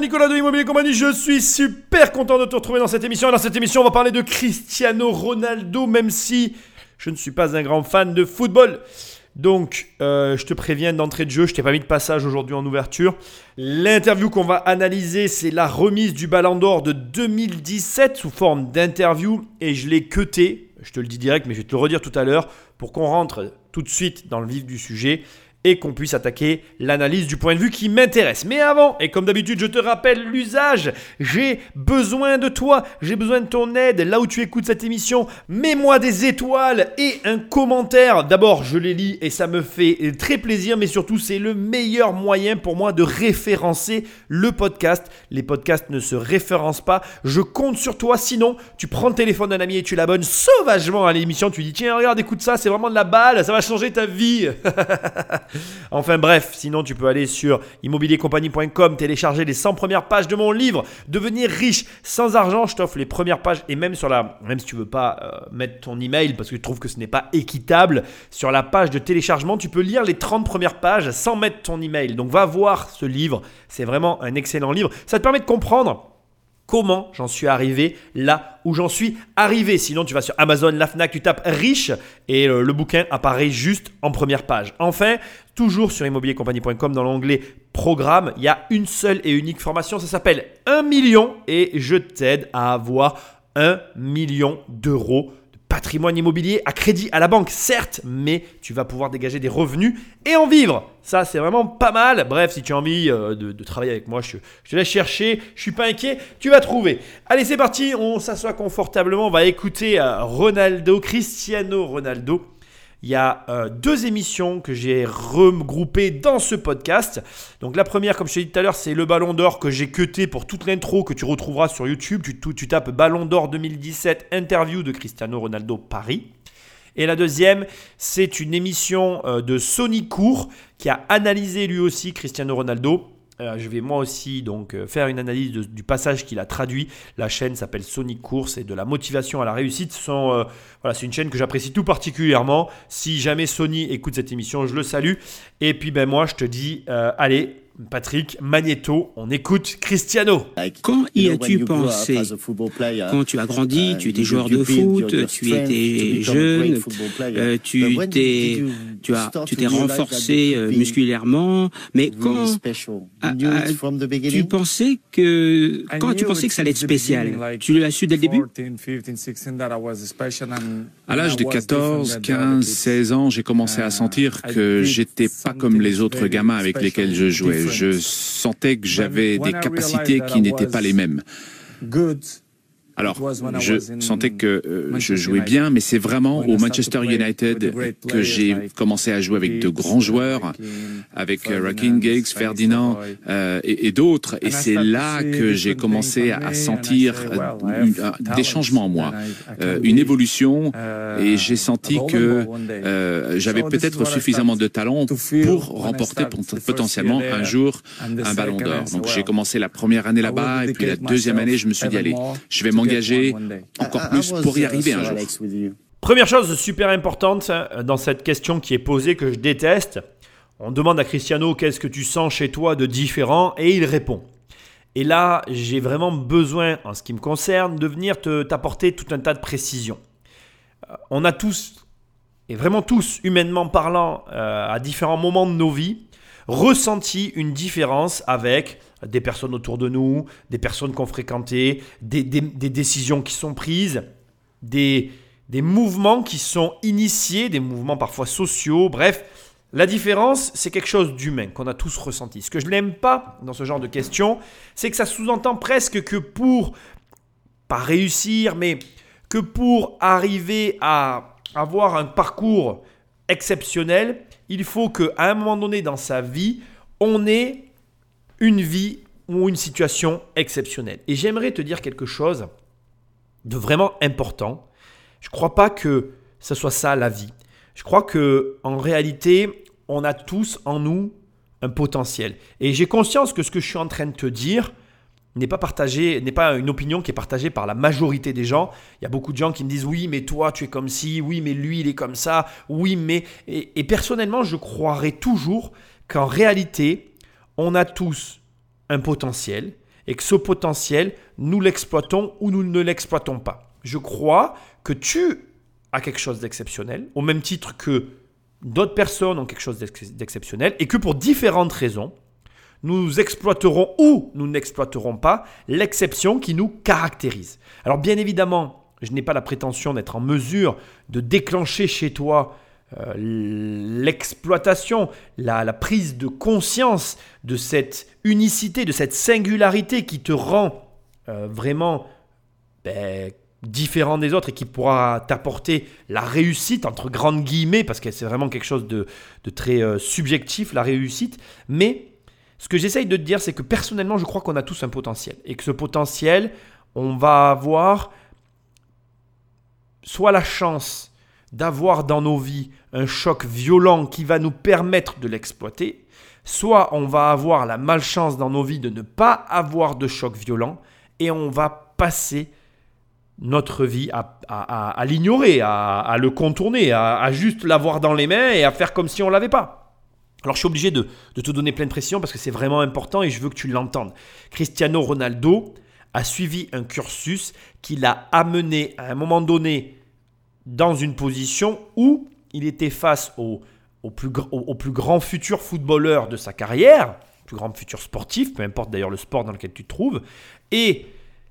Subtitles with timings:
[0.00, 0.94] Nicolas de Immobilier Compagnie.
[0.94, 3.32] Je suis super content de te retrouver dans cette émission.
[3.32, 6.54] Dans cette émission, on va parler de Cristiano Ronaldo, même si
[6.98, 8.80] je ne suis pas un grand fan de football.
[9.34, 12.54] Donc, euh, je te préviens d'entrée de jeu, je t'ai pas mis de passage aujourd'hui
[12.54, 13.16] en ouverture.
[13.56, 19.44] L'interview qu'on va analyser, c'est la remise du Ballon d'Or de 2017 sous forme d'interview
[19.60, 20.70] et je l'ai cuté.
[20.80, 22.92] Je te le dis direct, mais je vais te le redire tout à l'heure pour
[22.92, 25.22] qu'on rentre tout de suite dans le vif du sujet
[25.64, 28.44] et qu'on puisse attaquer l'analyse du point de vue qui m'intéresse.
[28.44, 33.40] Mais avant, et comme d'habitude, je te rappelle l'usage, j'ai besoin de toi, j'ai besoin
[33.40, 35.26] de ton aide là où tu écoutes cette émission.
[35.48, 38.24] Mets-moi des étoiles et un commentaire.
[38.24, 42.12] D'abord, je les lis et ça me fait très plaisir, mais surtout, c'est le meilleur
[42.12, 45.06] moyen pour moi de référencer le podcast.
[45.30, 47.02] Les podcasts ne se référencent pas.
[47.24, 48.16] Je compte sur toi.
[48.16, 51.50] Sinon, tu prends le téléphone d'un ami et tu l'abonnes sauvagement à l'émission.
[51.50, 54.06] Tu dis, tiens, regarde, écoute ça, c'est vraiment de la balle, ça va changer ta
[54.06, 54.48] vie.
[55.90, 60.52] Enfin bref, sinon tu peux aller sur immobiliercompagnie.com, télécharger les 100 premières pages de mon
[60.52, 62.66] livre, devenir riche sans argent.
[62.66, 65.46] Je t'offre les premières pages et même sur la, même si tu veux pas euh,
[65.52, 68.90] mettre ton email parce que tu trouves que ce n'est pas équitable, sur la page
[68.90, 72.14] de téléchargement, tu peux lire les 30 premières pages sans mettre ton email.
[72.14, 74.90] Donc va voir ce livre, c'est vraiment un excellent livre.
[75.06, 76.17] Ça te permet de comprendre
[76.68, 79.78] comment j'en suis arrivé là où j'en suis arrivé.
[79.78, 81.90] Sinon, tu vas sur Amazon, la Fnac, tu tapes riche
[82.28, 84.74] et le bouquin apparaît juste en première page.
[84.78, 85.16] Enfin,
[85.56, 87.40] toujours sur immobiliercompagnie.com dans l'onglet
[87.72, 91.96] programme, il y a une seule et unique formation, ça s'appelle 1 million et je
[91.96, 93.16] t'aide à avoir
[93.56, 95.32] 1 million d'euros
[95.68, 99.94] patrimoine immobilier à crédit à la banque, certes, mais tu vas pouvoir dégager des revenus
[100.24, 100.90] et en vivre.
[101.02, 102.26] Ça, c'est vraiment pas mal.
[102.28, 104.38] Bref, si tu as envie euh, de, travailler avec moi, je,
[104.68, 105.40] te laisse chercher.
[105.54, 106.18] Je suis pas inquiet.
[106.38, 107.00] Tu vas trouver.
[107.26, 107.94] Allez, c'est parti.
[107.98, 109.26] On s'assoit confortablement.
[109.26, 112.57] On va écouter euh, Ronaldo, Cristiano Ronaldo.
[113.02, 117.22] Il y a euh, deux émissions que j'ai regroupées dans ce podcast.
[117.60, 119.70] Donc la première, comme je t'ai dit tout à l'heure, c'est le Ballon d'Or que
[119.70, 122.22] j'ai cuté pour toute l'intro que tu retrouveras sur YouTube.
[122.22, 126.32] Tu, tapes Ballon d'Or 2017 interview de Cristiano Ronaldo Paris.
[126.96, 127.66] Et la deuxième,
[127.98, 130.48] c'est une émission euh, de Sony Court
[130.78, 135.06] qui a analysé lui aussi Cristiano Ronaldo euh, je vais moi aussi donc euh, faire
[135.06, 136.88] une analyse du passage qu'il a traduit.
[137.16, 139.96] La chaîne s'appelle Sonic Course et de la motivation à la réussite.
[140.08, 140.44] Euh,
[140.82, 142.68] voilà, c'est une chaîne que j'apprécie tout particulièrement.
[142.88, 145.14] Si jamais Sony écoute cette émission, je le salue.
[145.60, 150.46] Et puis ben moi, je te dis, allez, Patrick Magneto, on écoute Cristiano.
[150.82, 152.18] Quand y as-tu pensé
[153.10, 156.80] Quand tu as grandi, uh, tu étais joueur de foot, tu étais jeune,
[157.20, 158.64] euh, tu t'es,
[159.02, 162.46] tu as, tu t'es renforcé euh, musculairement, mais quand
[164.30, 168.16] tu pensais que, quand tu pensais que ça allait être spécial, tu l'as su dès
[168.16, 168.42] le début?
[171.06, 175.54] À l'âge de 14, 15, 16 ans, j'ai commencé à uh, sentir que j'étais pas
[175.54, 177.66] comme les autres gamins avec lesquels je jouais.
[177.68, 181.22] Je sentais que j'avais des capacités qui n'étaient pas les mêmes.
[182.98, 183.16] Alors,
[183.60, 187.72] je sentais que euh, je jouais bien, mais c'est vraiment au Manchester United
[188.08, 190.52] que j'ai commencé à jouer avec de grands joueurs,
[191.14, 192.98] avec euh, Rakin Giggs, Ferdinand
[193.28, 194.38] euh, et, d'autres.
[194.42, 197.14] Et c'est là que j'ai commencé à sentir
[198.36, 199.12] des changements en moi,
[199.82, 200.72] une évolution.
[201.20, 202.46] Et j'ai senti que
[203.36, 205.06] j'avais peut-être suffisamment de talent
[205.44, 206.24] pour remporter
[206.66, 208.84] potentiellement un jour un ballon d'or.
[208.92, 211.88] Donc j'ai commencé la première année là-bas, et puis la deuxième année, je me suis
[211.88, 212.14] dit, allez,
[212.48, 212.87] je vais m'engager
[213.78, 215.18] encore plus pour y arriver un jour.
[216.00, 220.00] Première chose super importante hein, dans cette question qui est posée que je déteste,
[220.60, 223.54] on demande à Cristiano qu'est-ce que tu sens chez toi de différent?
[223.58, 224.22] Et il répond.
[224.94, 229.20] Et là, j'ai vraiment besoin, en ce qui me concerne, de venir t'apporter tout un
[229.20, 229.98] tas de précisions.
[230.90, 231.86] Euh, on a tous,
[232.48, 236.07] et vraiment tous, humainement parlant, euh, à différents moments de nos vies,
[236.48, 242.40] ressenti une différence avec des personnes autour de nous, des personnes qu'on fréquentait, des, des,
[242.70, 244.02] décisions qui sont prises,
[244.62, 245.12] des,
[245.48, 249.24] des mouvements qui sont initiés, des mouvements parfois sociaux, bref.
[249.74, 252.40] La différence, c'est quelque chose d'humain qu'on a tous ressenti.
[252.40, 254.38] Ce que je n'aime pas dans ce genre de questions,
[254.74, 256.72] c'est que ça sous-entend presque que pour,
[257.68, 258.78] pas réussir, mais
[259.28, 262.82] que pour arriver à avoir un parcours
[263.28, 266.60] exceptionnel, il faut qu'à un moment donné dans sa vie,
[267.00, 267.64] on ait
[268.40, 271.00] une vie ou une situation exceptionnelle.
[271.06, 272.48] Et j'aimerais te dire quelque chose
[273.44, 274.68] de vraiment important.
[275.20, 277.32] Je ne crois pas que ce soit ça la vie.
[277.74, 281.12] Je crois que en réalité, on a tous en nous
[281.62, 282.36] un potentiel.
[282.60, 284.72] Et j'ai conscience que ce que je suis en train de te dire
[285.38, 285.58] n'est pas
[285.88, 288.70] n'est pas une opinion qui est partagée par la majorité des gens.
[289.00, 290.88] Il y a beaucoup de gens qui me disent oui, mais toi tu es comme
[290.88, 295.12] ci, oui, mais lui il est comme ça, oui, mais et, et personnellement je croirais
[295.12, 295.72] toujours
[296.08, 297.14] qu'en réalité
[297.56, 298.40] on a tous
[298.88, 299.74] un potentiel
[300.08, 303.74] et que ce potentiel, nous l'exploitons ou nous ne l'exploitons pas.
[303.84, 305.44] Je crois que tu
[305.92, 308.06] as quelque chose d'exceptionnel, au même titre que
[308.62, 312.12] d'autres personnes ont quelque chose d'exceptionnel, et que pour différentes raisons,
[312.82, 317.58] nous exploiterons ou nous n'exploiterons pas l'exception qui nous caractérise.
[317.84, 320.76] Alors bien évidemment, je n'ai pas la prétention d'être en mesure
[321.08, 322.56] de déclencher chez toi
[322.96, 330.88] euh, l'exploitation, la, prise de conscience de cette unicité, de cette singularité qui te rend
[331.28, 332.06] euh, vraiment
[332.84, 333.30] ben,
[333.62, 338.24] différent des autres et qui pourra t'apporter la réussite, entre grandes guillemets, parce que c'est
[338.24, 339.06] vraiment quelque chose de,
[339.54, 341.38] très euh, subjectif, la réussite.
[341.68, 342.07] Mais
[342.58, 344.88] ce que j'essaye de te dire, c'est que personnellement, je crois qu'on a tous un
[344.88, 345.36] potentiel.
[345.44, 346.52] Et que ce potentiel,
[346.94, 348.10] on va avoir
[350.02, 351.12] soit la chance
[351.52, 356.06] d'avoir dans nos vies un choc violent qui va nous permettre de l'exploiter,
[356.44, 360.36] soit on va avoir la malchance dans nos vies de ne pas avoir de choc
[360.36, 360.80] violent
[361.18, 362.50] et on va passer
[363.40, 368.72] notre vie à, l'ignorer, à, le contourner, à, juste l'avoir dans les mains et à
[368.72, 369.87] faire comme si on ne l'avait pas.
[370.44, 373.22] Alors je suis obligé de, de te donner pleine pression parce que c'est vraiment important
[373.22, 374.12] et je veux que tu l'entendes.
[374.50, 375.74] Cristiano Ronaldo
[376.14, 377.52] a suivi un cursus
[377.82, 379.98] qui l'a amené à un moment donné
[380.66, 383.62] dans une position où il était face au,
[384.14, 388.90] plus, au, plus, grand futur footballeur de sa carrière, plus grand futur sportif, peu importe
[388.90, 390.20] d'ailleurs le sport dans lequel tu te trouves,
[390.70, 391.06] et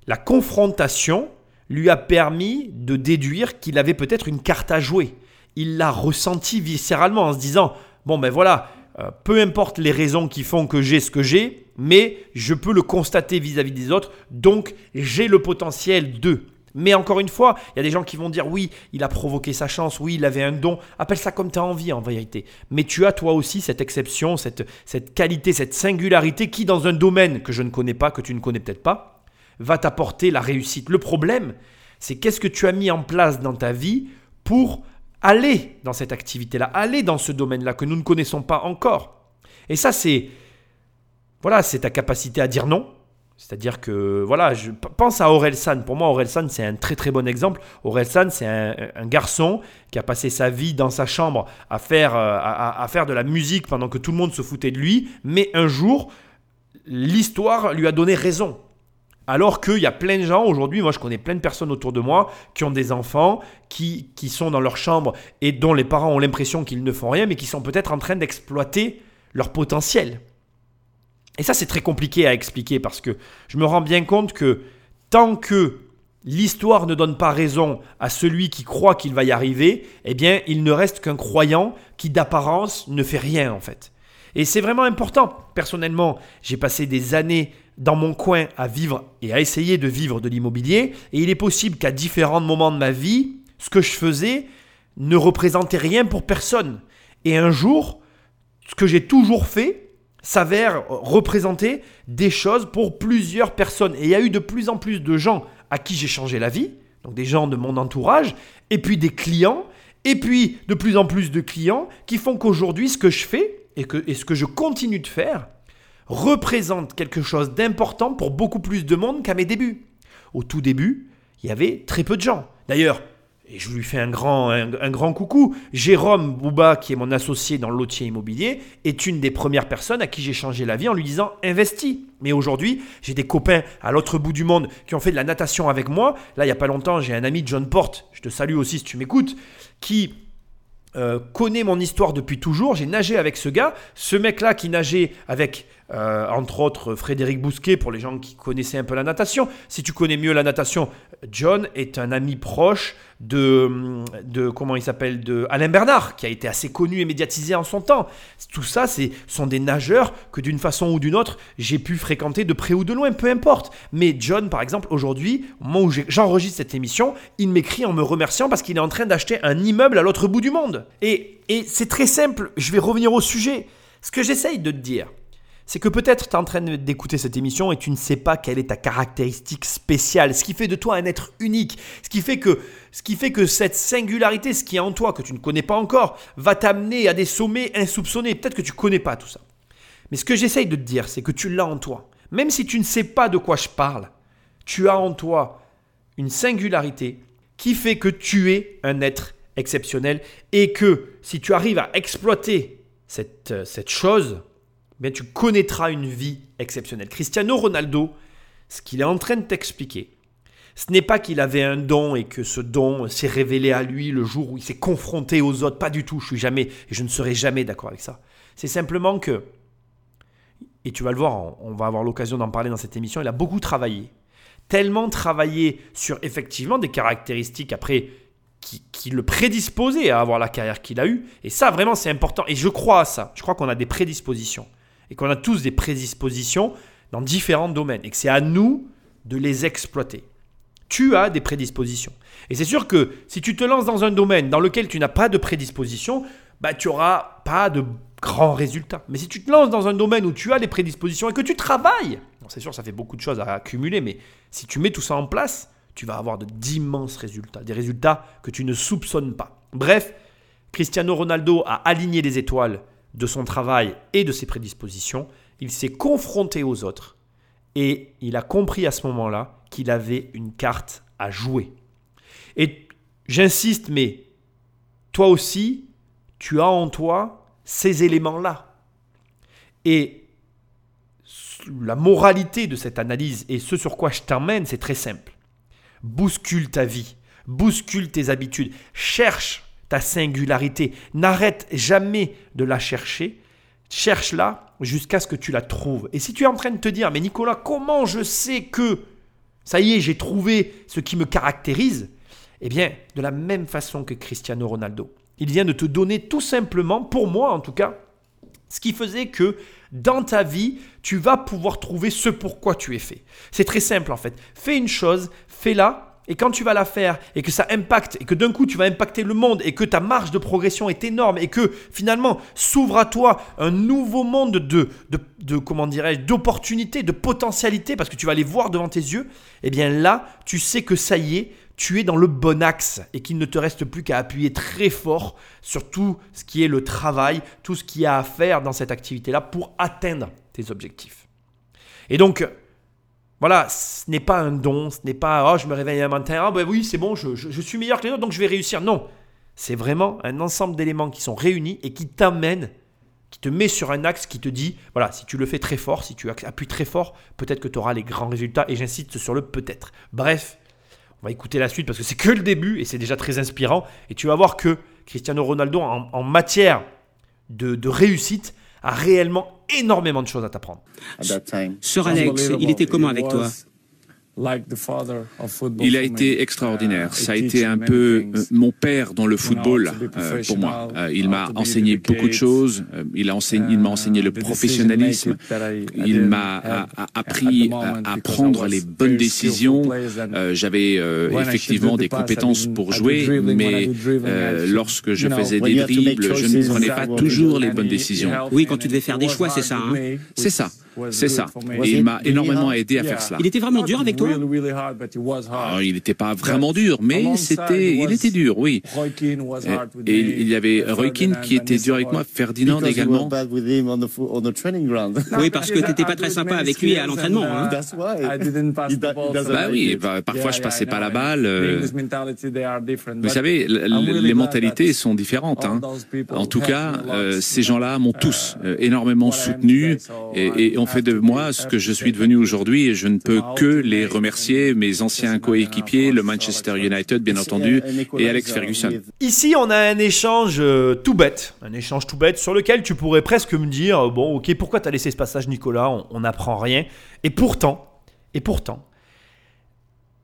[0.06, 1.30] la confrontation
[1.70, 5.16] lui a permis de déduire qu'il avait peut-être une carte à jouer.
[5.56, 7.74] Il l'a ressenti viscéralement en se disant,
[8.06, 8.70] bon ben voilà,
[9.00, 12.74] euh, peu importe les raisons qui font que j'ai ce que j'ai, mais je peux
[12.74, 16.44] le constater vis-à-vis -vis des autres, donc j'ai le potentiel de.
[16.78, 19.08] Mais encore une fois, il y a des gens qui vont dire oui, il a
[19.08, 20.78] provoqué sa chance, oui, il avait un don.
[21.00, 22.46] Appelle ça comme tu as envie en vérité.
[22.70, 26.94] Mais tu as toi aussi cette exception, cette, cette qualité, cette singularité qui, dans un
[26.94, 29.24] domaine que je ne connais pas, que tu ne connais peut-être pas,
[29.60, 30.90] va t'apporter la réussite.
[30.90, 31.56] Le problème,
[32.00, 34.10] c'est qu'est-ce que tu as mis en place dans ta vie
[34.44, 34.84] pour
[35.22, 39.32] aller dans cette activité-là, aller dans ce domaine-là que nous ne connaissons pas encore.
[39.70, 40.30] Et ça, c'est
[41.42, 42.88] voilà, c'est ta capacité à dire non,
[43.38, 45.86] c'est-à-dire que, voilà, je pense à Aurel San.
[45.86, 47.62] Pour moi, Aurel San, c'est un très très bon exemple.
[47.84, 49.62] Aurel San, c'est un, garçon
[49.92, 53.24] qui a passé sa vie dans sa chambre à faire, euh, à, faire de la
[53.24, 55.10] musique pendant que tout le monde se foutait de lui.
[55.24, 56.12] Mais un jour,
[56.88, 58.58] l'histoire lui a donné raison.
[59.28, 61.92] Alors qu'il y a plein de gens aujourd'hui, moi je connais plein de personnes autour
[61.92, 65.84] de moi qui ont des enfants, qui, qui sont dans leur chambre et dont les
[65.84, 69.02] parents ont l'impression qu'ils ne font rien, mais qui sont peut-être en train d'exploiter
[69.34, 70.22] leur potentiel.
[71.38, 73.18] Et ça, c'est très compliqué à expliquer parce que
[73.50, 74.62] je me rends bien compte que
[75.10, 75.82] tant que
[76.24, 80.40] l'histoire ne donne pas raison à celui qui croit qu'il va y arriver, eh bien,
[80.48, 83.92] il ne reste qu'un croyant qui d'apparence ne fait rien en fait.
[84.36, 85.36] Et c'est vraiment important.
[85.54, 90.20] Personnellement, j'ai passé des années dans mon coin à vivre et à essayer de vivre
[90.20, 90.94] de l'immobilier.
[91.14, 94.48] Et il est possible qu'à différents moments de ma vie, ce que je faisais
[94.98, 96.82] ne représentait rien pour personne.
[97.24, 98.02] Et un jour,
[98.68, 99.92] ce que j'ai toujours fait,
[100.24, 103.96] s'avère représenter des choses pour plusieurs personnes.
[103.96, 106.40] Et il y a eu de plus en plus de gens à qui j'ai changé
[106.40, 106.72] la vie,
[107.04, 108.36] donc des gens de mon entourage,
[108.70, 109.66] et puis des clients,
[110.04, 113.68] et puis de plus en plus de clients qui font qu'aujourd'hui, ce que je fais
[113.76, 115.48] et, que, et ce que je continue de faire
[116.08, 119.86] représente quelque chose d'important pour beaucoup plus de monde qu'à mes débuts.
[120.34, 121.10] Au tout début,
[121.44, 122.48] il y avait très peu de gens.
[122.68, 123.02] D'ailleurs,
[123.50, 125.56] et je lui fais un grand, un, grand coucou.
[125.72, 130.02] Jérôme Bouba, qui est mon associé dans le lotier immobilier, est une des premières personnes
[130.02, 131.98] à qui j'ai changé la vie en lui disant investis.
[132.20, 135.24] Mais aujourd'hui, j'ai des copains à l'autre bout du monde qui ont fait de la
[135.24, 136.16] natation avec moi.
[136.36, 138.80] Là, il n'y a pas longtemps, j'ai un ami, John Porte, je te salue aussi
[138.80, 139.38] si tu m'écoutes,
[139.80, 140.14] qui
[140.98, 142.76] euh, connaît mon histoire depuis toujours.
[142.76, 143.76] J'ai nagé avec ce gars.
[143.96, 148.78] Ce mec-là qui nageait avec, euh, entre autres, Frédéric Bousquet, pour les gens qui connaissaient
[148.78, 149.48] un peu la natation.
[149.70, 150.90] Si tu connais mieux la natation,
[151.32, 156.48] John est un ami proche de, comment il s'appelle, de Alain Bernard, qui a été
[156.48, 158.08] assez connu et médiatisé en son temps.
[158.52, 162.44] Tout ça, ce sont des nageurs que d'une façon ou d'une autre, j'ai pu fréquenter
[162.44, 163.74] de près ou de loin, peu importe.
[163.92, 168.04] Mais John, par exemple, aujourd'hui, au moment où j'enregistre cette émission, il m'écrit en me
[168.04, 170.86] remerciant parce qu'il est en train d'acheter un immeuble à l'autre bout du monde.
[171.02, 173.68] Et, et c'est très simple, je vais revenir au sujet.
[174.02, 175.08] Ce que j'essaye de te dire,
[175.68, 178.38] c'est que peut-être tu es en train d'écouter cette émission et tu ne sais pas
[178.38, 182.22] quelle est ta caractéristique spéciale, ce qui fait de toi un être unique, ce qui
[182.22, 186.18] fait que, cette singularité, ce qui est en toi, que tu ne connais pas encore,
[186.38, 188.34] va t'amener à des sommets insoupçonnés.
[188.34, 189.42] Peut-être que tu ne connais pas tout ça.
[190.10, 192.10] Mais ce que j'essaye de te dire, c'est que tu l'as en toi.
[192.32, 194.10] Même si tu ne sais pas de quoi je parle,
[194.66, 195.62] tu as en toi
[196.18, 197.20] une singularité
[197.58, 200.22] qui fait que tu es un être exceptionnel
[200.54, 204.42] et que si tu arrives à exploiter cette, cette chose,
[205.14, 207.10] tu connaîtras une vie exceptionnelle.
[207.10, 208.12] Cristiano Ronaldo,
[208.70, 210.18] ce qu'il est en train de t'expliquer,
[210.76, 214.12] ce n'est pas qu'il avait un don et que ce don s'est révélé à lui
[214.12, 215.80] le jour où il s'est confronté aux autres.
[215.80, 216.20] Pas du tout.
[216.20, 218.22] Je suis jamais et je ne serai jamais d'accord avec ça.
[218.56, 219.44] C'est simplement que,
[220.86, 223.22] et tu vas le voir, on va avoir l'occasion d'en parler dans cette émission.
[223.22, 224.12] Il a beaucoup travaillé,
[224.68, 228.10] tellement travaillé sur effectivement des caractéristiques après
[228.62, 231.26] qui, qui, le prédisposaient à avoir la carrière qu'il a eue.
[231.44, 232.44] Et ça, vraiment, c'est important.
[232.48, 233.32] Et je crois à ça.
[233.34, 234.68] Je crois qu'on a des prédispositions.
[235.10, 236.74] Et qu'on a tous des prédispositions
[237.12, 238.02] dans différents domaines.
[238.04, 238.88] Et que c'est à nous
[239.26, 240.24] de les exploiter
[240.90, 242.14] tu as des prédispositions.
[242.50, 245.08] Et c'est sûr que si tu te lances dans un domaine dans lequel tu n'as
[245.08, 246.26] pas de prédisposition,
[246.62, 247.84] bah, tu n'auras pas de
[248.22, 249.04] grands résultats.
[249.10, 251.42] Mais si tu te lances dans un domaine où tu as des prédispositions et que
[251.42, 254.18] tu travailles, c'est sûr, ça fait beaucoup de choses à accumuler, mais
[254.52, 258.52] si tu mets tout ça en place, tu vas avoir d'immenses résultats, des résultats que
[258.52, 259.62] tu ne soupçonnes pas.
[259.74, 260.14] Bref,
[260.72, 262.82] Cristiano Ronaldo a aligné les étoiles
[263.18, 265.28] de son travail et de ses prédispositions.
[265.60, 267.18] Il s'est confronté aux autres
[267.76, 271.74] et il a compris à ce moment-là qu'il avait une carte à jouer.
[272.56, 272.88] Et
[273.28, 274.24] j'insiste, mais
[275.12, 275.90] toi aussi,
[276.40, 278.76] tu as en toi ces éléments-là.
[279.84, 280.28] Et
[281.82, 285.34] la moralité de cette analyse et ce sur quoi je t'emmène, c'est très simple.
[286.04, 287.16] Bouscule ta vie,
[287.48, 293.42] bouscule tes habitudes, cherche ta singularité, n'arrête jamais de la chercher,
[293.90, 296.10] cherche-la jusqu'à ce que tu la trouves.
[296.14, 299.00] Et si tu es en train de te dire, mais Nicolas, comment je sais que
[299.64, 302.10] ça y est, j'ai trouvé ce qui me caractérise?
[302.62, 305.14] Eh bien, de la même façon que Cristiano Ronaldo.
[305.38, 307.98] Il vient de te donner tout simplement, pour moi en tout cas,
[308.70, 309.58] ce qui faisait que
[309.92, 313.24] dans ta vie, tu vas pouvoir trouver ce pourquoi tu es fait.
[313.52, 314.34] C'est très simple en fait.
[314.56, 318.26] Fais une chose, fais-la et quand tu vas la faire et que ça impacte et
[318.26, 321.04] que d'un coup tu vas impacter le monde et que ta marge de progression est
[321.04, 324.90] énorme et que finalement s'ouvre à toi un nouveau monde de,
[325.40, 329.28] de, comment dirais-je, d'opportunités, de potentialités parce que tu vas les voir devant tes yeux,
[329.64, 333.02] eh bien là, tu sais que ça y est, tu es dans le bon axe
[333.14, 336.68] et qu'il ne te reste plus qu'à appuyer très fort sur tout ce qui est
[336.68, 340.72] le travail, tout ce qu'il y a à faire dans cette activité-là pour atteindre tes
[340.72, 341.28] objectifs.
[342.10, 342.48] Et donc,
[343.40, 346.46] voilà, ce n'est pas un don, ce n'est pas oh, je me réveille un matin,
[346.48, 348.82] ah ben oui, c'est bon, je, suis meilleur que les autres, donc je vais réussir.
[348.82, 349.08] Non,
[349.56, 352.70] c'est vraiment un ensemble d'éléments qui sont réunis et qui t'amènent,
[353.30, 355.78] qui te met sur un axe qui te dit voilà, si tu le fais très
[355.78, 358.66] fort, si tu appuies très fort, peut-être que tu auras les grands résultats.
[358.70, 359.92] Et j'insiste sur le peut-être.
[360.14, 360.58] Bref,
[361.22, 363.38] on va écouter la suite parce que c'est que le début et c'est déjà très
[363.38, 363.86] inspirant.
[364.10, 366.84] Et tu vas voir que Cristiano Ronaldo, en, matière
[367.50, 368.56] de réussite,
[368.88, 370.82] a réellement énormément de choses à t'apprendre.
[371.82, 373.48] Sir Alex, il était comment avec toi
[375.82, 377.14] il a été extraordinaire.
[377.16, 380.90] Ça a été un peu euh, mon père dans le football euh, pour moi.
[380.96, 382.86] Euh, il m'a enseigné beaucoup de choses.
[383.16, 385.38] Il m'a enseigné le professionnalisme.
[385.96, 387.72] Il m'a appris
[388.04, 389.90] à, prendre les bonnes décisions.
[390.54, 391.00] J'avais
[391.40, 393.90] effectivement des compétences pour jouer, mais
[394.68, 398.32] lorsque je faisais des dribbles, je ne prenais pas toujours les bonnes décisions.
[398.52, 399.78] Oui, quand tu devais faire des choix, c'est ça.
[399.78, 400.70] Hein c'est ça.
[401.12, 401.46] C'est ça.
[401.84, 403.38] Et il m'a énormément aidé à faire cela.
[403.40, 404.30] Il était vraiment dur avec toi?
[405.52, 408.82] ah, Il n'était pas vraiment dur, mais c'était, il était dur, oui.
[410.06, 413.30] Et, il y avait Roy Keane qui était dur avec moi, Ferdinand également.
[415.40, 417.46] Oui, parce que tu n'étais pas très sympa avec lui à l'entraînement.
[417.46, 417.70] Hein.
[419.48, 421.46] Bah oui, bah, parfois je passais pas la balle.
[421.46, 421.82] Euh.
[423.22, 425.66] Vous savez, les mentalités sont différentes.
[425.66, 425.82] Hein.
[426.30, 429.98] En tout cas, euh, ces gens-là m'ont tous euh, énormément soutenu
[430.34, 433.20] et, et on fait de moi ce que je suis devenu aujourd'hui et je ne
[433.20, 437.82] peux que les remercier, mes anciens coéquipiers, le Manchester United bien entendu
[438.18, 438.90] et Alex Ferguson.
[439.20, 442.96] Ici, on a un échange euh, tout bête, un échange tout bête sur lequel tu
[442.96, 445.90] pourrais presque me dire bon, ok, pourquoi tu as laissé ce passage, Nicolas?
[446.10, 446.86] On n'apprend rien.
[447.24, 448.02] Et pourtant,
[448.34, 448.88] et pourtant,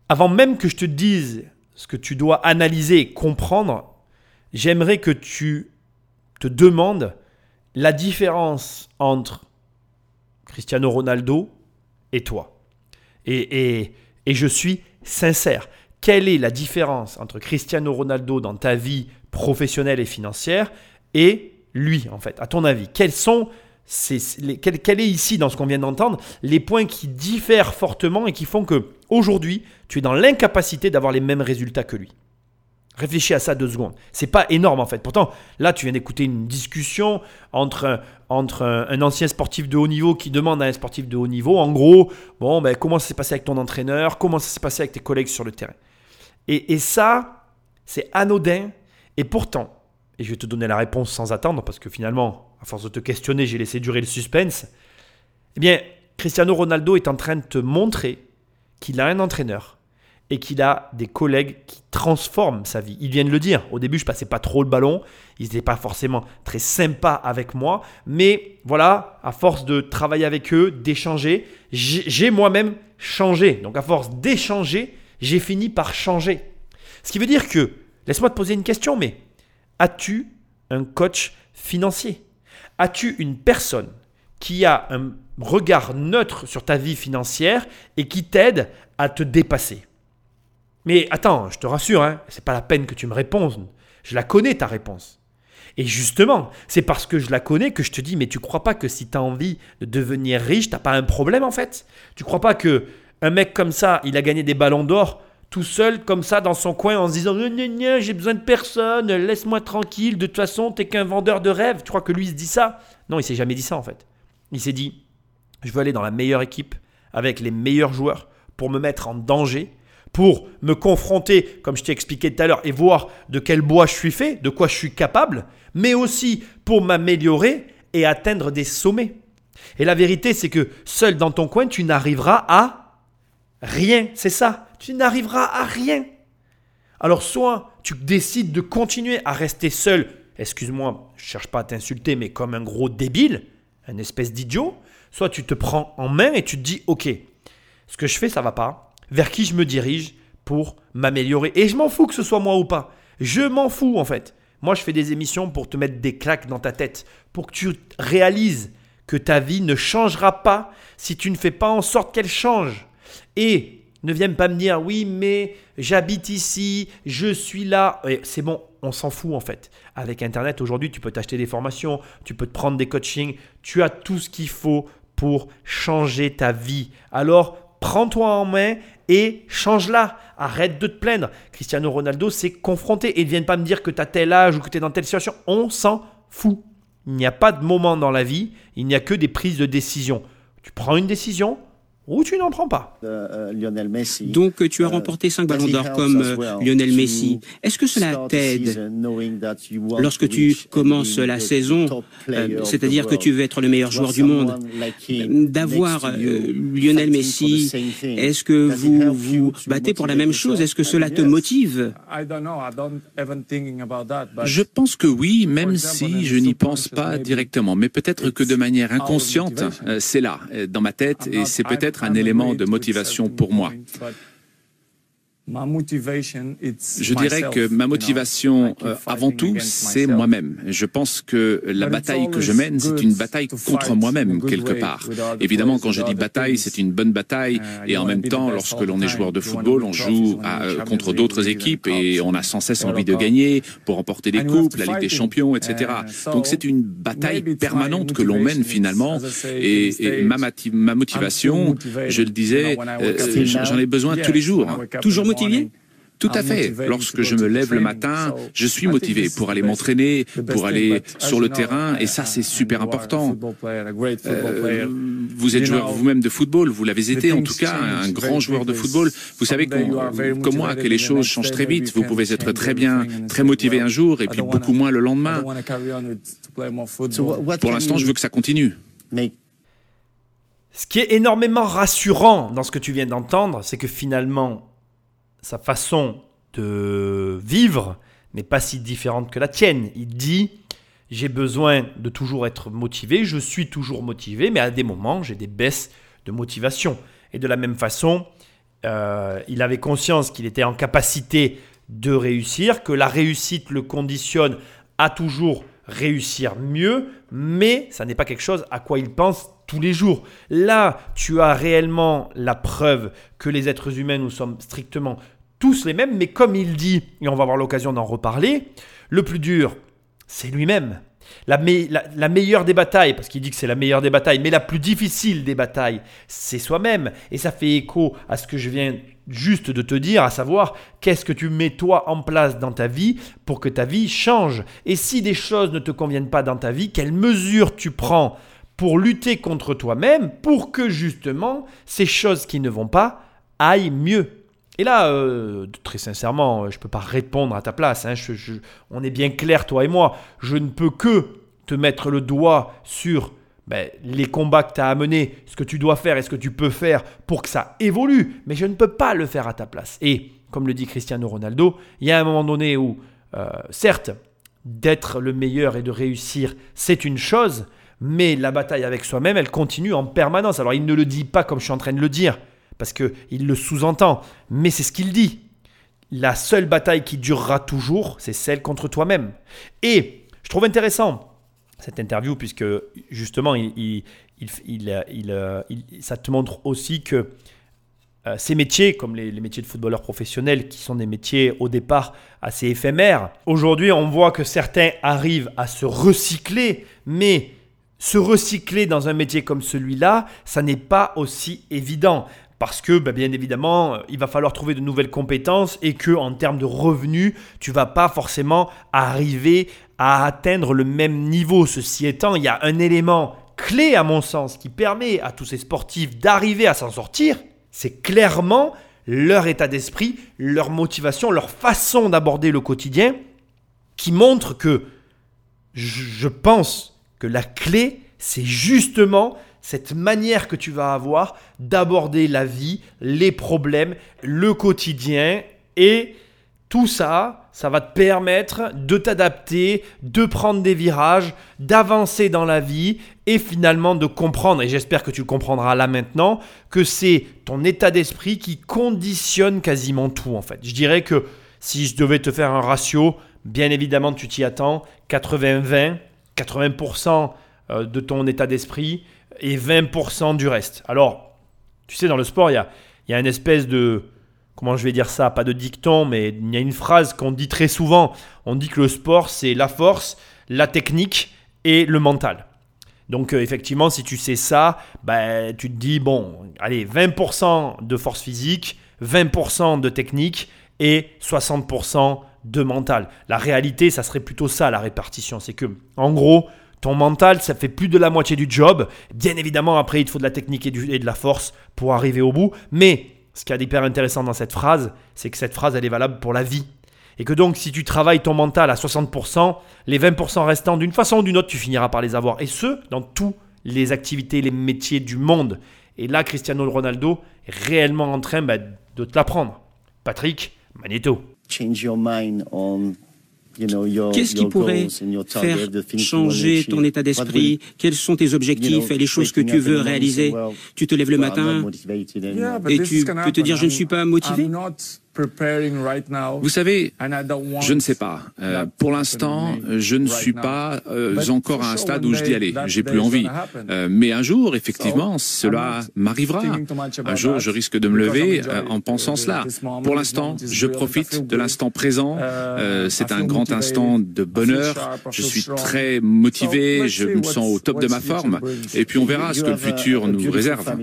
[0.10, 3.96] avant même que je te dise ce que tu dois analyser et comprendre,
[4.54, 5.72] j'aimerais que tu
[6.40, 7.16] te demandes
[7.76, 9.46] la différence entre
[10.46, 11.50] Cristiano Ronaldo
[12.12, 12.60] et toi.
[13.26, 13.92] Et,
[14.26, 15.70] et, je suis sincère.
[16.02, 20.72] Quelle est la différence entre Cristiano Ronaldo dans ta vie professionnelle et financière
[21.14, 22.88] et lui, en fait, à ton avis?
[22.94, 23.50] Quels sont
[24.62, 28.46] quel, est ici, dans ce qu'on vient d'entendre, les points qui diffèrent fortement et qui
[28.46, 32.10] font que aujourd'hui, tu es dans l'incapacité d'avoir les mêmes résultats que lui?
[32.96, 33.94] Réfléchis à ça deux secondes.
[34.12, 35.00] C'est pas énorme en fait.
[35.00, 37.22] Pourtant, là, tu viens d'écouter une discussion
[37.52, 41.28] entre, entre un, ancien sportif de haut niveau qui demande à un sportif de haut
[41.28, 44.60] niveau, en gros, bon, ben, comment ça s'est passé avec ton entraîneur, comment ça s'est
[44.60, 45.74] passé avec tes collègues sur le terrain?
[46.48, 47.48] Et, et ça,
[47.86, 48.70] c'est anodin.
[49.18, 49.74] Et pourtant,
[50.20, 52.90] et je vais te donner la réponse sans attendre, parce que finalement, à force de
[52.90, 54.68] te questionner, j'ai laissé durer le suspense.
[55.56, 55.80] Eh bien,
[56.18, 58.28] Cristiano Ronaldo est en train de te montrer
[58.80, 59.78] qu'il a un entraîneur
[60.34, 62.98] et qu'il a des collègues qui transforment sa vie.
[63.00, 63.68] Ils viennent le dire.
[63.72, 65.04] Au début, je passais pas trop le ballon.
[65.38, 67.84] Ils n'étaient pas forcément très sympas avec moi.
[68.08, 73.54] Mais voilà, à force de travailler avec eux, d'échanger, j'ai moi-même changé.
[73.62, 76.42] Donc à force d'échanger, j'ai fini par changer.
[77.04, 77.70] Ce qui veut dire que,
[78.08, 79.18] laisse-moi te poser une question, mais
[79.78, 80.30] as-tu
[80.72, 82.24] un coach financier?
[82.80, 83.90] As-tu une personne
[84.40, 89.84] qui a un regard neutre sur ta vie financière et qui t'aide à te dépasser?
[90.86, 93.68] Mais attends, je te rassure, hein, c'est pas la peine que tu me répondes.
[94.04, 95.22] Je la connais ta réponse.
[95.78, 98.64] Et justement, c'est parce que je la connais que je te dis, mais tu crois
[98.64, 101.86] pas que si tu as envie de devenir riche, t'as pas un problème en fait?
[102.16, 102.86] Tu crois pas que
[103.22, 106.56] un mec comme ça, il a gagné des ballons d'or tout seul comme ça dans
[106.56, 107.38] son coin en se disant
[108.00, 111.84] j'ai besoin de personne, laisse-moi tranquille, de toute façon, t'es qu'un vendeur de rêves.
[111.84, 112.80] Tu crois que lui il se dit ça?
[113.08, 114.06] Non, il s'est jamais dit ça en fait.
[114.52, 115.04] Il s'est dit
[115.64, 116.76] je veux aller dans la meilleure équipe
[117.14, 119.72] avec les meilleurs joueurs pour me mettre en danger,
[120.14, 123.88] pour me confronter, comme je t'ai expliqué tout à l'heure, et voir de quel bois
[123.88, 128.64] je suis fait, de quoi je suis capable, mais aussi pour m'améliorer et atteindre des
[128.64, 129.16] sommets.
[129.80, 133.00] Et la vérité, c'est que seul dans ton coin, tu n'arriveras à
[133.62, 134.08] rien.
[134.14, 134.68] C'est ça.
[134.80, 136.06] Tu n'arriveras à rien.
[137.00, 142.16] Alors soit tu décides de continuer à rester seul, excuse-moi, je cherche pas à t'insulter,
[142.16, 143.46] mais comme un gros débile,
[143.88, 144.76] un espèce d'idiot,
[145.12, 147.10] soit tu te prends en main et tu te dis, ok,
[147.88, 148.93] ce que je fais, ça va pas.
[149.14, 152.58] Vers qui je me dirige pour m'améliorer Et je m'en fous que ce soit moi
[152.58, 152.92] ou pas.
[153.20, 154.34] Je m'en fous en fait.
[154.64, 157.52] Moi, je fais des émissions pour te mettre des claques dans ta tête, pour que
[157.52, 158.72] tu réalises
[159.06, 162.88] que ta vie ne changera pas si tu ne fais pas en sorte qu'elle change.
[163.36, 168.02] Et ne viens pas me dire oui, mais j'habite ici, je suis là.
[168.24, 169.70] C'est bon, on s'en fout en fait.
[169.96, 173.84] Avec Internet, aujourd'hui, tu peux t'acheter des formations, tu peux te prendre des coachings, tu
[173.84, 176.90] as tout ce qu'il faut pour changer ta vie.
[177.12, 178.76] Alors, prends-toi en main
[179.08, 180.18] et change-la.
[180.38, 181.30] Arrête de te plaindre.
[181.52, 184.58] Cristiano Ronaldo s'est confronté et ne viens pas me dire que tu as tel âge
[184.58, 185.34] ou que tu es dans telle situation.
[185.48, 186.60] On s'en fout.
[187.06, 189.58] Il n'y a pas de moment dans la vie, il n'y a que des prises
[189.58, 190.24] de décision.
[190.64, 191.58] Tu prends une décision,
[192.08, 192.98] ou tu n'en prends pas.
[193.04, 196.22] Euh, euh, Donc tu as euh, remporté 5 ballons d'or comme
[196.62, 197.40] Lionel Messi.
[197.62, 198.92] Est-ce que cela t'aide
[200.00, 202.04] lorsque tu commences la saison,
[202.64, 204.60] c'est-à-dire que tu veux être le meilleur joueur du monde,
[205.30, 207.72] d'avoir Lionel Messi,
[208.04, 210.60] est-ce que vous vous battez pour la même chose?
[210.62, 211.94] Est-ce que cela te motive?
[214.46, 217.76] Je pense que oui, même si je n'y pense pas directement.
[217.76, 219.64] Mais peut-être que de manière inconsciente,
[220.00, 223.72] c'est là, dans ma tête, et c'est peut-être un élément de motivation pour moi.
[225.46, 230.56] Je dirais que ma motivation, euh, avant tout, c'est moi-même.
[230.68, 235.10] Je pense que la bataille que je mène, c'est une bataille contre moi-même, quelque part.
[235.42, 238.80] Évidemment, quand je dis bataille, c'est une bonne bataille, uh, et en même temps, lorsque
[238.82, 242.62] l'on est joueur de football, on joue euh, contre d'autres équipes, et on a sans
[242.62, 245.92] cesse envie de gagner pour remporter des coupes, la Ligue des Champions, etc.
[246.32, 251.76] Donc c'est une bataille permanente que l'on mène finalement, et, ma, ma, motivation,
[252.08, 254.68] je le disais, euh, j'en ai besoin tous les jours.
[255.02, 255.26] Toujours
[256.24, 256.74] tout à fait.
[256.88, 261.42] Lorsque je me lève le matin, je suis motivé pour aller m'entraîner, pour aller sur
[261.42, 263.38] le terrain, et ça c'est super important.
[263.66, 264.88] Euh,
[265.36, 268.64] vous êtes joueur vous-même de football, vous l'avez été en tout cas, un grand joueur
[268.66, 269.12] de football.
[269.38, 271.94] Vous savez comme moi que les choses changent très vite.
[271.94, 275.44] Vous pouvez être très bien, très motivé un jour, et puis beaucoup moins le lendemain.
[277.60, 278.78] Pour l'instant, je veux que ça continue.
[280.76, 284.73] Ce qui est énormément rassurant dans ce que tu viens d'entendre, c'est que finalement,
[285.44, 286.22] sa façon
[286.54, 287.98] de vivre
[288.34, 289.92] n'est pas si différente que la tienne.
[289.96, 290.50] Il dit
[291.12, 295.36] j'ai besoin de toujours être motivé, je suis toujours motivé, mais à des moments j'ai
[295.36, 295.92] des baisses
[296.26, 296.98] de motivation.
[297.34, 298.26] Et de la même façon,
[298.86, 304.58] euh, il avait conscience qu'il était en capacité de réussir, que la réussite le conditionne
[304.98, 309.82] à toujours réussir mieux, mais ça n'est pas quelque chose à quoi il pense tous
[309.82, 310.24] les jours.
[310.50, 315.18] Là, tu as réellement la preuve que les êtres humains, nous sommes strictement
[315.58, 318.68] tous les mêmes, mais comme il dit, et on va avoir l'occasion d'en reparler,
[319.10, 319.76] le plus dur,
[320.28, 321.00] c'est lui-même.
[321.48, 321.60] La,
[322.16, 324.60] la, meilleure des batailles, parce qu'il dit que c'est la meilleure des batailles, mais la
[324.60, 327.12] plus difficile des batailles, c'est soi-même.
[327.32, 328.96] Et ça fait écho à ce que je viens
[329.28, 332.88] juste de te dire, à savoir qu'est-ce que tu mets toi en place dans ta
[332.88, 334.64] vie pour que ta vie change?
[334.86, 338.38] Et si des choses ne te conviennent pas dans ta vie, quelles mesures tu prends
[338.78, 343.22] pour lutter contre toi-même, pour que justement ces choses qui ne vont pas
[343.60, 344.44] aillent mieux.
[344.78, 348.06] Et là, euh, très sincèrement, je ne peux pas répondre à ta place.
[348.06, 348.16] Hein.
[348.90, 350.18] on est bien clair, toi et moi.
[350.40, 351.28] Je ne peux que
[351.66, 353.34] te mettre le doigt sur
[353.68, 356.30] ben, les combats que tu as à mener, ce que tu dois faire et ce
[356.30, 358.42] que tu peux faire pour que ça évolue.
[358.48, 359.98] Mais je ne peux pas le faire à ta place.
[360.02, 362.98] Et comme le dit Cristiano Ronaldo, il y a un moment donné où,
[363.36, 364.12] euh, certes,
[364.66, 367.66] d'être le meilleur et de réussir, c'est une chose,
[368.06, 370.60] mais la bataille avec soi-même, elle continue en permanence.
[370.60, 372.38] Alors il ne le dit pas comme je suis en train de le dire,
[372.78, 375.40] parce qu'il le sous-entend, mais c'est ce qu'il dit.
[376.12, 379.32] La seule bataille qui durera toujours, c'est celle contre toi-même.
[379.82, 381.32] Et je trouve intéressant
[381.80, 382.66] cette interview, puisque
[383.10, 383.56] justement,
[386.02, 387.30] ça te montre aussi que
[388.28, 392.14] euh, ces métiers, comme les, métiers de footballeurs professionnels, qui sont des métiers au départ
[392.42, 397.52] assez éphémères, aujourd'hui on voit que certains arrivent à se recycler, mais
[398.04, 402.26] se recycler dans un métier comme celui-là, ça n'est pas aussi évident.
[402.60, 406.34] Parce que, bah, bien évidemment, il va falloir trouver de nouvelles compétences et que, en
[406.34, 411.66] termes de revenus, tu vas pas forcément arriver à atteindre le même niveau.
[411.66, 415.46] Ceci étant, il y a un élément clé, à mon sens, qui permet à tous
[415.46, 417.38] ces sportifs d'arriver à s'en sortir.
[417.72, 418.74] C'est clairement
[419.08, 423.16] leur état d'esprit, leur motivation, leur façon d'aborder le quotidien
[423.96, 424.84] qui montre que
[425.74, 426.93] je pense
[427.24, 433.32] que la clé, c'est justement cette manière que tu vas avoir d'aborder la vie, les
[433.32, 435.42] problèmes, le quotidien
[435.78, 436.18] et
[436.68, 442.60] tout ça, ça va te permettre de t'adapter, de prendre des virages, d'avancer dans la
[442.60, 447.64] vie et finalement de comprendre, et j'espère que tu comprendras là maintenant, que c'est ton
[447.64, 450.60] état d'esprit qui conditionne quasiment tout en fait.
[450.62, 451.24] Je dirais que
[451.62, 456.00] si je devais te faire un ratio, bien évidemment tu t'y attends, 80-20,
[456.38, 457.34] 80%,
[457.70, 459.04] euh, de ton état d'esprit,
[459.40, 460.84] et 20% du reste.
[460.88, 461.38] Alors,
[461.88, 462.70] tu sais, dans le sport, il y a,
[463.08, 464.04] y a une espèce de...
[464.56, 467.32] Comment je vais dire ça Pas de dicton, mais il y a une phrase qu'on
[467.32, 468.14] dit très souvent.
[468.46, 470.18] On dit que le sport, c'est la force,
[470.48, 472.46] la technique et le mental.
[473.10, 477.98] Donc euh, effectivement, si tu sais ça, ben, tu te dis, bon, allez, 20% de
[477.98, 483.10] force physique, 20% de technique et 60% de mental.
[483.30, 485.40] La réalité, ça serait plutôt ça la répartition.
[485.40, 485.66] C'est que,
[485.98, 486.48] en gros,
[486.82, 488.88] ton mental, ça fait plus de la moitié du job.
[489.14, 492.22] Bien évidemment, après, il te faut de la technique et, de la force pour arriver
[492.22, 492.52] au bout.
[492.72, 495.90] Mais ce qui est hyper intéressant dans cette phrase, c'est que cette phrase, elle est
[495.90, 496.66] valable pour la vie.
[497.20, 499.56] Et que donc, si tu travailles ton mental à 60%,
[499.88, 502.42] les 20% restants, d'une façon ou d'une autre, tu finiras par les avoir.
[502.42, 505.60] Et ce, dans toutes les activités, les métiers du monde.
[505.98, 509.62] Et là, Cristiano Ronaldo est réellement en train bah, de te l'apprendre.
[510.04, 511.33] Patrick, Magneto.
[511.54, 512.94] Change your mind on
[513.56, 514.88] Qu'est-ce qui pourrait
[515.28, 515.60] faire
[515.98, 517.60] changer ton état d'esprit?
[517.78, 518.90] Quels sont tes objectifs?
[518.90, 520.34] et les choses que tu veux réaliser?
[520.76, 521.64] Tu te lèves le matin?
[522.70, 524.50] et tu peux te dire je ne suis pas motivé?
[525.16, 526.94] Vous savez,
[527.62, 528.22] je ne sais pas.
[528.42, 532.34] Euh, pour l'instant, je ne suis pas euh, encore à un stade où je dis
[532.34, 533.28] allez, j'ai plus envie.
[533.70, 536.42] Euh, mais un jour, effectivement, cela m'arrivera.
[537.06, 539.46] Un jour, je risque de me lever en pensant cela.
[539.84, 542.18] Pour l'instant, je profite de l'instant présent.
[542.90, 545.00] C'est un grand instant de bonheur.
[545.12, 546.88] Je suis très motivé.
[546.88, 548.40] Je me sens au top de ma forme.
[548.74, 550.76] Et puis on verra ce que le futur nous réserve.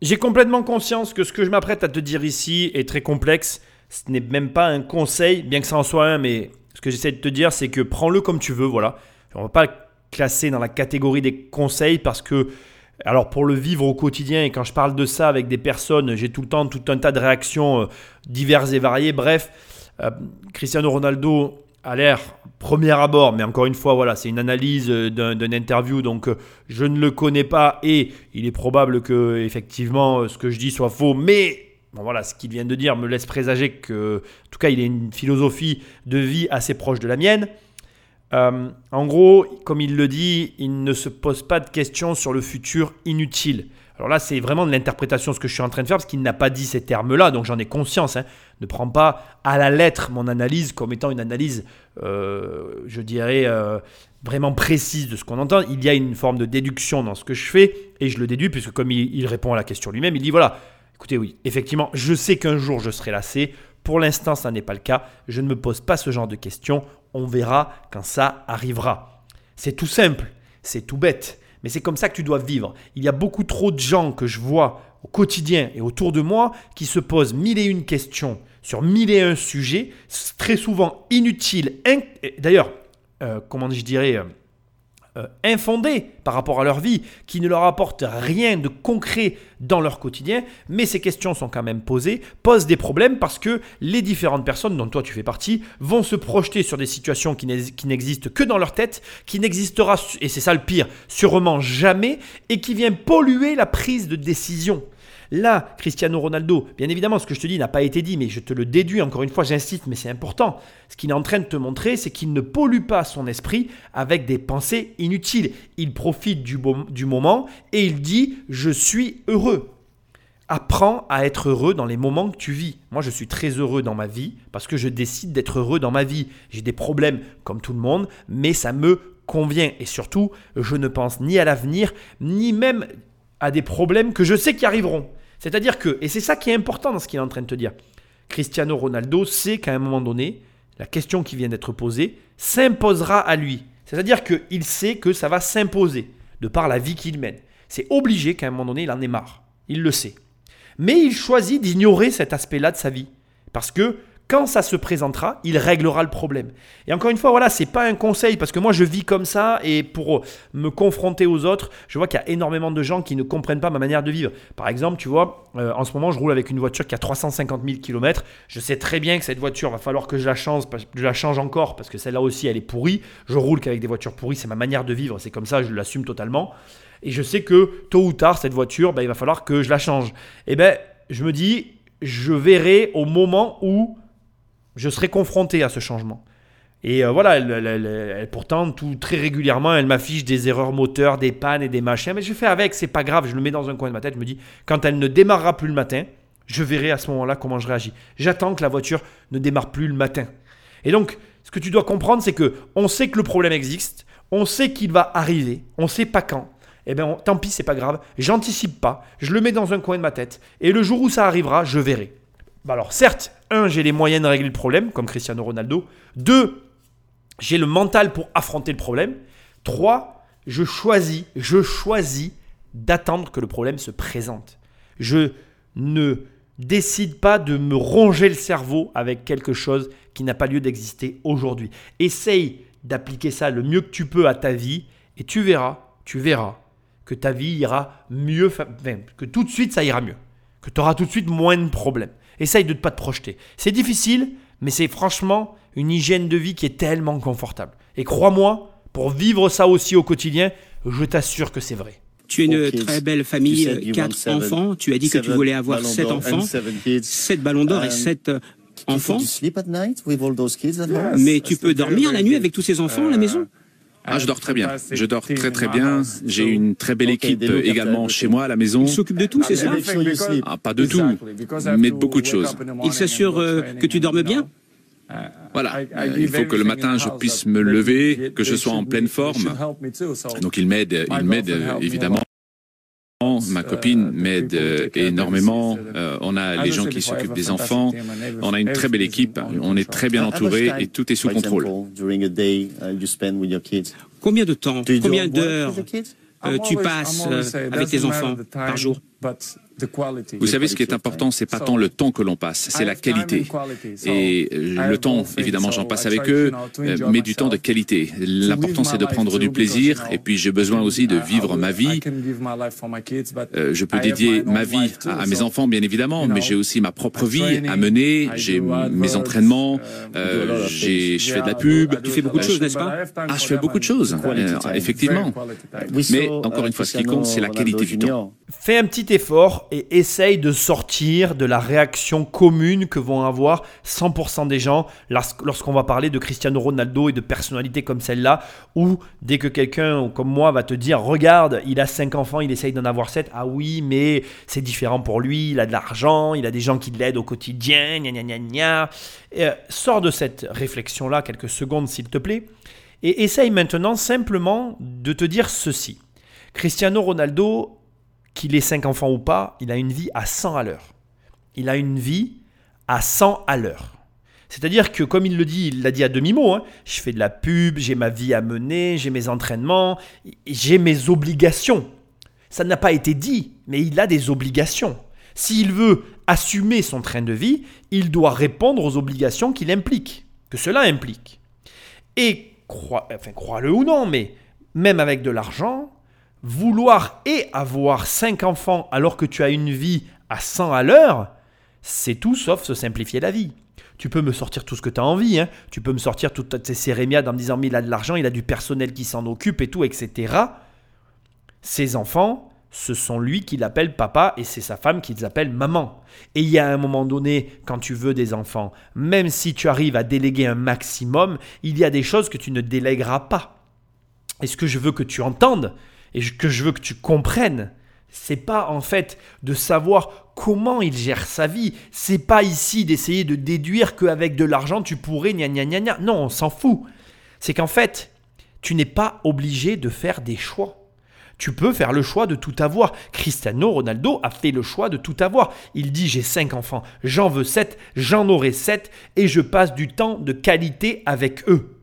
[0.00, 3.60] J'ai complètement conscience que ce que je m'apprête à te dire ici est très complexe
[3.94, 6.90] ce n'est même pas un conseil, bien que ça en soit un, mais ce que
[6.90, 8.96] j'essaie de te dire, c'est que prends-le comme tu veux, voilà.
[9.36, 9.70] On ne va pas le
[10.10, 12.48] classer dans la catégorie des conseils parce que,
[13.04, 16.16] alors pour le vivre au quotidien, et quand je parle de ça avec des personnes,
[16.16, 17.86] j'ai tout le temps tout un tas de réactions euh,
[18.26, 19.12] diverses et variées.
[19.12, 19.50] Bref,
[20.00, 20.10] euh,
[20.52, 22.18] Cristiano Ronaldo a l'air
[22.58, 26.28] premier abord, mais encore une fois, voilà, c'est une analyse euh, d'une interview, donc
[26.68, 30.72] je ne le connais pas et il est probable que effectivement ce que je dis
[30.72, 34.58] soit faux, mais voilà, ce qu'il vient de dire me laisse présager que, en tout
[34.58, 37.48] cas, il a une philosophie de vie assez proche de la mienne.
[38.32, 42.32] Euh, en gros, comme il le dit, il ne se pose pas de questions sur
[42.32, 43.66] le futur inutile.
[43.96, 46.06] Alors là, c'est vraiment de l'interprétation ce que je suis en train de faire parce
[46.06, 48.16] qu'il n'a pas dit ces termes-là, donc j'en ai conscience.
[48.16, 48.24] Hein.
[48.60, 51.64] Ne prends pas à la lettre mon analyse comme étant une analyse,
[52.02, 53.78] euh, je dirais, euh,
[54.24, 55.60] vraiment précise de ce qu'on entend.
[55.70, 58.26] Il y a une forme de déduction dans ce que je fais et je le
[58.26, 60.58] déduis puisque comme il répond à la question lui-même, il dit voilà,
[61.04, 63.52] Écoutez, oui, effectivement, je sais qu'un jour je serai lassé.
[63.82, 65.06] Pour l'instant, ça n'est pas le cas.
[65.28, 66.82] Je ne me pose pas ce genre de questions.
[67.12, 69.22] On verra quand ça arrivera.
[69.54, 72.72] C'est tout simple, c'est tout bête, mais c'est comme ça que tu dois vivre.
[72.96, 76.22] Il y a beaucoup trop de gens que je vois au quotidien et autour de
[76.22, 79.90] moi qui se posent mille et une questions sur mille et un sujets,
[80.38, 81.82] très souvent inutiles.
[82.38, 82.72] D'ailleurs,
[83.22, 84.24] euh, comment je dirais, euh,
[85.16, 89.80] euh, infondées par rapport à leur vie, qui ne leur apportent rien de concret dans
[89.80, 94.02] leur quotidien, mais ces questions sont quand même posées, posent des problèmes parce que les
[94.02, 98.28] différentes personnes dont toi tu fais partie vont se projeter sur des situations qui n'existent
[98.28, 102.74] que dans leur tête, qui n'existera, et c'est ça le pire, sûrement jamais, et qui
[102.74, 104.82] vient polluer la prise de décision.
[105.30, 108.28] Là, Cristiano Ronaldo, bien évidemment, ce que je te dis n'a pas été dit, mais
[108.28, 110.58] je te le déduis, encore une fois, j'insiste, mais c'est important.
[110.88, 113.68] Ce qu'il est en train de te montrer, c'est qu'il ne pollue pas son esprit
[113.92, 115.52] avec des pensées inutiles.
[115.76, 116.58] Il profite du,
[116.90, 119.70] du moment et il dit Je suis heureux.
[120.48, 122.76] Apprends à être heureux dans les moments que tu vis.
[122.90, 125.90] Moi, je suis très heureux dans ma vie parce que je décide d'être heureux dans
[125.90, 126.28] ma vie.
[126.50, 129.70] J'ai des problèmes comme tout le monde, mais ça me convient.
[129.80, 132.86] Et surtout, je ne pense ni à l'avenir, ni même
[133.44, 135.06] à des problèmes que je sais qui arriveront.
[135.38, 137.46] C'est-à-dire que, et c'est ça qui est important dans ce qu'il est en train de
[137.46, 137.72] te dire,
[138.28, 140.40] Cristiano Ronaldo sait qu'à un moment donné,
[140.78, 143.64] la question qui vient d'être posée s'imposera à lui.
[143.84, 147.36] C'est-à-dire qu'il sait que ça va s'imposer de par la vie qu'il mène.
[147.68, 149.42] C'est obligé qu'à un moment donné, il en ait marre.
[149.68, 150.14] Il le sait.
[150.78, 153.08] Mais il choisit d'ignorer cet aspect-là de sa vie.
[153.52, 156.50] Parce que quand ça se présentera, il réglera le problème.
[156.86, 159.26] Et encore une fois, voilà, c'est pas un conseil parce que moi je vis comme
[159.26, 163.02] ça et pour me confronter aux autres, je vois qu'il y a énormément de gens
[163.02, 164.32] qui ne comprennent pas ma manière de vivre.
[164.56, 166.98] Par exemple, tu vois, euh, en ce moment, je roule avec une voiture qui a
[166.98, 168.24] 350 000 km.
[168.48, 171.12] Je sais très bien que cette voiture va falloir que je la change, je la
[171.12, 173.02] change encore parce que celle-là aussi, elle est pourrie.
[173.26, 175.72] Je roule qu'avec des voitures pourries, c'est ma manière de vivre, c'est comme ça, je
[175.72, 176.52] l'assume totalement.
[177.02, 179.68] Et je sais que tôt ou tard, cette voiture, ben, il va falloir que je
[179.68, 180.08] la change.
[180.46, 180.78] Et eh ben,
[181.10, 183.98] je me dis, je verrai au moment où
[184.76, 186.24] je serai confronté à ce changement.
[186.82, 191.62] Et euh, voilà, elle, pourtant, tout, très régulièrement, elle m'affiche des erreurs moteurs, des pannes
[191.62, 192.12] et des machins.
[192.14, 194.00] Mais je fais avec, c'est pas grave, je le mets dans un coin de ma
[194.00, 194.14] tête.
[194.14, 196.04] Je me dis, quand elle ne démarrera plus le matin,
[196.46, 197.94] je verrai à ce moment-là comment je réagis.
[198.16, 200.26] J'attends que la voiture ne démarre plus le matin.
[200.84, 204.04] Et donc, ce que tu dois comprendre, c'est que on sait que le problème existe,
[204.30, 206.50] on sait qu'il va arriver, on sait pas quand.
[206.86, 209.96] Eh bien, tant pis, c'est pas grave, j'anticipe pas, je le mets dans un coin
[209.96, 212.12] de ma tête, et le jour où ça arrivera, je verrai.
[212.66, 213.32] Bah alors, certes,
[213.68, 215.86] j'ai les moyens de régler le problème, comme Cristiano Ronaldo.
[216.16, 216.62] Deux,
[217.40, 219.14] j'ai le mental pour affronter le problème.
[219.64, 222.32] Trois, je choisis, je choisis
[222.74, 224.58] d'attendre que le problème se présente.
[224.98, 225.32] Je
[225.76, 226.16] ne
[226.58, 231.20] décide pas de me ronger le cerveau avec quelque chose qui n'a pas lieu d'exister
[231.24, 231.70] aujourd'hui.
[231.98, 234.84] Essaye d'appliquer ça le mieux que tu peux à ta vie
[235.16, 236.58] et tu verras, tu verras
[237.04, 238.50] que ta vie ira mieux,
[239.16, 240.16] que tout de suite ça ira mieux,
[240.60, 242.12] que tu auras tout de suite moins de problèmes.
[242.40, 243.36] Essaye de ne pas te projeter.
[243.56, 247.72] C'est difficile, mais c'est franchement une hygiène de vie qui est tellement confortable.
[247.96, 250.52] Et crois-moi, pour vivre ça aussi au quotidien,
[250.86, 252.00] je t'assure que c'est vrai.
[252.26, 254.74] Tu es une très belle famille, quatre enfants.
[254.74, 256.40] Tu as dit que tu voulais avoir sept enfants,
[257.02, 258.40] sept ballons d'or et sept euh,
[258.86, 259.18] enfants.
[261.18, 263.46] Mais tu peux dormir la nuit avec tous ces enfants à la maison?
[264.04, 264.70] Ah, je dors très bien.
[264.90, 266.02] Je dors très très bien.
[266.26, 268.82] J'ai une très belle équipe également chez moi à la maison.
[268.82, 269.72] Il s'occupe de tout, c'est ça
[270.44, 271.02] ah, Pas de tout,
[271.78, 272.56] mais de beaucoup de choses.
[272.84, 274.46] Il s'assure euh, que tu dormes bien
[275.52, 275.82] voilà,
[276.16, 279.54] il faut que le matin je puisse me lever, que je sois en pleine forme.
[280.40, 282.20] Donc il m'aide, il m'aide évidemment.
[283.50, 285.78] Ma copine m'aide euh, énormément.
[285.94, 287.92] Euh, on a les gens qui s'occupent des enfants.
[288.42, 289.40] On a une très belle équipe.
[289.60, 291.66] On est très bien entouré et tout est sous contrôle.
[294.20, 295.74] Combien de temps, combien d'heures
[296.46, 297.26] euh, tu passes
[297.72, 299.00] avec tes enfants par jour?
[300.40, 302.84] Vous savez, ce qui est important, c'est pas tant le temps que l'on passe, c'est
[302.84, 303.44] la qualité.
[304.04, 308.12] Et euh, le temps, évidemment, j'en passe avec eux, euh, mais du temps de qualité.
[308.18, 310.06] L'important, c'est de prendre du plaisir.
[310.10, 312.00] Et puis, j'ai besoin aussi de vivre ma vie.
[313.56, 316.92] Euh, je peux dédier ma vie à, mes enfants, bien évidemment, mais j'ai aussi ma
[316.92, 318.30] propre vie à mener.
[318.36, 319.80] J'ai mes entraînements.
[320.14, 322.00] je fais de la pub.
[322.02, 324.16] Tu fais beaucoup de choses, n'est-ce pas Ah, je fais beaucoup de choses,
[324.74, 325.32] effectivement.
[326.10, 328.32] Mais encore une fois, ce qui compte, c'est la qualité du temps.
[328.60, 333.64] Fais un petit effort et essaye de sortir de la réaction commune que vont avoir
[333.84, 338.44] 100% des gens lorsqu'on va parler de Cristiano Ronaldo et de personnalités comme celle-là,
[338.76, 342.52] ou dès que quelqu'un comme moi va te dire, regarde, il a 5 enfants, il
[342.52, 346.34] essaye d'en avoir 7, ah oui, mais c'est différent pour lui, il a de l'argent,
[346.34, 348.90] il a des gens qui l'aident au quotidien, gna gna.
[349.36, 352.46] Euh, sors de cette réflexion-là quelques secondes s'il te plaît,
[353.02, 355.98] et essaye maintenant simplement de te dire ceci.
[356.52, 357.80] Cristiano Ronaldo
[358.34, 360.94] qu'il ait 5 enfants ou pas, il a une vie à 100 à l'heure.
[361.54, 362.40] Il a une vie
[362.88, 363.94] à 100 à l'heure.
[364.48, 367.18] C'est-à-dire que, comme il le dit, il l'a dit à demi-mot, hein, je fais de
[367.18, 369.98] la pub, j'ai ma vie à mener, j'ai mes entraînements,
[370.46, 371.90] j'ai mes obligations.
[372.50, 374.96] Ça n'a pas été dit, mais il a des obligations.
[375.34, 380.56] S'il veut assumer son train de vie, il doit répondre aux obligations qu'il implique, que
[380.56, 381.40] cela implique.
[382.16, 384.34] Et, crois, enfin, crois-le ou non, mais
[384.74, 385.90] même avec de l'argent,
[386.44, 391.32] vouloir et avoir cinq enfants alors que tu as une vie à 100 à l'heure,
[391.80, 393.52] c'est tout sauf se simplifier la vie.
[393.96, 395.48] Tu peux me sortir tout ce que tu as envie, hein.
[395.70, 398.16] tu peux me sortir toutes tes cérémiades en me disant mais il a de l'argent,
[398.16, 400.34] il a du personnel qui s'en occupe et tout, etc.
[401.62, 406.02] Ses enfants, ce sont lui qui l'appelle papa et c'est sa femme qui l'appelle maman.
[406.34, 409.68] Et il y a un moment donné, quand tu veux des enfants, même si tu
[409.68, 413.62] arrives à déléguer un maximum, il y a des choses que tu ne délègueras pas.
[414.42, 415.72] Et ce que je veux que tu entendes,
[416.14, 417.70] et que je veux que tu comprennes,
[418.08, 421.74] c'est pas en fait de savoir comment il gère sa vie.
[421.90, 425.98] C'est pas ici d'essayer de déduire qu'avec de l'argent tu pourrais gna gna gna gna.
[425.98, 426.82] Non, on s'en fout.
[427.40, 428.12] C'est qu'en fait,
[428.62, 430.80] tu n'es pas obligé de faire des choix.
[431.38, 432.92] Tu peux faire le choix de tout avoir.
[433.10, 435.52] Cristiano Ronaldo a fait le choix de tout avoir.
[435.74, 439.88] Il dit j'ai cinq enfants, j'en veux sept, j'en aurai sept et je passe du
[439.88, 441.80] temps de qualité avec eux.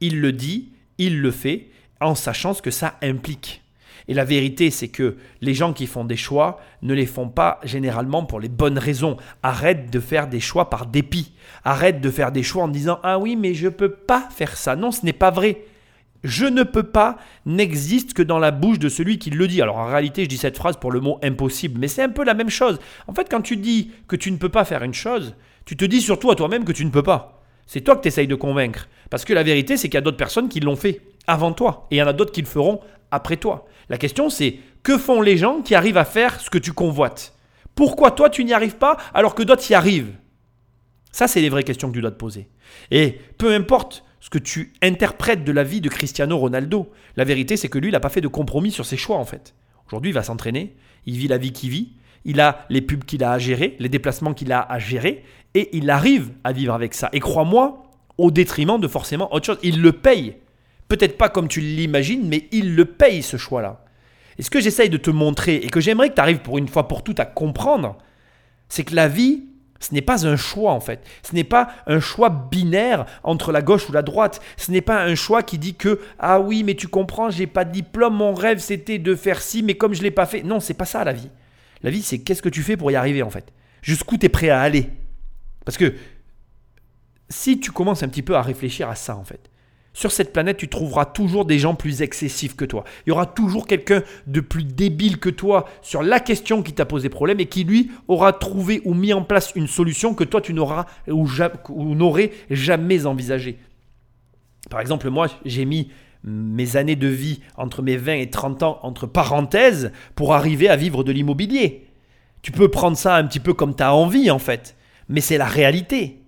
[0.00, 1.70] Il le dit, il le fait
[2.04, 3.62] en sachant ce que ça implique.
[4.06, 7.58] Et la vérité, c'est que les gens qui font des choix ne les font pas
[7.64, 9.16] généralement pour les bonnes raisons.
[9.42, 11.32] Arrête de faire des choix par dépit.
[11.64, 14.56] Arrête de faire des choix en disant Ah oui, mais je ne peux pas faire
[14.56, 14.76] ça.
[14.76, 15.64] Non, ce n'est pas vrai
[16.24, 19.60] je ne peux pas n'existe que dans la bouche de celui qui le dit.
[19.60, 22.24] Alors en réalité, je dis cette phrase pour le mot impossible, mais c'est un peu
[22.24, 22.78] la même chose.
[23.06, 25.34] En fait, quand tu dis que tu ne peux pas faire une chose,
[25.66, 27.42] tu te dis surtout à toi-même que tu ne peux pas.
[27.66, 28.88] C'est toi que tu essayes de convaincre.
[29.10, 31.86] Parce que la vérité, c'est qu'il y a d'autres personnes qui l'ont fait avant toi.
[31.90, 33.66] Et il y en a d'autres qui le feront après toi.
[33.88, 37.34] La question, c'est que font les gens qui arrivent à faire ce que tu convoites?
[37.74, 40.14] Pourquoi toi, tu n'y arrives pas alors que d'autres y arrivent?
[41.10, 42.48] Ça, c'est les vraies questions que tu dois te poser.
[42.90, 46.90] Et peu importe ce que tu interprètes de la vie de Cristiano Ronaldo.
[47.16, 49.24] La vérité, c'est que lui, il n'a pas fait de compromis sur ses choix, en
[49.26, 49.54] fait.
[49.86, 51.92] Aujourd'hui, il va s'entraîner, il vit la vie qu'il vit,
[52.24, 55.76] il a les pubs qu'il a à gérer, les déplacements qu'il a à gérer, et
[55.76, 57.10] il arrive à vivre avec ça.
[57.12, 57.82] Et crois-moi,
[58.16, 59.58] au détriment de forcément autre chose.
[59.62, 60.36] Il le paye.
[60.88, 63.84] Peut-être pas comme tu l'imagines, mais il le paye, ce choix-là.
[64.38, 66.68] Et ce que j'essaye de te montrer, et que j'aimerais que tu arrives pour une
[66.68, 67.96] fois pour toutes à comprendre,
[68.68, 69.44] c'est que la vie,
[69.80, 71.04] ce n'est pas un choix en fait.
[71.22, 74.40] Ce n'est pas un choix binaire entre la gauche ou la droite.
[74.56, 77.64] Ce n'est pas un choix qui dit que ah oui mais tu comprends j'ai pas
[77.64, 80.60] de diplôme mon rêve c'était de faire ci mais comme je l'ai pas fait non
[80.60, 81.28] c'est pas ça la vie.
[81.82, 83.52] La vie c'est qu'est-ce que tu fais pour y arriver en fait.
[83.82, 84.88] Jusqu'où tu es prêt à aller.
[85.64, 85.94] Parce que
[87.28, 89.50] si tu commences un petit peu à réfléchir à ça en fait,
[89.94, 92.82] sur cette planète, tu trouveras toujours des gens plus excessifs que toi.
[93.06, 96.84] Il y aura toujours quelqu'un de plus débile que toi sur la question qui t'a
[96.84, 100.40] posé problème et qui, lui, aura trouvé ou mis en place une solution que toi,
[100.40, 101.28] tu n'auras ou,
[101.94, 103.56] n'aurais jamais envisagée.
[104.68, 105.90] Par exemple, moi, j'ai mis
[106.24, 110.74] mes années de vie entre mes 20 et 30 ans entre parenthèses pour arriver à
[110.74, 111.86] vivre de l'immobilier.
[112.42, 114.74] Tu peux prendre ça un petit peu comme tu as envie, en fait.
[115.08, 116.23] Mais c'est la réalité.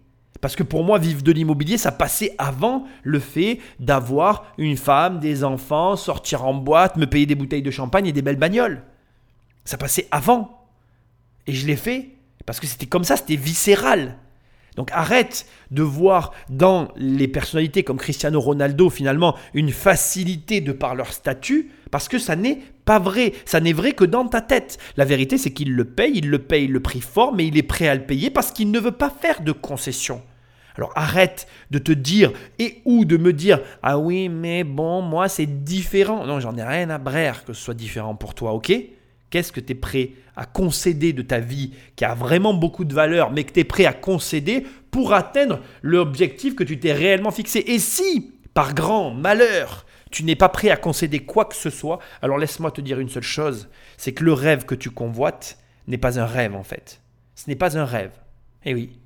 [0.47, 5.19] Parce que pour moi, vivre de l'immobilier, ça passait avant le fait d'avoir une femme,
[5.19, 8.85] des enfants, sortir en boîte, me payer des bouteilles de champagne et des belles bagnoles.
[9.65, 10.69] Ça passait avant.
[11.49, 12.11] Et je l'ai fait
[12.47, 14.19] parce que c'était comme ça, c'était viscéral.
[14.77, 20.95] Donc arrête de voir dans les personnalités comme Cristiano Ronaldo finalement une facilité de par
[20.95, 23.33] leur statut, parce que ça n'est pas vrai.
[23.47, 24.79] Ça n'est vrai que dans ta tête.
[24.97, 27.65] La vérité c'est qu'il le paye, il le paye le prix fort, mais il est
[27.65, 30.23] prêt à le payer parce qu'il ne veut pas faire de concessions.
[30.77, 35.29] Alors arrête de te dire et ou de me dire ah oui mais bon moi
[35.29, 36.27] c'est différent.
[36.27, 38.73] Non j'en ai rien à brère que ce soit différent pour toi, ok?
[39.31, 42.95] Qu'est-ce que tu es prêt à concéder de ta vie qui a vraiment beaucoup de
[42.95, 47.33] valeur, mais que tu es prêt à concéder pour atteindre l'objectif que tu t'es réellement
[47.33, 47.59] fixé?
[47.67, 51.99] Et si, par grand malheur, tu n'es pas prêt à concéder quoi que ce soit,
[52.23, 55.59] alors laisse-moi te dire une seule chose, c'est que le rêve que tu convoites
[55.89, 57.01] n'est pas un rêve en fait.
[57.35, 58.13] Ce n'est pas un rêve.
[58.65, 59.01] Eh oui.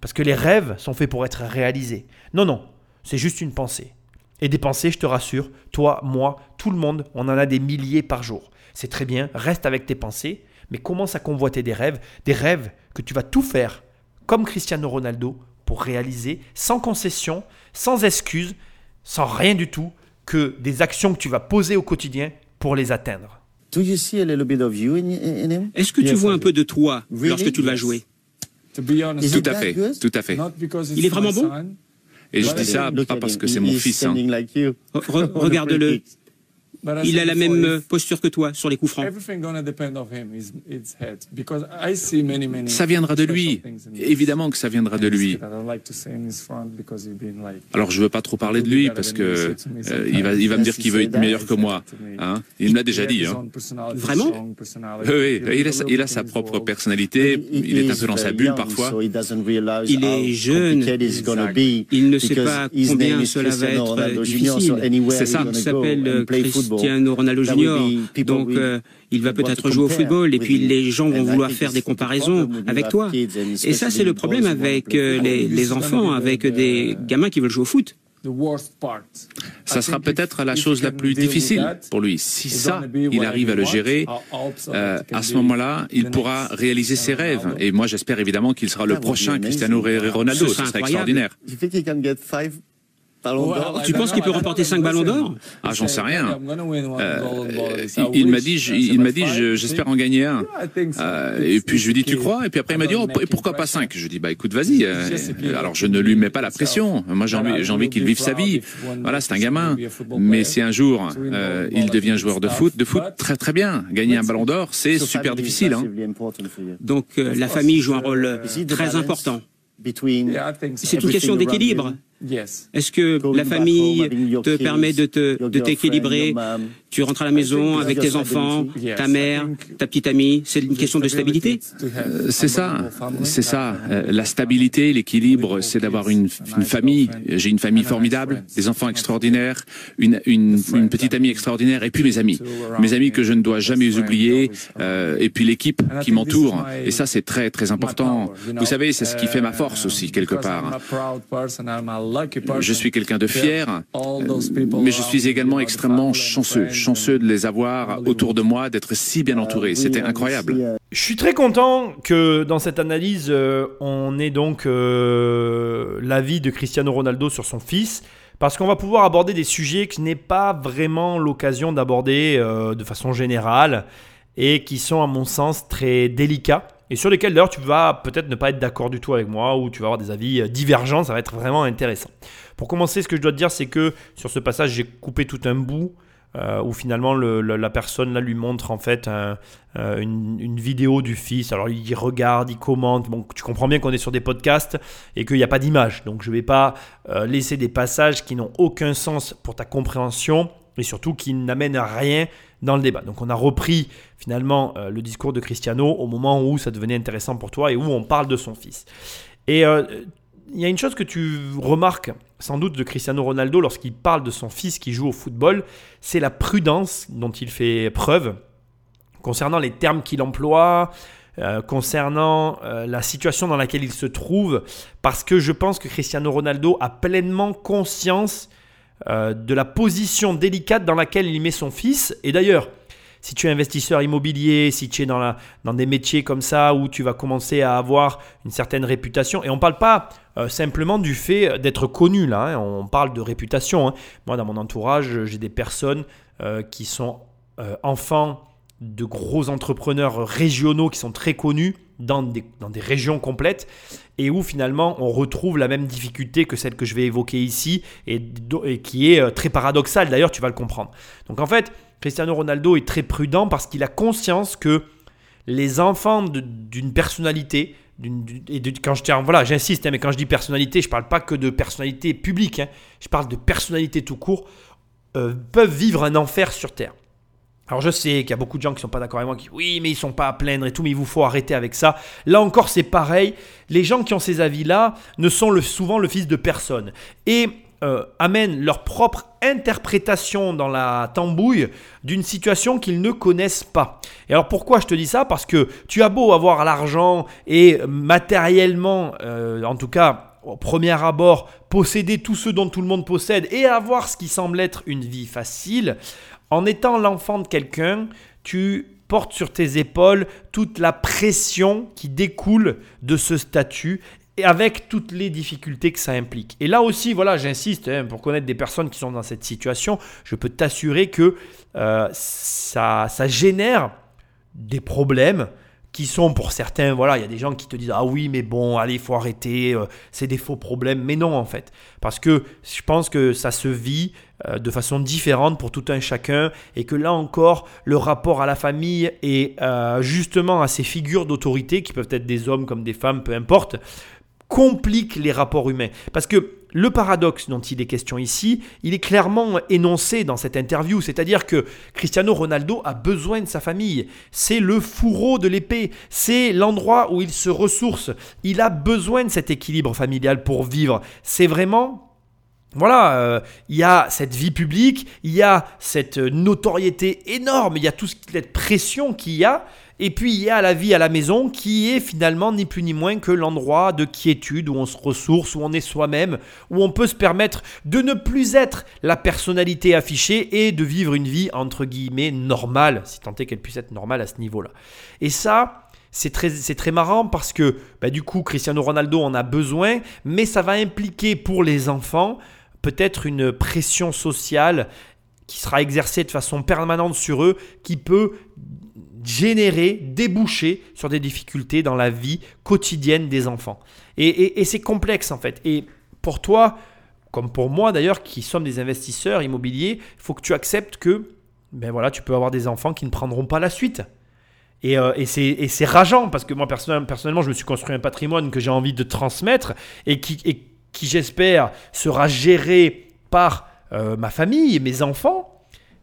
[0.00, 2.06] Parce que les rêves sont faits pour être réalisés.
[2.34, 2.62] Non, non,
[3.02, 3.94] c'est juste une pensée.
[4.40, 7.58] Et des pensées, je te rassure, toi, moi, tout le monde, on en a des
[7.58, 11.72] milliers par jour c'est très bien, reste avec tes pensées, mais commence à convoiter des
[11.72, 13.82] rêves, des rêves que tu vas tout faire,
[14.24, 18.54] comme Cristiano Ronaldo, pour réaliser, sans concession, sans excuse,
[19.02, 19.90] sans rien du tout,
[20.26, 22.30] que des actions que tu vas poser au quotidien
[22.60, 23.40] pour les atteindre.
[25.74, 28.04] Est-ce que tu vois un peu de toi lorsque tu vas jouer?
[28.82, 30.38] Tout à fait, tout à fait.
[30.96, 31.50] Il est vraiment bon?
[32.32, 34.02] Et je dis ça pas parce que c'est mon fils.
[34.04, 34.14] Hein.
[34.94, 36.00] Regarde-le.
[37.04, 39.06] Il a la même posture que toi sur les coups francs.
[42.66, 43.62] Ça viendra de lui.
[43.96, 45.38] Évidemment que ça viendra de lui.
[47.72, 49.54] Alors je veux pas trop parler de lui parce que
[49.90, 51.84] euh, il va, il va me dire qu'il veut être meilleur que moi.
[52.18, 53.24] Hein il me l'a déjà dit.
[53.26, 53.46] Hein.
[53.94, 54.54] Vraiment?
[55.06, 57.42] Oui, il a, il a sa propre personnalité.
[57.52, 58.92] Il est un peu dans sa bulle parfois.
[59.02, 60.84] Il est jeune.
[61.90, 64.74] Il ne sait pas combien cela va être difficile.
[65.10, 65.44] C'est ça.
[65.48, 66.77] Il s'appelle Cristiano
[67.08, 67.80] Ronaldo Junior.
[68.24, 71.72] Donc, euh, il va peut-être jouer au football et puis les gens vont vouloir faire
[71.72, 73.10] des comparaisons avec toi.
[73.12, 77.50] Et ça, c'est le problème avec euh, les, les enfants, avec des gamins qui veulent
[77.50, 77.96] jouer au foot.
[79.64, 82.18] Ça sera peut-être la chose la plus difficile pour lui.
[82.18, 84.06] Si ça, il arrive à le gérer,
[84.68, 87.54] euh, à ce moment-là, il pourra réaliser ses rêves.
[87.58, 90.48] Et moi, j'espère évidemment qu'il sera le prochain Cristiano Ronaldo.
[90.48, 91.38] Ce serait extraordinaire.
[93.84, 95.34] Tu penses qu'il peut remporter 5 ballons d'or?
[95.62, 96.38] Ah, j'en sais rien.
[97.00, 99.24] Euh, il m'a dit, il m'a dit,
[99.56, 100.46] j'espère en gagner un.
[101.00, 102.46] Euh, et puis je lui dis, tu crois?
[102.46, 104.30] Et puis après il m'a dit, oh, et pourquoi pas 5 Je lui dis, bah
[104.30, 104.84] écoute, vas-y.
[104.84, 105.08] Euh,
[105.58, 107.04] alors je ne lui mets pas la pression.
[107.08, 108.60] Moi j'ai envie, j'ai envie qu'il vive sa vie.
[109.02, 109.76] Voilà, c'est un gamin.
[110.18, 111.08] Mais si un jour
[111.72, 113.84] il devient joueur de foot, de foot très très bien.
[113.90, 115.72] Gagner un ballon d'or, c'est super difficile.
[115.72, 115.84] Hein.
[116.80, 119.40] Donc la famille joue un rôle très important.
[120.74, 121.94] C'est une question d'équilibre.
[122.74, 124.08] Est-ce que la famille
[124.42, 126.34] te permet de te t'équilibrer
[126.90, 128.66] Tu rentres à la maison avec tes enfants,
[128.96, 129.46] ta mère,
[129.76, 130.42] ta petite amie?
[130.44, 131.60] C'est une question de stabilité.
[131.82, 132.90] Euh, c'est ça,
[133.22, 133.76] c'est ça.
[133.90, 137.10] Euh, la stabilité, l'équilibre, c'est d'avoir une, famille.
[137.26, 139.62] J'ai une famille formidable, des enfants extraordinaires,
[139.98, 140.58] une, une,
[140.88, 142.40] petite amie extraordinaire, et puis mes amis,
[142.80, 144.50] mes amis que je ne dois jamais oublier,
[144.80, 146.66] euh, et puis l'équipe qui m'entoure.
[146.84, 148.32] Et ça, c'est très très important.
[148.56, 150.80] Vous savez, c'est ce qui fait ma force aussi quelque part.
[152.60, 153.82] Je suis quelqu'un de fier,
[154.82, 159.22] mais je suis également extrêmement chanceux, chanceux de les avoir autour de moi, d'être si
[159.22, 159.74] bien entouré.
[159.74, 160.78] C'était incroyable.
[160.90, 166.50] Je suis très content que dans cette analyse, euh, on ait donc euh, l'avis de
[166.50, 168.02] Cristiano Ronaldo sur son fils.
[168.38, 172.74] Parce qu'on va pouvoir aborder des sujets que ce n'est pas vraiment l'occasion d'aborder euh,
[172.74, 173.84] de façon générale
[174.36, 178.28] et qui sont à mon sens très délicats et sur lesquels d'ailleurs tu vas peut-être
[178.28, 180.48] ne pas être d'accord du tout avec moi ou tu vas avoir des avis euh,
[180.48, 182.10] divergents, ça va être vraiment intéressant.
[182.56, 185.26] Pour commencer, ce que je dois te dire, c'est que sur ce passage, j'ai coupé
[185.26, 185.94] tout un bout
[186.36, 189.34] euh, où finalement la personne là lui montre en fait euh,
[189.76, 191.52] une, vidéo du fils.
[191.52, 193.08] Alors il regarde, il commente.
[193.08, 194.78] Bon, tu comprends bien qu'on est sur des podcasts
[195.16, 196.04] et qu'il n'y a pas d'image.
[196.04, 196.74] Donc je ne vais pas
[197.26, 201.84] laisser des passages qui n'ont aucun sens pour ta compréhension et surtout qui n'amènent à
[201.84, 202.26] rien
[202.62, 203.02] dans le débat.
[203.02, 206.96] Donc on a repris finalement euh, le discours de Cristiano au moment où ça devenait
[206.96, 208.84] intéressant pour toi et où on parle de son fils.
[209.46, 209.84] Et euh,
[210.52, 214.22] il y a une chose que tu remarques sans doute de Cristiano Ronaldo lorsqu'il parle
[214.22, 215.64] de son fils qui joue au football,
[216.00, 218.36] c'est la prudence dont il fait preuve
[219.22, 220.90] concernant les termes qu'il emploie,
[221.38, 224.62] euh, concernant la situation dans laquelle il se trouve,
[225.02, 228.48] parce que je pense que Cristiano Ronaldo a pleinement conscience
[229.06, 232.16] euh, de la position délicate dans laquelle il met son fils.
[232.24, 232.68] Et d'ailleurs,
[233.20, 235.34] si tu es investisseur immobilier, si tu es dans,
[235.64, 239.50] dans des métiers comme ça où tu vas commencer à avoir une certaine réputation, et
[239.50, 243.20] on ne parle pas euh, simplement du fait d'être connu là, hein, on parle de
[243.20, 243.88] réputation.
[243.88, 243.94] Hein.
[244.26, 246.04] Moi, dans mon entourage, j'ai des personnes
[246.40, 247.20] euh, qui sont
[247.82, 248.48] enfants
[248.80, 253.66] de gros entrepreneurs régionaux qui sont très connus dans des, dans des régions complètes
[254.18, 257.82] et où finalement on retrouve la même difficulté que celle que je vais évoquer ici
[258.06, 258.20] et,
[258.82, 260.90] qui est euh, très paradoxale d'ailleurs, tu vas le comprendre.
[261.28, 264.84] Donc en fait, Cristiano Ronaldo est très prudent parce qu'il a conscience que
[265.46, 267.74] les enfants d'une personnalité,
[268.48, 271.08] et quand je tiens, voilà, j'insiste, hein, mais quand je dis personnalité, je ne parle
[271.08, 272.68] pas que de personnalité publique, hein,
[273.00, 274.46] je parle de personnalité tout court,
[275.16, 276.92] euh, peuvent vivre un enfer sur Terre.
[277.68, 279.36] Alors je sais qu'il y a beaucoup de gens qui sont pas d'accord avec moi,
[279.36, 281.54] qui oui mais ils sont pas à plaindre et tout, mais il vous faut arrêter
[281.54, 281.96] avec ça.
[282.26, 283.34] Là encore c'est pareil,
[283.68, 286.92] les gens qui ont ces avis-là ne sont souvent le fils de personne
[287.26, 287.48] et
[287.84, 291.68] euh, amènent leur propre interprétation dans la tambouille
[292.02, 294.00] d'une situation qu'ils ne connaissent pas.
[294.28, 295.24] Et alors pourquoi je te dis ça?
[295.24, 300.90] Parce que tu as beau avoir l'argent et matériellement, euh, en tout cas au premier
[300.90, 304.82] abord, posséder tout ce dont tout le monde possède et avoir ce qui semble être
[304.86, 305.98] une vie facile,
[306.50, 308.08] en étant l'enfant de quelqu'un,
[308.42, 314.00] tu portes sur tes épaules toute la pression qui découle de ce statut
[314.36, 316.56] et avec toutes les difficultés que ça implique.
[316.60, 319.98] Et là aussi, voilà, j'insiste, hein, pour connaître des personnes qui sont dans cette situation,
[320.24, 321.36] je peux t'assurer que
[321.74, 323.90] euh, ça, ça génère
[324.54, 325.48] des problèmes
[325.98, 328.28] qui sont pour certains, voilà, il y a des gens qui te disent ah oui
[328.28, 331.02] mais bon, allez, faut arrêter, euh, c'est des faux problèmes.
[331.02, 334.12] Mais non en fait, parce que je pense que ça se vit
[334.46, 338.46] euh, de façon différente pour tout un chacun et que là encore, le rapport à
[338.46, 342.84] la famille et euh, justement à ces figures d'autorité qui peuvent être des hommes comme
[342.84, 343.74] des femmes, peu importe,
[344.46, 345.88] complique les rapports humains.
[346.12, 350.56] Parce que le paradoxe dont il est question ici, il est clairement énoncé dans cette
[350.56, 351.64] interview, c'est-à-dire que
[351.94, 354.08] Cristiano Ronaldo a besoin de sa famille.
[354.30, 358.10] C'est le fourreau de l'épée, c'est l'endroit où il se ressource.
[358.42, 361.00] Il a besoin de cet équilibre familial pour vivre.
[361.22, 362.04] C'est vraiment
[362.74, 363.40] voilà, euh,
[363.70, 367.92] il y a cette vie publique, il y a cette notoriété énorme, il y a
[367.92, 369.64] toute cette pression qu'il y a,
[369.98, 372.82] et puis il y a la vie à la maison qui est finalement ni plus
[372.82, 376.38] ni moins que l'endroit de quiétude où on se ressource, où on est soi-même,
[376.70, 381.14] où on peut se permettre de ne plus être la personnalité affichée et de vivre
[381.14, 384.70] une vie entre guillemets normale, si tant est qu'elle puisse être normale à ce niveau-là.
[385.20, 389.42] Et ça, c'est très, très marrant parce que bah, du coup Cristiano Ronaldo en a
[389.42, 392.38] besoin, mais ça va impliquer pour les enfants
[392.82, 394.88] peut-être une pression sociale
[395.46, 398.32] qui sera exercée de façon permanente sur eux, qui peut
[399.24, 403.80] générer, déboucher sur des difficultés dans la vie quotidienne des enfants.
[404.16, 405.60] Et, c'est complexe en fait.
[405.64, 405.84] Et
[406.22, 406.78] pour toi,
[407.30, 411.30] comme pour moi d'ailleurs, qui sommes des investisseurs immobiliers, il faut que tu acceptes que
[411.72, 414.02] ben voilà, tu peux avoir des enfants qui ne prendront pas la suite.
[414.82, 418.60] Et, euh, c'est rageant parce que moi personnellement, je me suis construit un patrimoine que
[418.60, 419.74] j'ai envie de transmettre
[420.06, 420.36] et qui,
[420.92, 425.57] qui j'espère sera géré par euh, ma famille et mes enfants.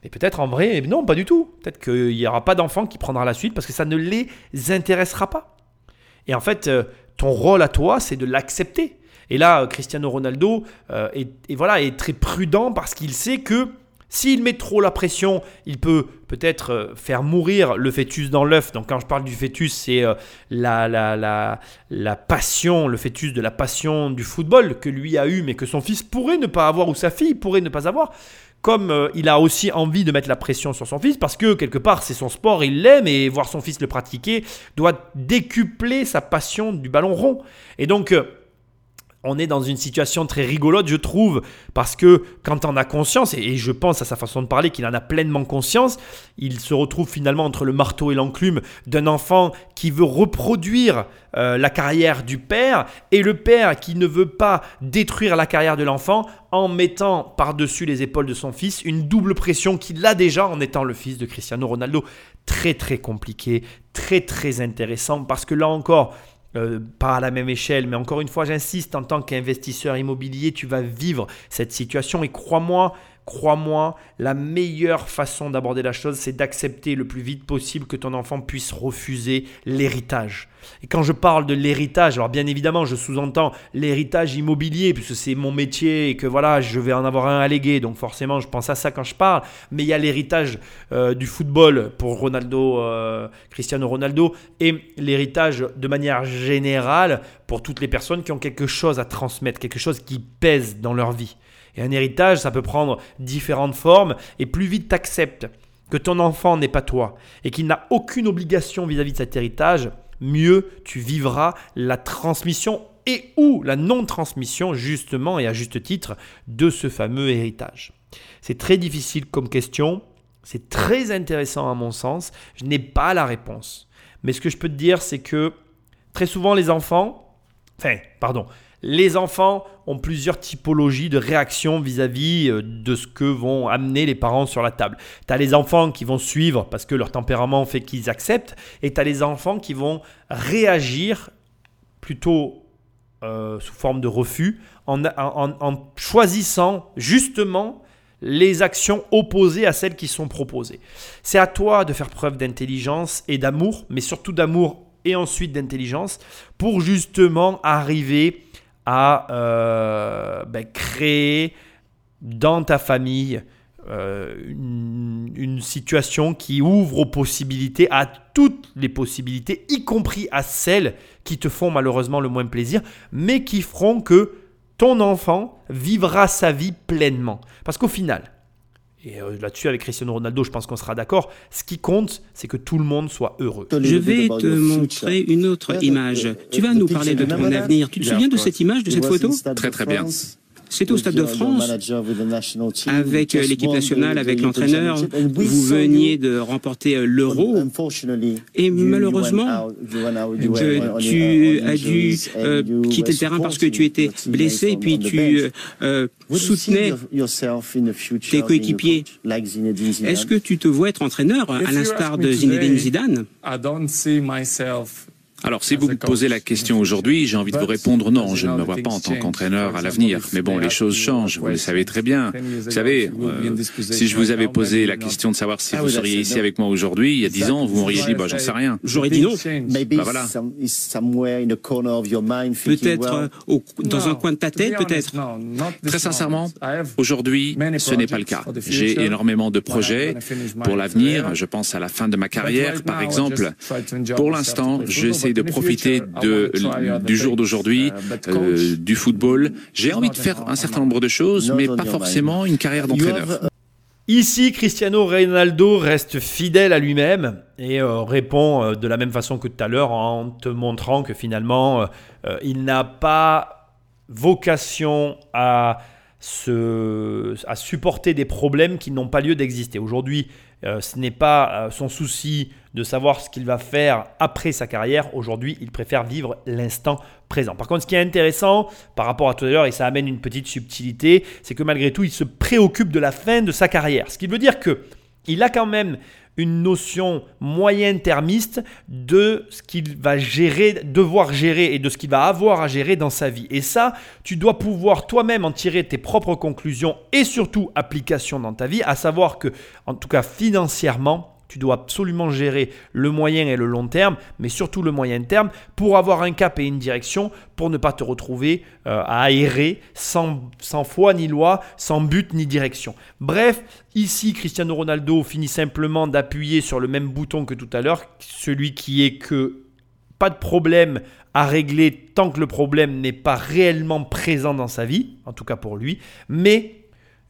[0.05, 1.55] Et peut-être en vrai, non, pas du tout.
[1.63, 4.29] Peut-être qu'il n'y aura pas d'enfant qui prendra la suite parce que ça ne les
[4.69, 5.57] intéressera pas.
[6.27, 6.83] Et en fait, euh,
[7.17, 8.99] ton rôle à toi, c'est de l'accepter.
[9.31, 13.69] Et là, euh, Cristiano Ronaldo euh, est, voilà, est très prudent parce qu'il sait que
[14.07, 18.71] s'il met trop la pression, il peut peut-être faire mourir le fœtus dans l'œuf.
[18.73, 20.03] Donc quand je parle du fœtus, c'est
[20.51, 25.27] la, la, la, la, passion, le fœtus de la passion du football que lui a
[25.27, 27.87] eu, mais que son fils pourrait ne pas avoir ou sa fille pourrait ne pas
[27.87, 28.13] avoir
[28.66, 31.53] comme euh, il a aussi envie de mettre la pression sur son fils, parce que
[31.53, 34.43] quelque part c'est son sport, il l'aime, et voir son fils le pratiquer
[34.76, 37.43] doit décupler sa passion du ballon rond.
[37.78, 38.24] Et donc, euh,
[39.26, 41.41] on est dans une situation très rigolote, je trouve,
[41.73, 44.86] parce que quand on a conscience, et je pense à sa façon de parler qu'il
[44.86, 45.97] en a pleinement conscience,
[46.38, 51.05] il se retrouve finalement entre le marteau et l'enclume d'un enfant qui veut reproduire
[51.38, 55.76] euh, la carrière du père et le père qui ne veut pas détruire la carrière
[55.76, 60.15] de l'enfant en mettant par-dessus les épaules de son fils une double pression qu'il a
[60.15, 62.05] déjà en étant le fils de Cristiano Ronaldo.
[62.45, 66.15] Très très compliqué, très très intéressant parce que là encore,
[66.55, 70.51] euh, pas à la même échelle, mais encore une fois, j'insiste, en tant qu'investisseur immobilier,
[70.51, 72.23] tu vas vivre cette situation.
[72.23, 72.93] Et crois-moi,
[73.26, 78.13] Crois-moi, la meilleure façon d'aborder la chose, c'est d'accepter le plus vite possible que ton
[78.13, 80.47] enfant puisse refuser l'héritage.
[80.84, 85.34] Et quand je parle de l'héritage, alors bien évidemment, je sous-entends l'héritage immobilier, puisque c'est
[85.34, 88.47] mon métier et que voilà, je vais en avoir un à léguer, donc forcément, je
[88.47, 89.41] pense à ça quand je parle.
[89.71, 90.59] Mais il y a l'héritage
[90.91, 97.82] euh, du football pour Ronaldo, euh, Cristiano Ronaldo, et l'héritage de manière générale pour toutes
[97.82, 101.38] les personnes qui ont quelque chose à transmettre, quelque chose qui pèse dans leur vie.
[101.76, 105.47] Et un héritage, ça peut prendre différentes formes, et plus vite tu acceptes
[105.89, 109.91] que ton enfant n'est pas toi, et qu'il n'a aucune obligation vis-à-vis de cet héritage,
[110.19, 116.17] mieux tu vivras la transmission et ou la non-transmission, justement et à juste titre,
[116.47, 117.93] de ce fameux héritage.
[118.41, 120.01] C'est très difficile comme question,
[120.43, 123.89] c'est très intéressant à mon sens, je n'ai pas la réponse.
[124.23, 125.53] Mais ce que je peux te dire, c'est que
[126.13, 127.38] très souvent les enfants,
[127.78, 128.47] enfin, pardon,
[128.88, 134.13] les enfants ont plusieurs typologies de réactions vis-à-vis euh, de ce que vont amener les
[134.13, 134.97] parents sur la table.
[135.27, 138.93] Tu as les enfants qui vont suivre parce que leur tempérament fait qu'ils acceptent, et
[138.93, 141.31] tu as les enfants qui vont réagir
[141.99, 142.63] plutôt
[143.23, 147.81] euh, sous forme de refus en, en choisissant justement
[148.21, 150.79] les actions opposées à celles qui sont proposées.
[151.23, 156.19] C'est à toi de faire preuve d'intelligence et d'amour, mais surtout d'amour et ensuite d'intelligence
[156.57, 158.44] pour justement arriver
[158.86, 161.53] à euh, ben, créer
[162.21, 163.41] dans ta famille
[163.88, 170.95] euh, une, situation qui ouvre aux possibilités, à toutes les possibilités, y compris à celles
[171.23, 172.81] qui te font malheureusement le moins plaisir,
[173.11, 174.33] mais qui feront que
[174.77, 177.41] ton enfant vivra sa vie pleinement.
[177.63, 178.34] Parce qu'au final,
[179.05, 181.31] et euh, là-dessus, avec Cristiano Ronaldo, je pense qu'on sera d'accord.
[181.51, 183.67] Ce qui compte, c'est que tout le monde soit heureux.
[183.71, 186.27] Je vais te montrer une autre image.
[186.51, 187.89] Tu vas nous parler de ton avenir.
[187.89, 190.05] Tu te souviens de cette image, de cette photo Très très bien.
[190.78, 191.71] C'est au Stade de France,
[192.88, 194.97] avec l'équipe nationale, avec l'entraîneur.
[195.34, 197.55] Vous veniez de remporter l'Euro.
[198.55, 199.69] Et malheureusement,
[200.99, 202.17] tu as dû
[202.89, 205.43] quitter le terrain parce que tu étais blessé et puis tu
[206.34, 206.93] soutenais
[208.30, 209.05] tes coéquipiers.
[209.23, 213.26] Est-ce que tu te vois être entraîneur à l'instar de Zinedine Zidane?
[215.45, 218.47] Alors, si vous me posez la question aujourd'hui, j'ai envie de vous répondre non, je
[218.47, 220.19] ne me vois pas en tant qu'entraîneur à l'avenir.
[220.33, 222.33] Mais bon, les choses changent, vous le savez très bien.
[222.63, 226.19] Vous savez, euh, si je vous avais posé la question de savoir si vous seriez
[226.19, 228.51] ici avec moi aujourd'hui, il y a dix ans, vous m'auriez dit, bah, j'en sais
[228.51, 228.79] rien.
[228.83, 229.35] J'aurais dit non.
[229.69, 230.25] Bah, voilà.
[232.65, 233.13] Peut-être
[233.47, 235.11] euh, dans un coin de ta tête, peut-être.
[235.85, 236.51] Très sincèrement,
[236.97, 238.43] aujourd'hui, ce n'est pas le cas.
[238.67, 240.15] J'ai énormément de projets
[240.63, 241.35] pour l'avenir.
[241.35, 243.51] Je pense à la fin de ma carrière, par exemple.
[244.15, 246.51] Pour l'instant, j'essaie de profiter de,
[247.03, 247.91] du jour d'aujourd'hui,
[248.27, 249.51] euh, du football.
[249.73, 253.49] J'ai envie de faire un certain nombre de choses, mais pas forcément une carrière d'entraîneur.
[254.07, 259.39] Ici, Cristiano Ronaldo reste fidèle à lui-même et euh, répond euh, de la même façon
[259.39, 261.88] que tout à l'heure en te montrant que finalement,
[262.43, 263.73] il n'a pas
[264.07, 265.79] vocation à,
[266.19, 269.79] se, à supporter des problèmes qui n'ont pas lieu d'exister.
[269.79, 270.27] Aujourd'hui,
[270.66, 274.68] euh, ce n'est pas euh, son souci de savoir ce qu'il va faire après sa
[274.68, 275.16] carrière.
[275.16, 276.99] Aujourd'hui, il préfère vivre l'instant
[277.30, 277.55] présent.
[277.55, 280.07] Par contre, ce qui est intéressant par rapport à tout à l'heure, et ça amène
[280.07, 283.68] une petite subtilité, c'est que malgré tout, il se préoccupe de la fin de sa
[283.68, 284.09] carrière.
[284.09, 284.86] Ce qui veut dire que
[285.28, 285.97] il a quand même
[286.38, 292.25] une notion moyen-termiste de ce qu'il va gérer, devoir gérer et de ce qu'il va
[292.25, 293.47] avoir à gérer dans sa vie.
[293.49, 298.53] Et ça, tu dois pouvoir toi-même en tirer tes propres conclusions et surtout application dans
[298.53, 299.51] ta vie, à savoir que,
[299.86, 304.49] en tout cas financièrement, tu dois absolument gérer le moyen et le long terme, mais
[304.49, 308.03] surtout le moyen terme, pour avoir un cap et une direction, pour ne pas te
[308.03, 312.93] retrouver euh, à aérer sans, sans foi ni loi, sans but ni direction.
[313.21, 313.63] Bref,
[313.95, 318.73] ici, Cristiano Ronaldo finit simplement d'appuyer sur le même bouton que tout à l'heure, celui
[318.73, 319.63] qui est que
[320.19, 320.99] pas de problème
[321.33, 325.45] à régler tant que le problème n'est pas réellement présent dans sa vie, en tout
[325.45, 326.81] cas pour lui, mais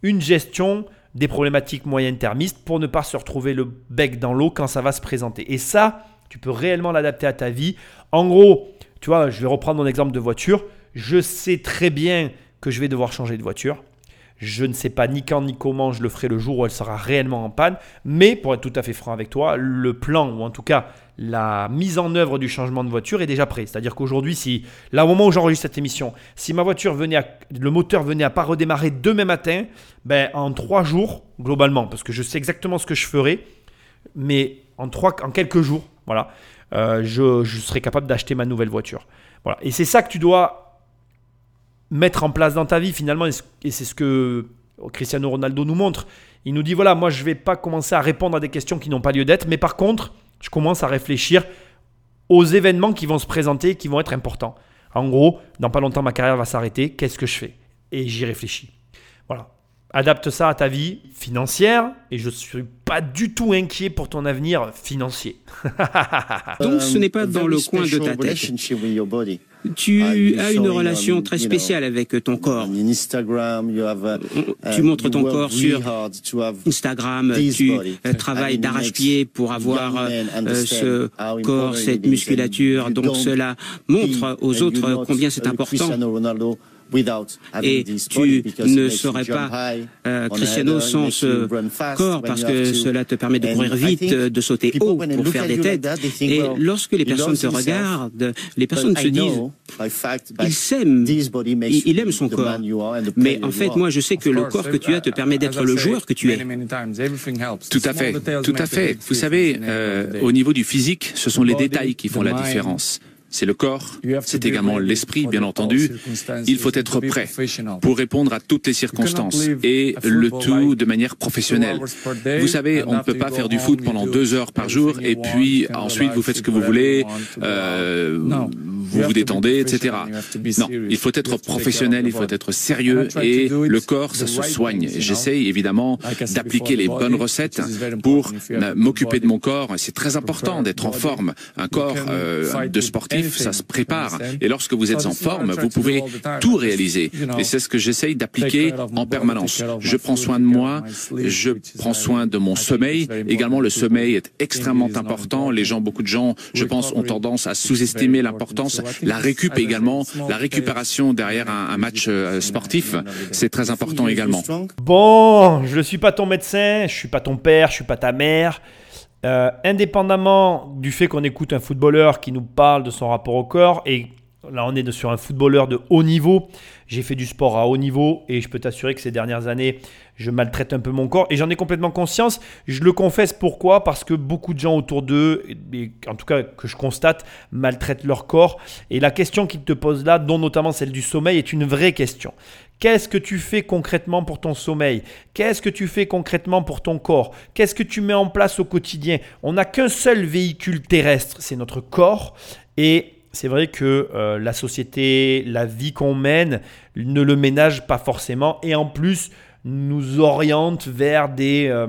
[0.02, 0.86] une gestion
[1.16, 4.92] des problématiques moyen-termistes pour ne pas se retrouver le bec dans l'eau quand ça va
[4.92, 5.54] se présenter.
[5.54, 7.78] Et ça, tu peux réellement l'adapter à ta vie.
[8.12, 10.66] En gros, tu vois, je vais reprendre mon exemple de voiture.
[10.94, 13.84] Je sais très bien que je vais devoir changer de voiture.
[14.38, 16.72] Je ne sais pas ni quand ni comment je le ferai le jour où elle
[16.72, 17.78] sera réellement en panne.
[18.04, 20.88] Mais pour être tout à fait franc avec toi, le plan, ou en tout cas
[21.18, 23.66] la mise en œuvre du changement de voiture est déjà prêt.
[23.66, 27.20] C'est-à-dire qu'aujourd'hui, si, là au moment où j'enregistre cette émission, si ma voiture venait
[27.58, 29.66] le moteur venait à pas redémarrer demain matin,
[30.04, 33.46] ben en trois jours, globalement, parce que je sais exactement ce que je ferai,
[34.16, 36.30] mais en, trois, en quelques jours, voilà,
[36.74, 39.08] euh, je, je serai capable d'acheter ma nouvelle voiture.
[39.44, 39.58] Voilà.
[39.62, 40.82] Et c'est ça que tu dois
[41.92, 44.48] mettre en place dans ta vie finalement, et c'est ce que
[44.92, 46.08] Cristiano Ronaldo nous montre.
[46.44, 48.90] Il nous dit voilà, moi je vais pas commencer à répondre à des questions qui
[48.90, 50.14] n'ont pas lieu d'être, mais par contre,
[50.46, 51.44] je commence à réfléchir
[52.30, 54.54] aux événements qui vont se présenter, qui vont être importants.
[54.94, 56.92] En gros, dans pas longtemps, ma carrière va s'arrêter.
[56.92, 57.56] Qu'est-ce que je fais?
[57.92, 58.72] Et j'y réfléchis.
[59.28, 59.50] Voilà.
[59.92, 64.26] Adapte ça à ta vie financière et je suis pas du tout inquiet pour ton
[64.26, 65.38] avenir financier.
[66.62, 68.38] Donc ce n'est pas dans le coin de ta tête.
[69.76, 70.04] Tu
[70.40, 72.70] as une relation très spéciale avec ton corps.
[74.76, 75.82] Tu montres ton corps sur
[76.68, 81.10] Instagram, tu euh, travailles d'arrache-pied pour avoir euh, ce
[81.42, 82.92] corps, cette musculature.
[82.92, 83.56] Donc cela
[83.88, 85.90] montre aux autres combien c'est important
[87.64, 89.74] et tu ne serais pas
[90.06, 91.48] euh, Cristiano sans ce
[91.96, 95.60] corps parce que cela te permet de courir vite, de sauter haut pour faire des
[95.60, 95.88] têtes.
[96.22, 99.42] Et lorsque les personnes te regardent, les personnes se disent,
[100.44, 102.60] il s'aime, il, aime son corps.
[103.16, 105.64] Mais en fait, moi, je sais que le corps que tu as te permet d'être
[105.64, 106.38] le joueur que tu es.
[107.70, 108.14] Tout à fait,
[108.44, 108.98] tout à fait.
[109.08, 113.00] Vous savez, euh, au niveau du physique, ce sont les détails qui font la différence
[113.36, 115.92] c'est le corps, c'est également l'esprit, bien entendu.
[116.48, 117.28] Il faut être prêt
[117.82, 121.80] pour répondre à toutes les circonstances et le tout de manière professionnelle.
[122.40, 125.16] Vous savez, on ne peut pas faire du foot pendant deux heures par jour et
[125.18, 127.06] puis ensuite vous faites ce que vous voulez,
[127.42, 128.20] euh,
[128.96, 129.96] vous vous détendez, etc.
[130.58, 134.90] Non, il faut être professionnel, il faut être sérieux et le corps, ça se soigne.
[134.98, 136.00] J'essaye évidemment
[136.34, 137.62] d'appliquer les bonnes recettes
[138.02, 138.32] pour
[138.76, 139.74] m'occuper de mon corps.
[139.78, 141.34] C'est très important d'être en forme.
[141.58, 144.18] Un corps euh, de sportif ça se prépare.
[144.42, 146.04] Et lorsque vous êtes en forme, vous pouvez
[146.42, 147.12] tout réaliser.
[147.38, 149.64] Et c'est ce que j'essaye d'appliquer en permanence.
[149.80, 150.84] Je prends soin de moi,
[151.16, 153.08] je prends soin de mon sommeil.
[153.28, 155.52] Également, le sommeil est extrêmement important.
[155.52, 158.82] Les gens, beaucoup de gens, je pense, ont tendance à sous-estimer l'importance.
[159.02, 162.96] La récup également, la récupération derrière un, match euh, sportif,
[163.32, 164.44] c'est très important également.
[164.82, 167.98] Bon, je ne suis pas ton médecin, je suis pas ton père, je suis pas
[167.98, 168.62] ta mère.
[169.26, 173.44] Euh, indépendamment du fait qu'on écoute un footballeur qui nous parle de son rapport au
[173.44, 174.08] corps, et
[174.52, 176.48] là on est sur un footballeur de haut niveau,
[176.86, 179.80] j'ai fait du sport à haut niveau et je peux t'assurer que ces dernières années,
[180.16, 182.40] je maltraite un peu mon corps et j'en ai complètement conscience.
[182.68, 183.84] Je le confesse pourquoi?
[183.84, 185.44] Parce que beaucoup de gens autour d'eux,
[186.08, 188.60] en tout cas que je constate, maltraitent leur corps.
[188.90, 191.94] Et la question qu'ils te posent là, dont notamment celle du sommeil, est une vraie
[191.94, 192.34] question.
[192.80, 195.04] Qu'est-ce que tu fais concrètement pour ton sommeil?
[195.34, 197.34] Qu'est-ce que tu fais concrètement pour ton corps?
[197.54, 199.20] Qu'est-ce que tu mets en place au quotidien?
[199.44, 202.36] On n'a qu'un seul véhicule terrestre, c'est notre corps.
[202.76, 206.62] Et c'est vrai que euh, la société, la vie qu'on mène
[206.96, 209.30] ne le ménage pas forcément et en plus
[209.66, 211.68] nous oriente vers des...
[211.68, 211.88] Euh,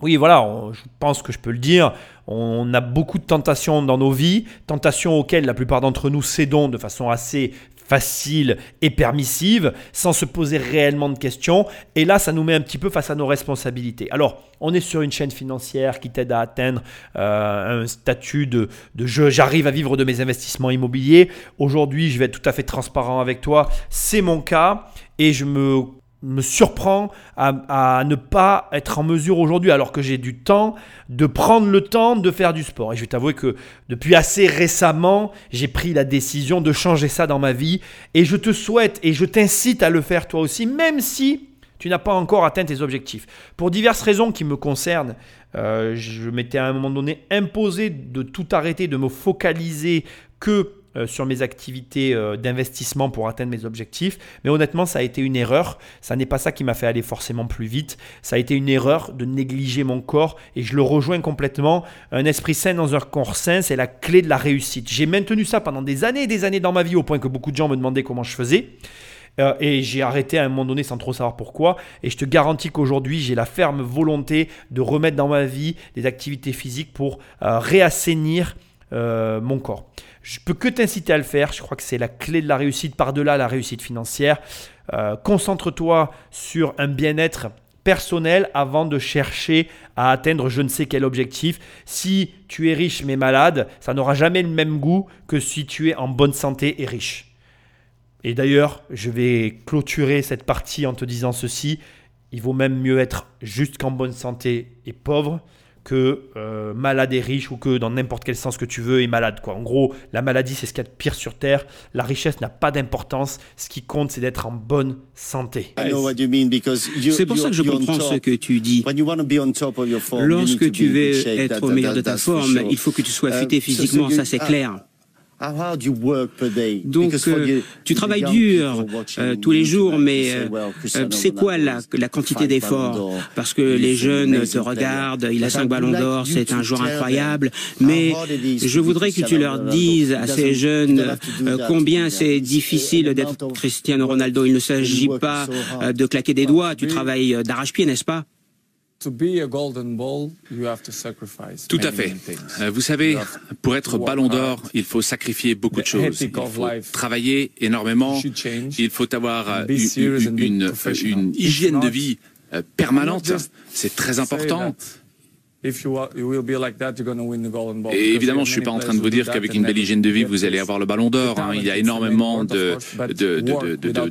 [0.00, 1.92] oui, voilà, je pense que je peux le dire,
[2.26, 6.68] on a beaucoup de tentations dans nos vies, tentations auxquelles la plupart d'entre nous cédons
[6.68, 7.52] de façon assez
[7.86, 11.66] facile et permissive, sans se poser réellement de questions.
[11.94, 14.10] Et là, ça nous met un petit peu face à nos responsabilités.
[14.10, 16.82] Alors, on est sur une chaîne financière qui t'aide à atteindre
[17.16, 21.30] euh, un statut de, de j'arrive à vivre de mes investissements immobiliers.
[21.58, 23.68] Aujourd'hui, je vais être tout à fait transparent avec toi.
[23.90, 24.86] C'est mon cas
[25.18, 25.84] et je me
[26.24, 30.74] me surprend à, ne pas être en mesure aujourd'hui, alors que j'ai du temps,
[31.08, 32.92] de prendre le temps de faire du sport.
[32.92, 33.56] Et je vais t'avouer que
[33.88, 37.80] depuis assez récemment, j'ai pris la décision de changer ça dans ma vie.
[38.14, 41.88] Et je te souhaite et je t'incite à le faire toi aussi, même si tu
[41.88, 43.26] n'as pas encore atteint tes objectifs.
[43.56, 45.16] Pour diverses raisons qui me concernent,
[45.54, 50.04] euh, je m'étais à un moment donné imposé de tout arrêter, de me focaliser
[50.40, 54.16] que euh, sur mes activités euh, d'investissement pour atteindre mes objectifs.
[54.44, 55.78] Mais honnêtement, ça a été une erreur.
[56.00, 57.98] Ça n'est pas ça qui m'a fait aller forcément plus vite.
[58.22, 61.82] Ça a été une erreur de négliger mon corps et je le rejoins complètement.
[62.12, 64.88] Un esprit sain dans un corps sain, c'est la clé de la réussite.
[64.88, 67.26] J'ai maintenu ça pendant des années et des années dans ma vie au point que
[67.26, 68.68] beaucoup de gens me demandaient comment je faisais.
[69.40, 71.76] Euh, et j'ai arrêté à un moment donné sans trop savoir pourquoi.
[72.04, 76.06] Et je te garantis qu'aujourd'hui, j'ai la ferme volonté de remettre dans ma vie des
[76.06, 78.56] activités physiques pour réassainir
[78.92, 79.86] mon corps.
[80.24, 81.52] Je peux que t'inciter à le faire.
[81.52, 84.38] Je crois que c'est la clé de la réussite par-delà la réussite financière.
[84.94, 87.48] Euh, concentre-toi sur un bien-être
[87.84, 91.60] personnel avant de chercher à atteindre je ne sais quel objectif.
[91.84, 95.90] Si tu es riche mais malade, ça n'aura jamais le même goût que si tu
[95.90, 97.34] es en bonne santé et riche.
[98.24, 101.80] Et d'ailleurs, je vais clôturer cette partie en te disant ceci.
[102.32, 105.42] Il vaut même mieux être juste qu'en bonne santé et pauvre
[105.84, 109.06] que euh, malade et riche ou que dans n'importe quel sens que tu veux est
[109.06, 109.40] malade.
[109.42, 109.54] Quoi.
[109.54, 111.66] En gros, la maladie, c'est ce qu'il y a de pire sur Terre.
[111.92, 113.38] La richesse n'a pas d'importance.
[113.56, 115.74] Ce qui compte, c'est d'être en bonne santé.
[117.12, 118.82] C'est pour ça que je comprends ce que tu dis.
[120.26, 123.60] Lorsque tu veux être au meilleur de ta forme, il faut que tu sois fité
[123.60, 124.78] physiquement, ça c'est clair.
[126.84, 128.84] Donc, euh, tu travailles dur
[129.18, 133.94] euh, tous les jours, mais euh, c'est quoi la, la quantité d'efforts Parce que les
[133.94, 138.12] jeunes te regardent, il a cinq ballons d'or, c'est un joueur incroyable, mais
[138.62, 141.16] je voudrais que tu leur dises à ces jeunes
[141.66, 144.44] combien c'est difficile d'être Cristiano Ronaldo.
[144.44, 145.46] Il ne s'agit pas
[145.94, 148.24] de claquer des doigts, tu travailles d'arrache-pied, n'est-ce pas?
[151.68, 152.14] Tout à fait.
[152.60, 153.16] Euh, vous savez,
[153.60, 156.20] pour être ballon d'or, il faut sacrifier beaucoup de choses.
[156.22, 158.18] Il faut travailler énormément.
[158.78, 160.72] Il faut avoir euh, une, une,
[161.04, 162.18] une hygiène de vie
[162.54, 163.30] euh, permanente.
[163.72, 164.74] C'est très important.
[167.94, 170.02] Et évidemment, je ne suis pas en train de vous dire qu'avec une belle hygiène
[170.02, 171.38] de vie, vous allez avoir le ballon d'or.
[171.40, 171.52] Hein.
[171.54, 172.76] Il y a énormément de,
[173.08, 174.10] de, de, de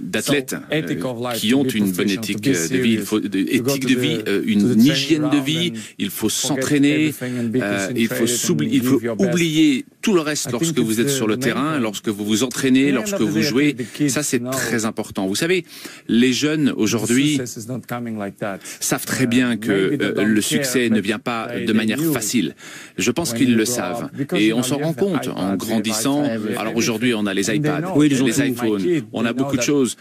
[0.00, 4.42] d'athlètes euh, qui ont une bonne éthique de vie, il faut éthique de vie, euh,
[4.46, 8.26] une hygiène de vie, il faut s'entraîner, euh, il faut
[8.60, 12.44] il faut oublier tout le reste lorsque vous êtes sur le terrain, lorsque vous vous
[12.44, 13.74] entraînez, lorsque vous jouez.
[14.06, 15.26] Ça c'est très important.
[15.26, 15.64] Vous savez,
[16.06, 17.40] les jeunes aujourd'hui
[18.78, 22.54] savent très bien que le succès ne vient pas de manière facile.
[22.98, 24.08] Je pense qu'ils le savent.
[24.32, 25.26] et on s'en rend compte.
[25.26, 26.22] en grandissant.
[26.56, 29.96] Alors aujourd'hui, on a les iPads, les iPhones, on a beaucoup de choses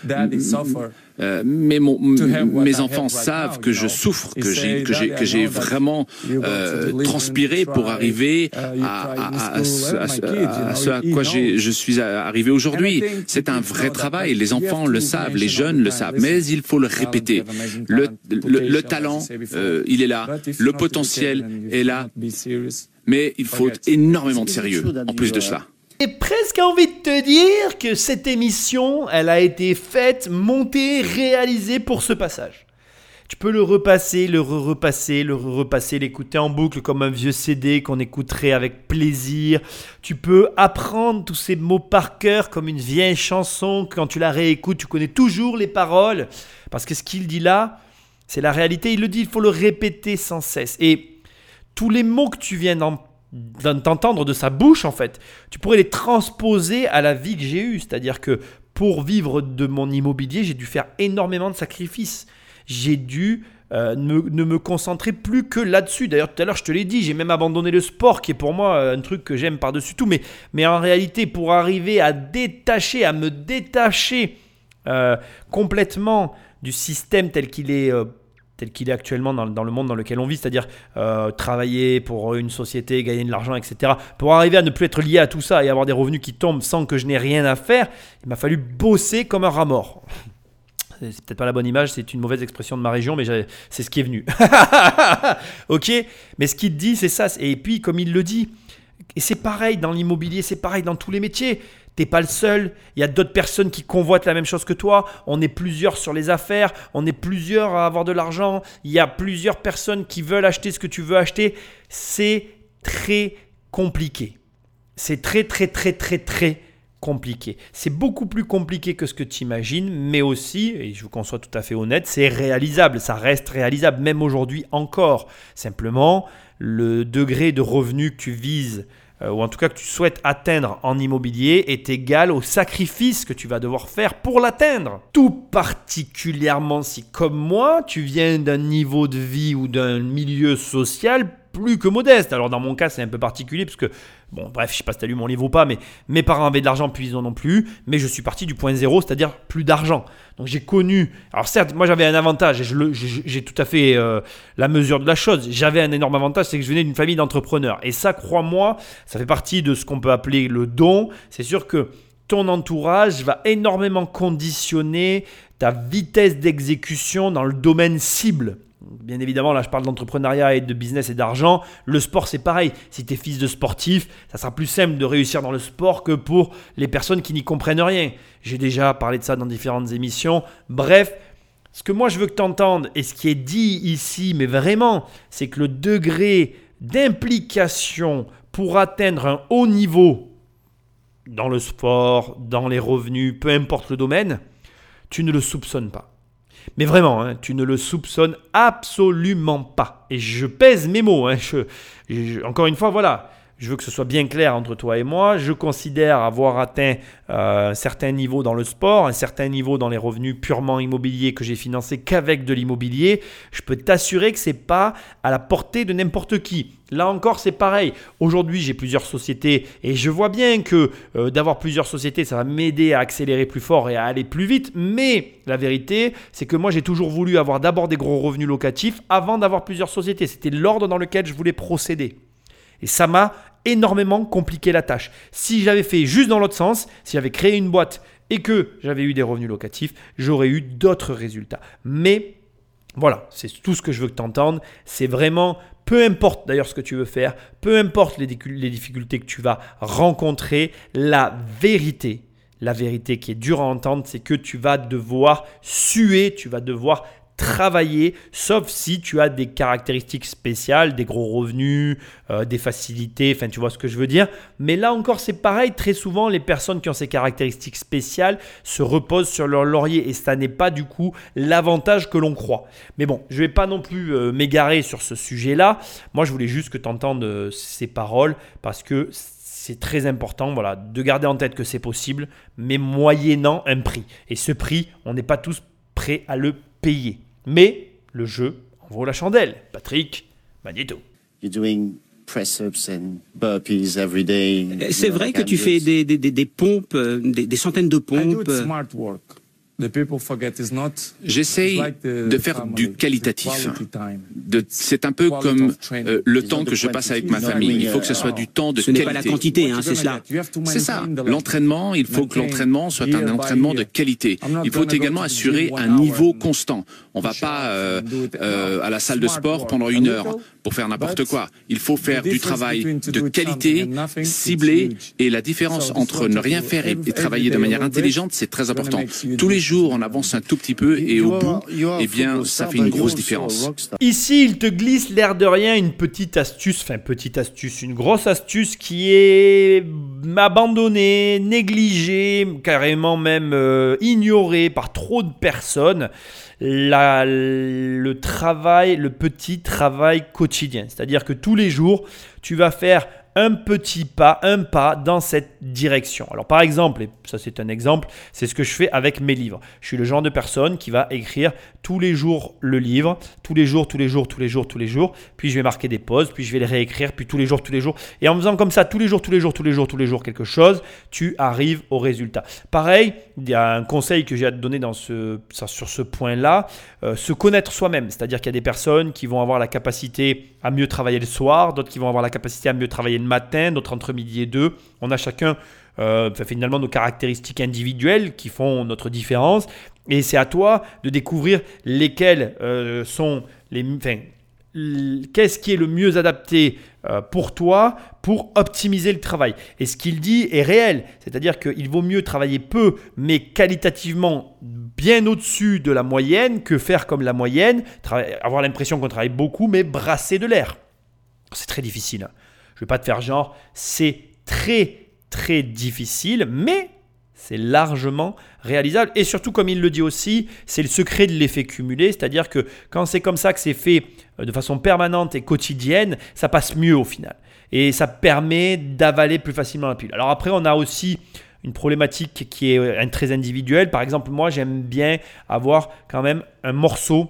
[1.20, 5.45] euh, mais mon, mes enfants savent que je souffre, que j'ai que j'ai que j'ai
[5.45, 13.03] vraiment euh, transpiré pour arriver à, à, ce à quoi je suis arrivé aujourd'hui.
[13.28, 14.34] C'est un vrai travail.
[14.36, 17.43] Les enfants le savent, les jeunes le savent, mais il faut le répéter.
[17.88, 20.28] Le, le, talent, euh, il est là,
[20.59, 22.09] le potentiel est là,
[23.07, 25.68] mais il faut énormément de sérieux en plus de cela.
[26.02, 31.80] J'ai presque envie de te dire que cette émission, elle a été faite, montée, réalisée
[31.80, 32.66] pour ce passage.
[33.30, 37.82] Tu peux le repasser, le repasser, le repasser, l'écouter en boucle comme un vieux CD
[37.82, 39.62] qu'on écouterait avec plaisir.
[40.02, 43.88] Tu peux apprendre tous ces mots par cœur comme une vieille chanson.
[43.89, 46.28] Quand tu la réécoutes, tu connais toujours les paroles.
[46.72, 47.80] Parce que ce qu'il dit là,
[48.28, 48.91] c'est la réalité.
[48.91, 50.76] Il le dit, il faut le répéter sans cesse.
[50.82, 51.22] Et
[51.74, 52.76] tous les mots que tu viens
[53.36, 55.20] d'entendre de sa bouche, en fait,
[55.52, 57.80] tu pourrais les transposer à la vie que j'ai eue.
[57.80, 58.40] C'est-à-dire que
[58.74, 62.28] pour vivre de mon immobilier, j'ai dû faire énormément de sacrifices
[62.66, 66.08] j'ai dû euh, ne, me concentrer plus que là-dessus.
[66.08, 68.36] D'ailleurs, tout à l'heure, je te l'ai dit, j'ai même abandonné le sport, qui est
[68.36, 70.06] pour moi euh, un truc que j'aime par-dessus tout.
[70.06, 70.22] Mais,
[70.54, 74.38] mais en réalité, pour arriver à détacher, à me détacher
[74.88, 75.18] euh,
[75.52, 77.92] complètement du système tel qu'il est
[78.58, 80.68] tel qu'il est actuellement dans, dans, le monde dans lequel on vit, c'est-à-dire
[81.38, 83.93] travailler pour une société, gagner de l'argent, etc.
[84.18, 86.34] Pour arriver à ne plus être lié à tout ça et avoir des revenus qui
[86.34, 87.88] tombent sans que je n'ai rien à faire,
[88.24, 90.03] il m'a fallu bosser comme un rat mort
[90.99, 93.26] c'est peut-être pas la bonne image, c'est une mauvaise expression de ma région, mais
[93.70, 94.26] c'est ce qui est venu.
[95.70, 95.91] ok
[96.38, 97.28] Mais ce qu'il dit, c'est ça.
[97.39, 98.49] Et puis, comme il le dit,
[99.16, 101.62] et c'est pareil dans l'immobilier, c'est pareil dans tous les métiers.
[101.96, 102.74] T'es pas le seul.
[102.96, 105.06] Il y a d'autres personnes qui convoitent la même chose que toi.
[105.28, 106.74] On est plusieurs sur les affaires.
[106.93, 108.62] On est plusieurs à avoir de l'argent.
[108.84, 111.56] Il y a plusieurs personnes qui veulent acheter ce que tu veux acheter.
[111.88, 112.48] C'est
[112.84, 113.36] très
[113.72, 114.38] compliqué.
[114.98, 116.62] C'est très, très, très, très, très
[117.00, 117.58] compliqué.
[117.72, 121.24] C'est beaucoup plus compliqué que ce que tu imagines, mais aussi, et je veux qu'on
[121.24, 125.28] soit tout à fait honnête, c'est réalisable, ça reste réalisable, même aujourd'hui encore.
[125.54, 126.26] Simplement,
[126.58, 128.88] le degré de revenu que tu vises,
[129.22, 133.26] euh, ou en tout cas que tu souhaites atteindre en immobilier, est égal au sacrifice
[133.26, 135.01] que tu vas devoir faire pour l'atteindre.
[135.13, 141.30] Tout particulièrement si, comme moi, tu viens d'un niveau de vie ou d'un milieu social
[141.56, 142.34] plus que modeste.
[142.34, 143.89] Alors dans mon cas, c'est un peu particulier parce que,
[144.32, 145.78] bon, bref, je sais pas si tu as lu mon livre ou pas, mais
[146.08, 147.68] mes parents avaient de l'argent, puis ils en ont plus.
[147.88, 150.06] Mais je suis parti du point zéro, c'est-à-dire plus d'argent.
[150.38, 151.12] Donc j'ai connu.
[151.34, 154.22] Alors certes, moi j'avais un avantage et j'ai tout à fait euh,
[154.58, 155.47] la mesure de la chose.
[155.49, 157.80] J'avais un énorme avantage, c'est que je venais d'une famille d'entrepreneurs.
[157.84, 161.10] Et ça, crois-moi, ça fait partie de ce qu'on peut appeler le don.
[161.30, 161.89] C'est sûr que
[162.28, 165.26] ton entourage va énormément conditionner
[165.60, 168.58] ta vitesse d'exécution dans le domaine cible.
[168.86, 171.64] Bien évidemment, là je parle d'entrepreneuriat et de business et d'argent.
[171.86, 172.72] Le sport c'est pareil.
[172.92, 176.04] Si tu es fils de sportif, ça sera plus simple de réussir dans le sport
[176.04, 178.12] que pour les personnes qui n'y comprennent rien.
[178.42, 180.44] J'ai déjà parlé de ça dans différentes émissions.
[180.70, 181.14] Bref,
[181.72, 184.46] ce que moi je veux que tu entendes et ce qui est dit ici, mais
[184.46, 190.32] vraiment, c'est que le degré d'implication pour atteindre un haut niveau
[191.28, 194.40] dans le sport, dans les revenus, peu importe le domaine,
[195.10, 196.14] tu ne le soupçonnes pas.
[196.78, 200.05] Mais vraiment, hein, tu ne le soupçonnes absolument pas.
[200.09, 201.28] Et je pèse mes mots.
[201.28, 201.38] Hein,
[202.43, 203.32] encore une fois, voilà.
[203.58, 205.38] Je veux que ce soit bien clair entre toi et moi.
[205.38, 206.95] Je considère avoir atteint
[207.30, 211.34] euh, un certain niveau dans le sport, un certain niveau dans les revenus purement immobiliers
[211.34, 213.22] que j'ai financés qu'avec de l'immobilier.
[213.53, 214.93] Je peux t'assurer que c'est pas
[215.24, 216.76] à la portée de n'importe qui.
[216.91, 217.93] Là encore, c'est pareil.
[218.20, 222.43] Aujourd'hui, j'ai plusieurs sociétés et je vois bien que euh, d'avoir plusieurs sociétés, ça va
[222.43, 224.74] m'aider à accélérer plus fort et à aller plus vite.
[224.76, 228.99] Mais la vérité, c'est que moi, j'ai toujours voulu avoir d'abord des gros revenus locatifs
[229.08, 230.28] avant d'avoir plusieurs sociétés.
[230.28, 232.18] C'était l'ordre dans lequel je voulais procéder.
[232.82, 233.34] Et ça m'a
[233.65, 235.11] énormément compliqué la tâche.
[235.32, 239.03] Si j'avais fait juste dans l'autre sens, si j'avais créé une boîte et que j'avais
[239.03, 241.59] eu des revenus locatifs, j'aurais eu d'autres résultats.
[241.84, 242.36] Mais
[242.95, 244.61] voilà, c'est tout ce que je veux que tu entendes.
[244.86, 249.19] C'est vraiment, peu importe d'ailleurs ce que tu veux faire, peu importe les, les difficultés
[249.19, 252.21] que tu vas rencontrer, la vérité,
[252.61, 256.61] la vérité qui est dure à entendre, c'est que tu vas devoir suer, tu vas
[256.61, 257.05] devoir
[257.38, 261.98] travailler, sauf si tu as des caractéristiques spéciales, des gros revenus,
[262.30, 264.28] euh, des facilités, enfin tu vois ce que je veux dire.
[264.60, 268.82] Mais là encore c'est pareil, très souvent les personnes qui ont ces caractéristiques spéciales se
[268.82, 272.66] reposent sur leur laurier et ça n'est pas du coup l'avantage que l'on croit.
[272.98, 275.80] Mais bon, je vais pas non plus euh, m'égarer sur ce sujet-là.
[276.14, 279.10] Moi je voulais juste que tu entendes euh, ces paroles parce que
[279.66, 284.04] c'est très important voilà, de garder en tête que c'est possible, mais moyennant un prix.
[284.30, 285.64] Et ce prix, on n'est pas tous
[285.96, 286.54] prêts à le
[286.86, 287.18] payer.
[287.48, 289.56] Mais le jeu en vaut la chandelle.
[289.72, 290.28] Patrick
[290.64, 291.02] Magneto.
[294.92, 298.50] C'est vrai que tu fais des, des, des, pompes, euh, des, des, centaines de pompes.
[301.23, 303.67] J'essaye de faire du qualitatif.
[304.69, 307.78] C'est un peu comme euh, le temps que je passe avec ma famille.
[307.82, 309.05] Il faut que ce soit du temps de ce qualité.
[309.05, 310.21] pas la quantité, hein, c'est cela.
[310.65, 311.03] C'est ça.
[311.26, 314.39] L'entraînement, il faut que l'entraînement soit un entraînement de qualité.
[314.63, 316.86] Il faut également assurer un niveau constant.
[317.13, 318.01] On va pas euh,
[318.41, 321.49] euh, à la salle de sport pendant une heure pour faire n'importe quoi.
[321.69, 323.89] Il faut faire du travail de qualité,
[324.23, 328.69] ciblé, et la différence entre ne rien faire et, travailler de manière intelligente, c'est très
[328.69, 329.03] important.
[329.38, 331.59] Tous les jours, on avance un tout petit peu et au bout,
[331.99, 333.70] eh bien, ça fait une grosse différence.
[333.99, 338.28] Ici, il te glisse l'air de rien une petite astuce, enfin petite astuce, une grosse
[338.28, 339.86] astuce qui est
[340.38, 346.09] abandonnée, négligée, carrément même euh, ignorée par trop de personnes.
[346.61, 350.86] La, le travail, le petit travail quotidien.
[350.88, 352.05] C'est-à-dire que tous les jours,
[352.41, 356.28] tu vas faire un petit pas, un pas dans cette direction.
[356.32, 359.36] Alors par exemple, et ça c'est un exemple, c'est ce que je fais avec mes
[359.36, 359.60] livres.
[359.82, 363.54] Je suis le genre de personne qui va écrire tous les jours le livre, tous
[363.54, 365.88] les jours, tous les jours, tous les jours, tous les jours, puis je vais marquer
[365.88, 367.96] des pauses, puis je vais les réécrire, puis tous les jours, tous les jours.
[368.22, 369.98] Et en faisant comme ça tous les jours, tous les jours, tous les jours, tous
[369.98, 370.82] les jours quelque chose,
[371.12, 372.44] tu arrives au résultat.
[372.72, 376.02] Pareil, il y a un conseil que j'ai à te donner dans ce, sur ce
[376.02, 376.68] point-là,
[377.04, 378.10] euh, se connaître soi-même.
[378.10, 381.26] C'est-à-dire qu'il y a des personnes qui vont avoir la capacité à mieux travailler le
[381.26, 384.41] soir, d'autres qui vont avoir la capacité à mieux travailler le matin, d'autres entre midi
[384.41, 384.76] et deux.
[385.01, 385.57] On a chacun
[385.99, 389.67] euh, finalement nos caractéristiques individuelles qui font notre différence.
[390.09, 393.84] Et c'est à toi de découvrir lesquelles euh, sont les,
[395.34, 399.55] qu'est-ce qui est le mieux adapté euh, pour toi pour optimiser le travail.
[399.80, 405.26] Et ce qu'il dit est réel, c'est-à-dire qu'il vaut mieux travailler peu, mais qualitativement bien
[405.28, 407.84] au-dessus de la moyenne, que faire comme la moyenne,
[408.41, 410.78] avoir l'impression qu'on travaille beaucoup, mais brasser de l'air.
[411.51, 412.28] C'est très difficile.
[412.76, 416.89] Je ne vais pas te faire genre, c'est très très difficile, mais
[417.34, 419.11] c'est largement réalisable.
[419.15, 422.65] Et surtout, comme il le dit aussi, c'est le secret de l'effet cumulé, c'est-à-dire que
[422.89, 424.03] quand c'est comme ça que c'est fait
[424.39, 427.36] euh, de façon permanente et quotidienne, ça passe mieux au final.
[427.71, 430.13] Et ça permet d'avaler plus facilement la pilule.
[430.13, 431.19] Alors après, on a aussi
[431.63, 433.91] une problématique qui est euh, très individuelle.
[433.91, 435.17] Par exemple, moi, j'aime bien
[435.49, 437.30] avoir quand même un morceau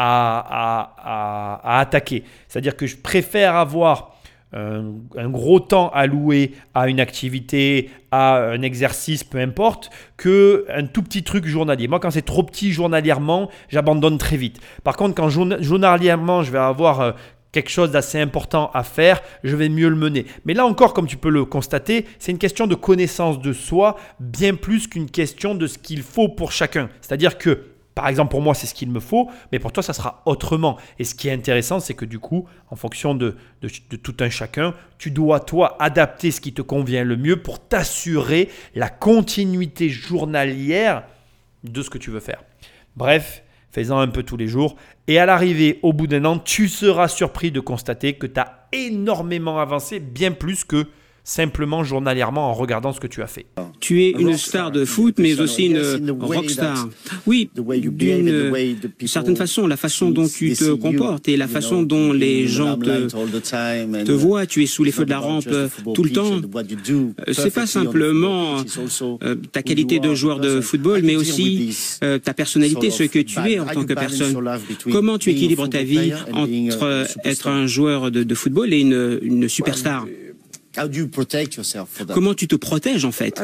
[0.00, 2.22] à attaquer.
[2.46, 4.17] C'est-à-dire que je préfère avoir
[4.52, 11.02] un, gros temps alloué à une activité, à un exercice, peu importe, que un tout
[11.02, 11.88] petit truc journalier.
[11.88, 14.60] Moi, quand c'est trop petit journalièrement, j'abandonne très vite.
[14.84, 17.12] Par contre, quand journalièrement, je vais avoir euh,
[17.52, 20.26] quelque chose d'assez important à faire, je vais mieux le mener.
[20.44, 23.96] Mais là encore, comme tu peux le constater, c'est une question de connaissance de soi,
[24.20, 26.88] bien plus qu'une question de ce qu'il faut pour chacun.
[27.00, 27.64] C'est-à-dire que
[27.98, 30.78] par exemple, pour moi, c'est ce qu'il me faut, mais pour toi, ça sera autrement.
[31.00, 33.34] Et ce qui est intéressant, c'est que du coup, en fonction de,
[34.04, 38.50] tout un chacun, tu dois, toi, adapter ce qui te convient le mieux pour t'assurer
[38.76, 41.02] la continuité journalière
[41.64, 42.44] de ce que tu veux faire.
[42.94, 43.42] Bref,
[43.72, 44.76] fais-en un peu tous les jours.
[45.08, 48.68] Et à l'arrivée, au bout d'un an, tu seras surpris de constater que tu as
[48.70, 50.86] énormément avancé, bien plus que
[51.28, 53.44] simplement journalièrement en regardant ce que tu as fait.
[53.80, 56.88] Tu es une star de foot, mais aussi une rockstar.
[57.26, 62.46] Oui, d'une certaine façon, la façon dont tu te comportes et la façon dont les
[62.46, 64.46] gens te, voient.
[64.46, 65.48] Tu es sous les feux de la rampe
[65.94, 66.40] tout le temps.
[66.40, 68.62] Euh, c'est pas simplement
[69.22, 73.38] euh, ta qualité de joueur de football, mais aussi euh, ta personnalité, ce que tu
[73.40, 74.34] es en tant que personne.
[74.90, 79.48] Comment tu équilibres ta vie entre être un joueur de, de football et une, une
[79.48, 80.06] superstar?
[82.14, 83.38] Comment tu te protèges en fait?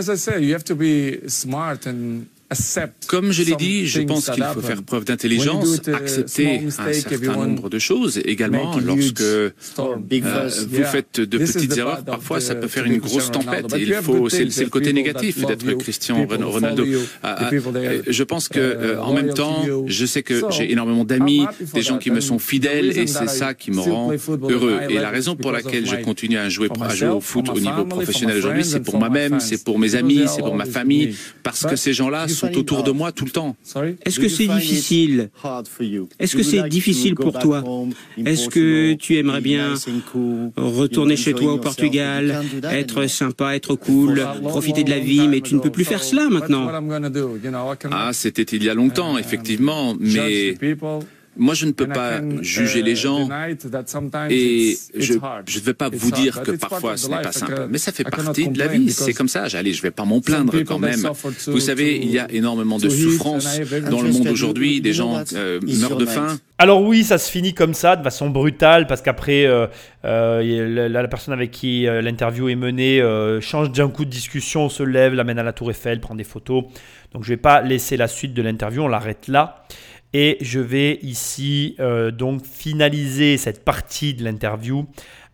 [3.06, 7.68] Comme je l'ai dit, je pense qu'il faut faire preuve d'intelligence, accepter un certain nombre
[7.68, 8.20] de choses.
[8.24, 13.66] Également, lorsque euh, vous faites de petites erreurs, parfois ça peut faire une grosse tempête.
[13.76, 16.84] il faut, c'est le côté négatif d'être Christian Ronaldo.
[17.22, 17.50] Ah, ah,
[18.06, 21.98] je pense que, euh, en même temps, je sais que j'ai énormément d'amis, des gens
[21.98, 24.12] qui me sont fidèles, et c'est ça qui me rend
[24.48, 24.80] heureux.
[24.88, 27.84] Et la raison pour laquelle je continue à jouer, à jouer au foot au niveau
[27.84, 31.76] professionnel aujourd'hui, c'est pour moi-même, c'est pour mes amis, c'est pour ma famille, parce que
[31.76, 33.56] ces gens-là sont autour de moi tout le temps.
[34.04, 35.30] Est-ce que c'est difficile
[36.18, 37.62] Est-ce que c'est difficile pour toi
[38.24, 39.74] Est-ce que tu aimerais bien
[40.56, 45.54] retourner chez toi au Portugal, être sympa, être cool, profiter de la vie, mais tu
[45.54, 46.70] ne peux plus faire cela maintenant.
[47.90, 50.54] Ah, c'était il y a longtemps, effectivement, mais
[51.36, 53.28] moi, je ne peux pas juger les gens
[54.30, 57.66] et je ne vais pas vous dire que parfois ce n'est pas simple.
[57.70, 59.44] Mais ça fait partie de la vie, c'est comme ça.
[59.54, 61.00] Allez, je ne vais pas m'en plaindre quand même.
[61.46, 63.60] Vous savez, il y a énormément de souffrance
[63.90, 64.80] dans le monde aujourd'hui.
[64.80, 66.38] Des gens euh, meurent de faim.
[66.58, 69.66] Alors oui, ça se finit comme ça, de façon brutale, parce qu'après, euh,
[70.04, 73.02] euh, la, personne avec qui l'interview est menée
[73.40, 76.64] change d'un coup de discussion, se lève, l'amène à la tour Eiffel, prend des photos.
[77.12, 79.64] Donc je ne vais pas laisser la suite de l'interview, on l'arrête là.
[80.16, 84.86] Et je vais ici euh, donc finaliser cette partie de l'interview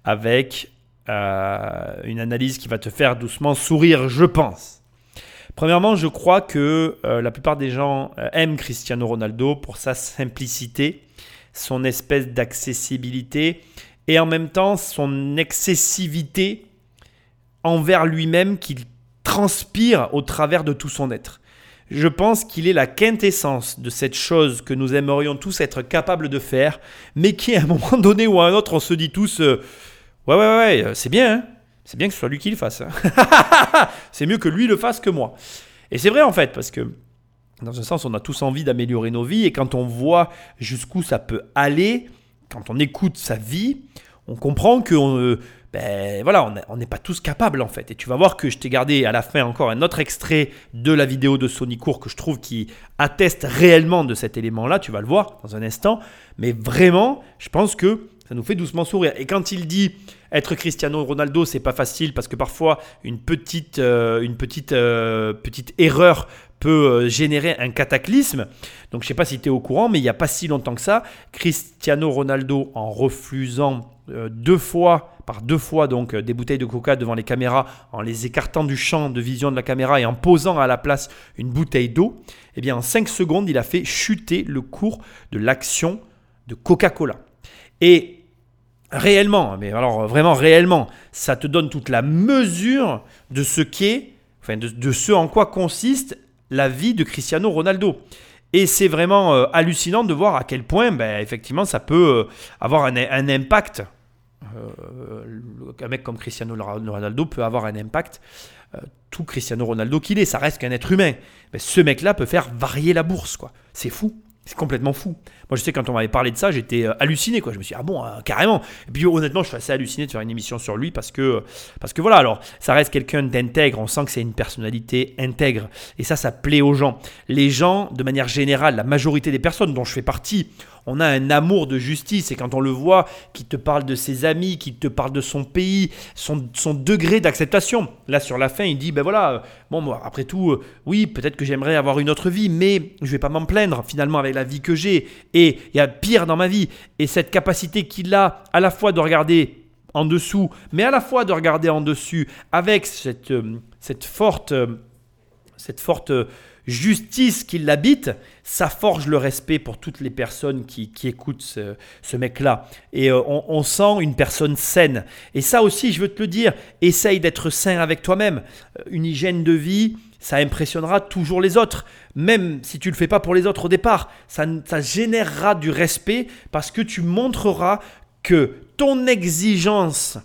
[0.04, 0.72] avec
[1.10, 4.80] euh, une analyse qui va te faire doucement sourire, je pense.
[5.54, 11.02] Premièrement, je crois que euh, la plupart des gens aiment Cristiano Ronaldo pour sa simplicité,
[11.52, 13.60] son espèce d'accessibilité
[14.08, 16.64] et en même temps son excessivité
[17.64, 18.78] envers lui-même qu'il
[19.24, 21.42] transpire au travers de tout son être.
[21.90, 26.28] Je pense qu'il est la quintessence de cette chose que nous aimerions tous être capables
[26.28, 26.80] de faire,
[27.16, 29.60] mais qui à un moment donné ou à un autre, on se dit tous, euh,
[30.26, 31.44] ouais, ouais, ouais, c'est bien, hein.
[31.84, 32.80] c'est bien que ce soit lui qui le fasse.
[32.80, 32.88] Hein.
[34.12, 35.34] c'est mieux que lui le fasse que moi.
[35.90, 36.92] Et c'est vrai en fait, parce que
[37.62, 41.02] dans un sens, on a tous envie d'améliorer nos vies, et quand on voit jusqu'où
[41.02, 42.08] ça peut aller,
[42.50, 43.82] quand on écoute sa vie,
[44.28, 45.40] on comprend que euh,
[45.72, 47.90] ben voilà, on n'est pas tous capables en fait.
[47.90, 50.50] Et tu vas voir que je t'ai gardé à la fin encore un autre extrait
[50.74, 52.66] de la vidéo de Sony Court que je trouve qui
[52.98, 54.80] atteste réellement de cet élément-là.
[54.80, 56.00] Tu vas le voir dans un instant.
[56.38, 59.12] Mais vraiment, je pense que ça nous fait doucement sourire.
[59.16, 59.92] Et quand il dit
[60.32, 65.32] être Cristiano Ronaldo, c'est pas facile parce que parfois une petite, euh, une petite, euh,
[65.32, 66.28] petite erreur
[66.60, 68.46] peut euh, générer un cataclysme.
[68.92, 70.46] Donc je sais pas si tu es au courant, mais il n'y a pas si
[70.46, 71.02] longtemps que ça,
[71.32, 73.90] Cristiano Ronaldo en refusant
[74.30, 78.00] deux fois par deux fois donc euh, des bouteilles de coca devant les caméras en
[78.00, 81.08] les écartant du champ de vision de la caméra et en posant à la place
[81.36, 82.20] une bouteille d'eau,
[82.56, 84.98] eh bien en 5 secondes, il a fait chuter le cours
[85.30, 86.00] de l'action
[86.48, 87.20] de Coca-Cola.
[87.80, 88.24] Et
[88.90, 94.56] réellement, mais alors vraiment réellement, ça te donne toute la mesure de ce qu'est, enfin
[94.56, 96.18] de, ce en quoi consiste
[96.50, 97.98] la vie de Cristiano Ronaldo.
[98.52, 102.32] Et c'est vraiment euh, hallucinant de voir à quel point, ben, effectivement, ça peut euh,
[102.60, 103.84] avoir un impact euh,
[104.42, 108.20] un mec comme Cristiano Ronaldo peut avoir un impact.
[108.74, 108.78] Euh,
[109.10, 111.12] tout Cristiano Ronaldo qu'il est, ça reste qu'un être humain.
[111.52, 113.52] Mais ce mec-là peut faire varier la bourse, quoi.
[113.72, 114.22] C'est fou.
[114.46, 115.16] C'est complètement fou.
[115.50, 117.40] Moi, je sais, quand on m'avait parlé de ça, j'étais euh, halluciné.
[117.40, 117.52] Quoi.
[117.52, 118.62] Je me suis dit, ah bon, carrément.
[118.88, 121.44] Et puis, honnêtement, je suis assez halluciné de faire une émission sur lui parce que,
[121.78, 123.78] parce que voilà, alors, ça reste quelqu'un d'intègre.
[123.78, 125.68] On sent que c'est une personnalité intègre.
[125.98, 126.98] Et ça, ça plaît aux gens.
[127.28, 130.48] Les gens, de manière générale, la majorité des personnes dont je fais partie,
[130.86, 133.94] on a un amour de justice et quand on le voit, qui te parle de
[133.94, 137.88] ses amis, qui te parle de son pays, son, degré d'acceptation.
[138.08, 139.38] Là, sur la fin, il dit, ben voilà, euh,
[139.70, 143.10] bon, moi, après tout, euh, oui, peut-être que j'aimerais avoir une autre vie, mais je
[143.10, 145.06] vais pas m'en plaindre finalement avec la vie que j'ai.
[145.34, 146.68] Et il y a pire dans ma vie.
[146.98, 151.00] Et cette capacité qu'il a à la fois de regarder en dessous, mais à la
[151.00, 154.54] fois de regarder en dessus, avec cette, euh, cette forte...
[155.56, 156.12] cette forte
[156.70, 158.10] justice qui l'habite,
[158.42, 162.68] ça forge le respect pour toutes les personnes qui, écoutent ce, mec-là.
[162.92, 165.04] Et euh, on, sent une personne saine.
[165.34, 168.42] Et ça aussi, je veux te le dire, essaye d'être sain avec toi-même.
[168.78, 171.84] Euh, une hygiène de vie, ça impressionnera toujours les autres.
[172.14, 175.54] Même si tu ne le fais pas pour les autres au départ, ça, ça générera
[175.54, 177.80] du respect parce que tu montreras
[178.22, 180.18] que ton exigence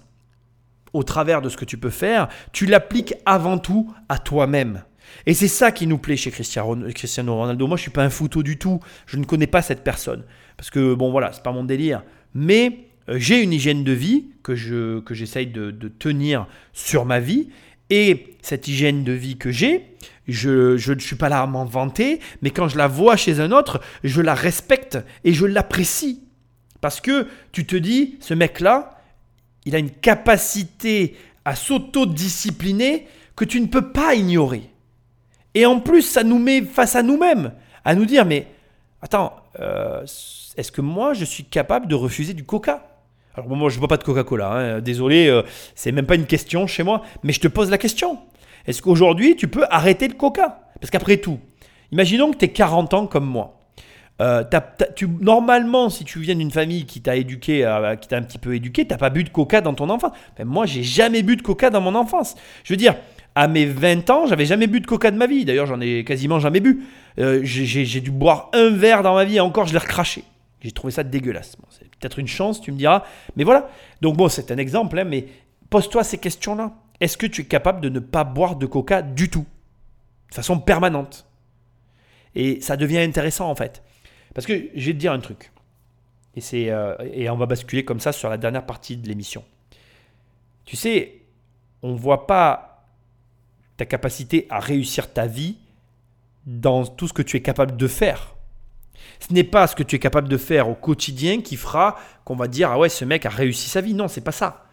[0.94, 4.84] au travers de ce que tu peux faire, tu l'appliques avant tout à toi-même.
[5.26, 7.68] Et c'est ça qui nous plaît chez Cristiano Ronaldo.
[7.68, 8.80] Moi, je suis pas un photo du tout.
[9.06, 10.24] Je ne connais pas cette personne.
[10.58, 12.04] Parce que, bon, voilà, c'est pas mon délire.
[12.34, 17.20] Mais euh, j'ai une hygiène de vie que, je, que j'essaye de, tenir sur ma
[17.20, 17.50] vie.
[17.90, 19.96] Et cette hygiène de vie que j'ai,
[20.28, 23.52] je ne suis pas là à m'en vanter, mais quand je la vois chez un
[23.52, 26.24] autre, je la respecte et je l'apprécie.
[26.82, 29.02] Parce que tu te dis, ce mec-là,
[29.66, 34.70] il a une capacité à s'auto-discipliner que tu ne peux pas ignorer.
[35.56, 37.54] Et en plus, ça nous met face à nous-mêmes,
[37.86, 38.48] à nous dire, mais
[39.02, 42.86] attends, euh, est-ce que moi, je suis capable de refuser du coca?
[43.34, 44.52] Alors moi, je ne bois pas de Coca-Cola.
[44.52, 44.82] Hein.
[44.82, 45.44] Désolé, euh,
[45.74, 47.02] c'est même pas une question chez moi.
[47.24, 48.20] Mais je te pose la question.
[48.68, 50.60] Est-ce qu'aujourd'hui, tu peux arrêter le Coca?
[50.80, 51.40] Parce qu'après tout,
[51.92, 53.60] imaginons que tu es 40 ans comme moi.
[54.22, 54.44] Euh,
[55.22, 58.88] normalement, si tu viens d'une famille qui t'a éduqué, qui t'a un petit peu éduqué,
[58.88, 60.14] t'as pas bu de coca dans ton enfance.
[60.38, 62.36] Ben, moi, j'ai jamais bu de coca dans mon enfance.
[62.64, 62.96] Je veux dire,
[63.36, 65.44] à mes 20 ans, j'avais jamais bu de coca de ma vie.
[65.44, 66.86] D'ailleurs, j'en ai quasiment jamais bu.
[67.20, 70.24] Euh, j'ai dû boire un verre dans ma vie et encore, je l'ai recraché.
[70.62, 71.58] J'ai trouvé ça dégueulasse.
[71.70, 73.04] c'est peut-être une chance, tu me diras.
[73.36, 73.70] Mais voilà.
[74.02, 75.28] Donc bon, c'est un exemple, hein, mais
[75.70, 76.74] pose-toi ces questions-là.
[77.02, 79.46] Est-ce que tu es capable de ne pas boire de coca du tout?
[80.30, 81.28] De façon permanente.
[82.36, 83.84] Et ça devient intéressant en fait.
[84.34, 85.52] Parce que je vais te dire un truc.
[86.36, 89.44] Et, euh, et on va basculer comme ça sur la dernière partie de l'émission.
[90.66, 91.22] Tu sais,
[91.84, 92.75] on ne voit pas
[93.78, 95.58] ta capacité à réussir ta vie
[96.46, 98.36] dans tout ce que tu es capable de faire.
[99.20, 102.36] Ce n'est pas ce que tu es capable de faire au quotidien qui fera qu'on
[102.36, 103.94] va dire ah ouais ce mec a réussi sa vie.
[103.94, 104.66] Non, c'est pas ça.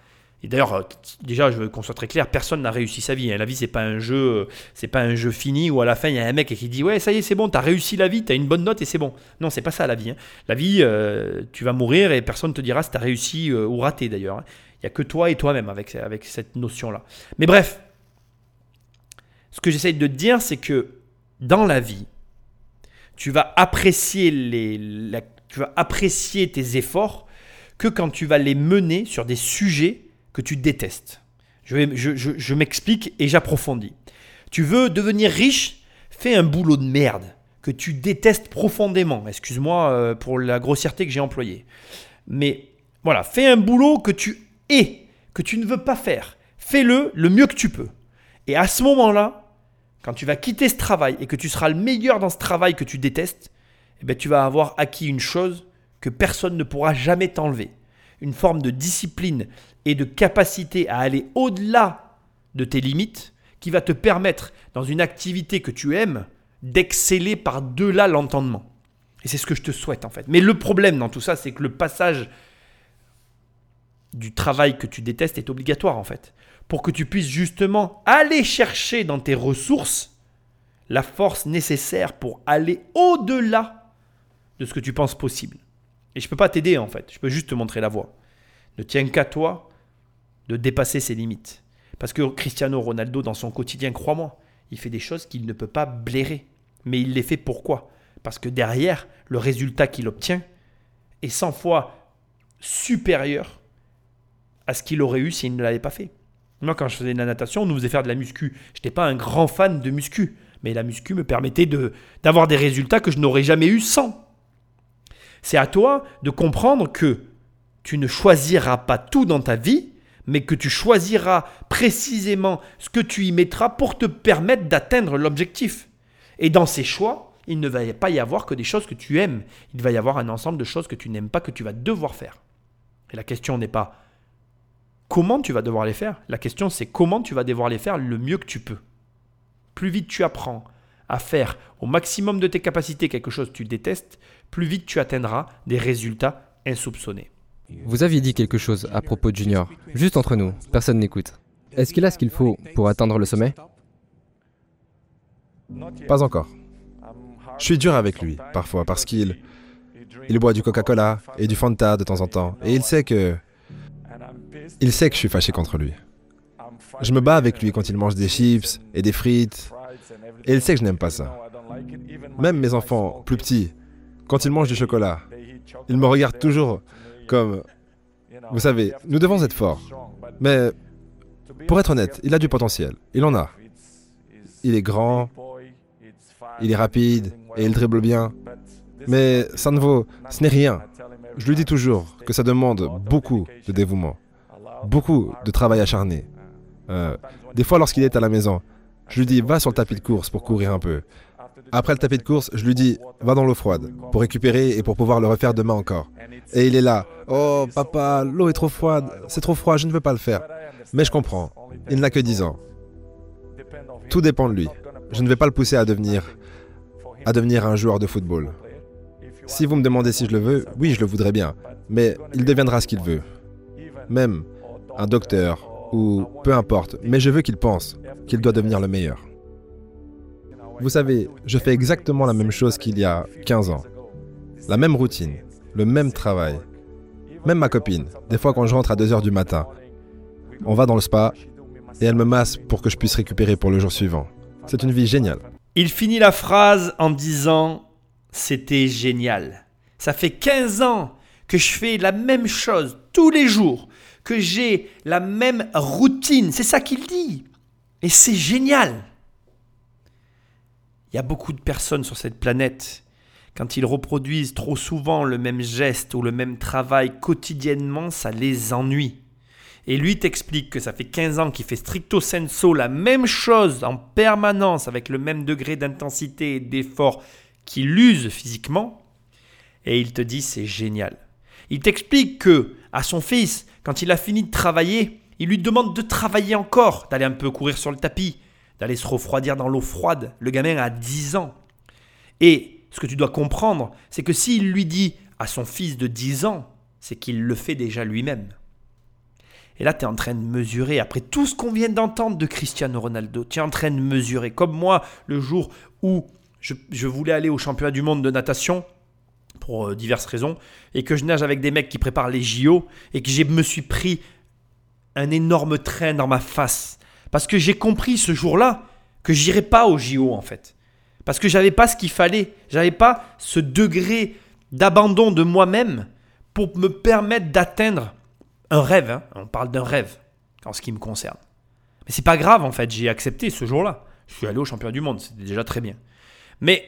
[0.45, 0.83] Et d'ailleurs, euh,
[1.23, 3.33] déjà, je veux qu'on soit très clair, personne n'a réussi sa vie.
[3.33, 3.37] Hein.
[3.37, 6.09] La vie, c'est pas un jeu, c'est pas un jeu fini où à la fin
[6.09, 7.97] il y a un mec qui dit ouais ça y est c'est bon, t'as réussi
[7.97, 9.13] la vie, t'as une bonne note et c'est bon.
[9.41, 10.11] Non, c'est pas ça la vie.
[10.11, 10.17] Hein.
[10.49, 13.79] La vie, euh, tu vas mourir et personne te dira si t'as réussi euh, ou
[13.79, 14.39] raté d'ailleurs.
[14.39, 14.45] Hein.
[14.83, 17.05] Il y a que toi et toi-même avec avec cette notion là.
[17.39, 17.81] Mais bref,
[19.53, 20.89] ce que j'essaye de dire, c'est que
[21.41, 22.07] dans la vie,
[23.15, 27.29] tu vas apprécier, les, tu vas apprécier tes efforts
[27.79, 30.03] que quand tu vas les mener sur des sujets
[30.33, 31.21] que tu détestes.
[31.65, 33.93] Je, je, je m'explique et j'approfondis.
[34.51, 35.83] Tu veux devenir riche?
[36.11, 37.25] Fais un boulot de merde
[37.63, 39.27] que tu détestes profondément.
[39.29, 41.65] Excuse-moi euh, pour la grossièreté que j'ai employée.
[42.27, 42.69] Mais
[43.05, 46.37] voilà, fais un boulot que tu hais, que tu ne veux pas faire.
[46.59, 47.89] Fais-le le mieux que tu peux.
[48.47, 49.42] Et à ce moment-là,
[50.03, 52.75] quand tu vas quitter ce travail et que tu seras le meilleur dans ce travail
[52.75, 53.51] que tu détestes,
[54.03, 55.65] eh bien, tu vas avoir acquis une chose
[56.01, 57.71] que personne ne pourra jamais t'enlever.
[58.21, 59.47] Une forme de discipline
[59.85, 62.19] et de capacité à aller au-delà
[62.55, 66.27] de tes limites qui va te permettre, dans une activité que tu aimes,
[66.63, 68.69] d'exceller par-delà l'entendement.
[69.25, 70.27] Et c'est ce que je te souhaite en fait.
[70.27, 72.29] Mais le problème dans tout ça, c'est que le passage
[74.13, 76.35] du travail que tu détestes est obligatoire en fait.
[76.69, 80.17] Pour que tu puisses justement aller chercher dans tes ressources
[80.89, 83.93] la force nécessaire pour aller au-delà
[84.59, 85.59] de ce que tu penses possible.
[86.15, 88.15] Et je ne peux pas t'aider en fait, je peux juste te montrer la voie.
[88.79, 89.71] Ne tiens qu'à toi
[90.49, 91.63] de dépasser ses limites.
[91.99, 94.39] Parce que Cristiano Ronaldo, dans son quotidien, crois-moi,
[94.71, 96.47] il fait des choses qu'il ne peut pas blairer.
[96.85, 97.91] Mais il les fait pourquoi?
[98.23, 100.43] Parce que derrière, le résultat qu'il obtient
[101.23, 102.11] est 100 fois
[102.61, 103.61] supérieur
[104.67, 106.11] à ce qu'il aurait eu s'il ne l'avait pas fait.
[106.63, 108.55] Moi, quand je faisais de la natation, on nous faisait faire de la muscu.
[108.73, 111.69] Je n'étais pas un grand fan de muscu, mais la muscu me permettait
[112.23, 114.25] d'avoir des résultats que je n'aurais jamais eu sans.
[115.43, 117.25] C'est à toi de comprendre que
[117.83, 119.89] tu ne choisiras pas tout dans ta vie,
[120.29, 125.89] mais que tu choisiras précisément ce que tu y mettras pour te permettre d'atteindre l'objectif.
[126.39, 129.21] Et dans ces choix, il ne va pas y avoir que des choses que tu
[129.21, 129.43] aimes.
[129.75, 131.73] Il va y avoir un ensemble de choses que tu n'aimes pas, que tu vas
[131.73, 132.41] devoir faire.
[133.13, 133.97] Et la question n'est pas
[135.13, 136.23] comment tu vas devoir les faire.
[136.31, 138.79] La question c'est comment tu vas devoir les faire le mieux que tu peux.
[139.75, 140.65] Plus vite tu apprends
[141.07, 144.19] à faire au maximum de tes capacités quelque chose que tu détestes,
[144.51, 147.31] plus vite tu atteindras des résultats insoupçonnés.
[147.85, 149.69] Vous aviez dit quelque chose à propos de Junior.
[149.93, 151.35] Juste entre nous, personne n'écoute.
[151.73, 153.55] Est-ce qu'il a ce qu'il faut pour atteindre le sommet?
[156.09, 156.49] Pas encore.
[157.59, 159.37] Je suis dur avec lui, parfois, parce qu'il
[160.31, 163.37] il boit du Coca-Cola et du Fanta de temps en temps, et il sait que...
[164.81, 165.93] Il sait que je suis fâché contre lui.
[167.01, 169.71] Je me bats avec lui quand il mange des chips et des frites,
[170.45, 171.39] et il sait que je n'aime pas ça.
[172.39, 173.73] Même mes enfants plus petits,
[174.29, 175.21] quand ils mangent du chocolat,
[175.89, 176.83] ils me regardent toujours
[177.27, 177.63] comme...
[178.51, 179.81] Vous savez, nous devons être forts.
[180.41, 180.71] Mais
[181.69, 182.95] pour être honnête, il a du potentiel.
[183.15, 183.51] Il en a.
[184.65, 185.29] Il est grand,
[186.61, 188.33] il est rapide et il dribble bien.
[189.09, 190.83] Mais ça ne vaut, ce n'est rien.
[191.37, 194.17] Je lui dis toujours que ça demande beaucoup de dévouement,
[194.85, 196.27] beaucoup de travail acharné.
[196.91, 197.17] Euh,
[197.55, 198.61] des fois, lorsqu'il est à la maison,
[199.09, 201.03] je lui dis va sur le tapis de course pour courir un peu.
[201.71, 204.83] Après le tapis de course, je lui dis va dans l'eau froide pour récupérer et
[204.83, 206.11] pour pouvoir le refaire demain encore.
[206.53, 209.93] Et il est là oh papa, l'eau est trop froide, c'est trop froid, je ne
[209.93, 210.43] veux pas le faire.
[210.93, 211.51] Mais je comprends,
[211.91, 212.59] il n'a que 10 ans.
[214.09, 214.69] Tout dépend de lui.
[215.13, 216.25] Je ne vais pas le pousser à devenir
[217.25, 218.51] à devenir un joueur de football.
[219.47, 221.55] Si vous me demandez si je le veux, oui, je le voudrais bien,
[221.89, 223.23] mais il deviendra ce qu'il veut.
[224.09, 224.45] Même
[224.97, 229.21] un docteur ou peu importe, mais je veux qu'il pense qu'il doit devenir le meilleur.
[230.81, 233.85] Vous savez, je fais exactement la même chose qu'il y a 15 ans.
[234.69, 235.37] La même routine,
[235.75, 236.59] le même travail.
[237.45, 239.67] Même ma copine, des fois quand je rentre à 2h du matin,
[240.65, 241.33] on va dans le spa
[242.01, 244.27] et elle me masse pour que je puisse récupérer pour le jour suivant.
[244.67, 245.41] C'est une vie géniale.
[245.75, 247.89] Il finit la phrase en disant
[248.31, 249.67] C'était génial.
[249.99, 251.13] Ça fait 15 ans
[251.49, 253.89] que je fais la même chose tous les jours,
[254.25, 256.53] que j'ai la même routine.
[256.53, 257.45] C'est ça qu'il dit.
[258.03, 259.05] Et c'est génial.
[261.13, 263.03] Il y a beaucoup de personnes sur cette planète,
[263.55, 268.73] quand ils reproduisent trop souvent le même geste ou le même travail quotidiennement, ça les
[268.73, 269.17] ennuie.
[269.87, 273.85] Et lui t'explique que ça fait 15 ans qu'il fait stricto senso la même chose
[273.85, 277.23] en permanence avec le même degré d'intensité et d'effort
[277.65, 279.05] qu'il use physiquement.
[279.85, 281.19] Et il te dit c'est génial.
[281.69, 285.95] Il t'explique que à son fils, quand il a fini de travailler, il lui demande
[285.95, 288.39] de travailler encore, d'aller un peu courir sur le tapis,
[288.79, 290.33] d'aller se refroidir dans l'eau froide.
[290.39, 291.55] Le gamin a 10 ans.
[292.41, 296.07] Et ce que tu dois comprendre, c'est que s'il lui dit à son fils de
[296.07, 296.69] 10 ans,
[297.01, 298.49] c'est qu'il le fait déjà lui-même.
[299.79, 302.47] Et là, tu es en train de mesurer, après tout ce qu'on vient d'entendre de
[302.47, 305.71] Cristiano Ronaldo, tu es en train de mesurer, comme moi, le jour
[306.03, 306.27] où
[306.61, 308.85] je, voulais aller au championnat du monde de natation,
[309.65, 310.57] pour euh, diverses raisons,
[310.95, 313.63] et que je nage avec des mecs qui préparent les JO, et que je me
[313.63, 314.21] suis pris
[315.17, 316.99] un énorme train dans ma face
[317.33, 318.85] parce que j'ai compris ce jour-là
[319.25, 320.77] que j'irais pas au JO en fait.
[321.25, 322.53] Parce que j'avais pas ce qu'il fallait.
[322.69, 324.37] J'avais pas ce degré
[324.71, 326.07] d'abandon de moi-même
[326.55, 328.15] pour me permettre d'atteindre
[328.71, 329.11] un rêve.
[329.11, 329.23] Hein.
[329.35, 330.19] On parle d'un rêve
[330.67, 331.39] en ce qui me concerne.
[332.07, 334.05] Mais c'est pas grave en fait, j'ai accepté ce jour-là.
[334.27, 335.95] Je suis allé au championnat du monde, c'était déjà très bien.
[336.61, 336.85] Mais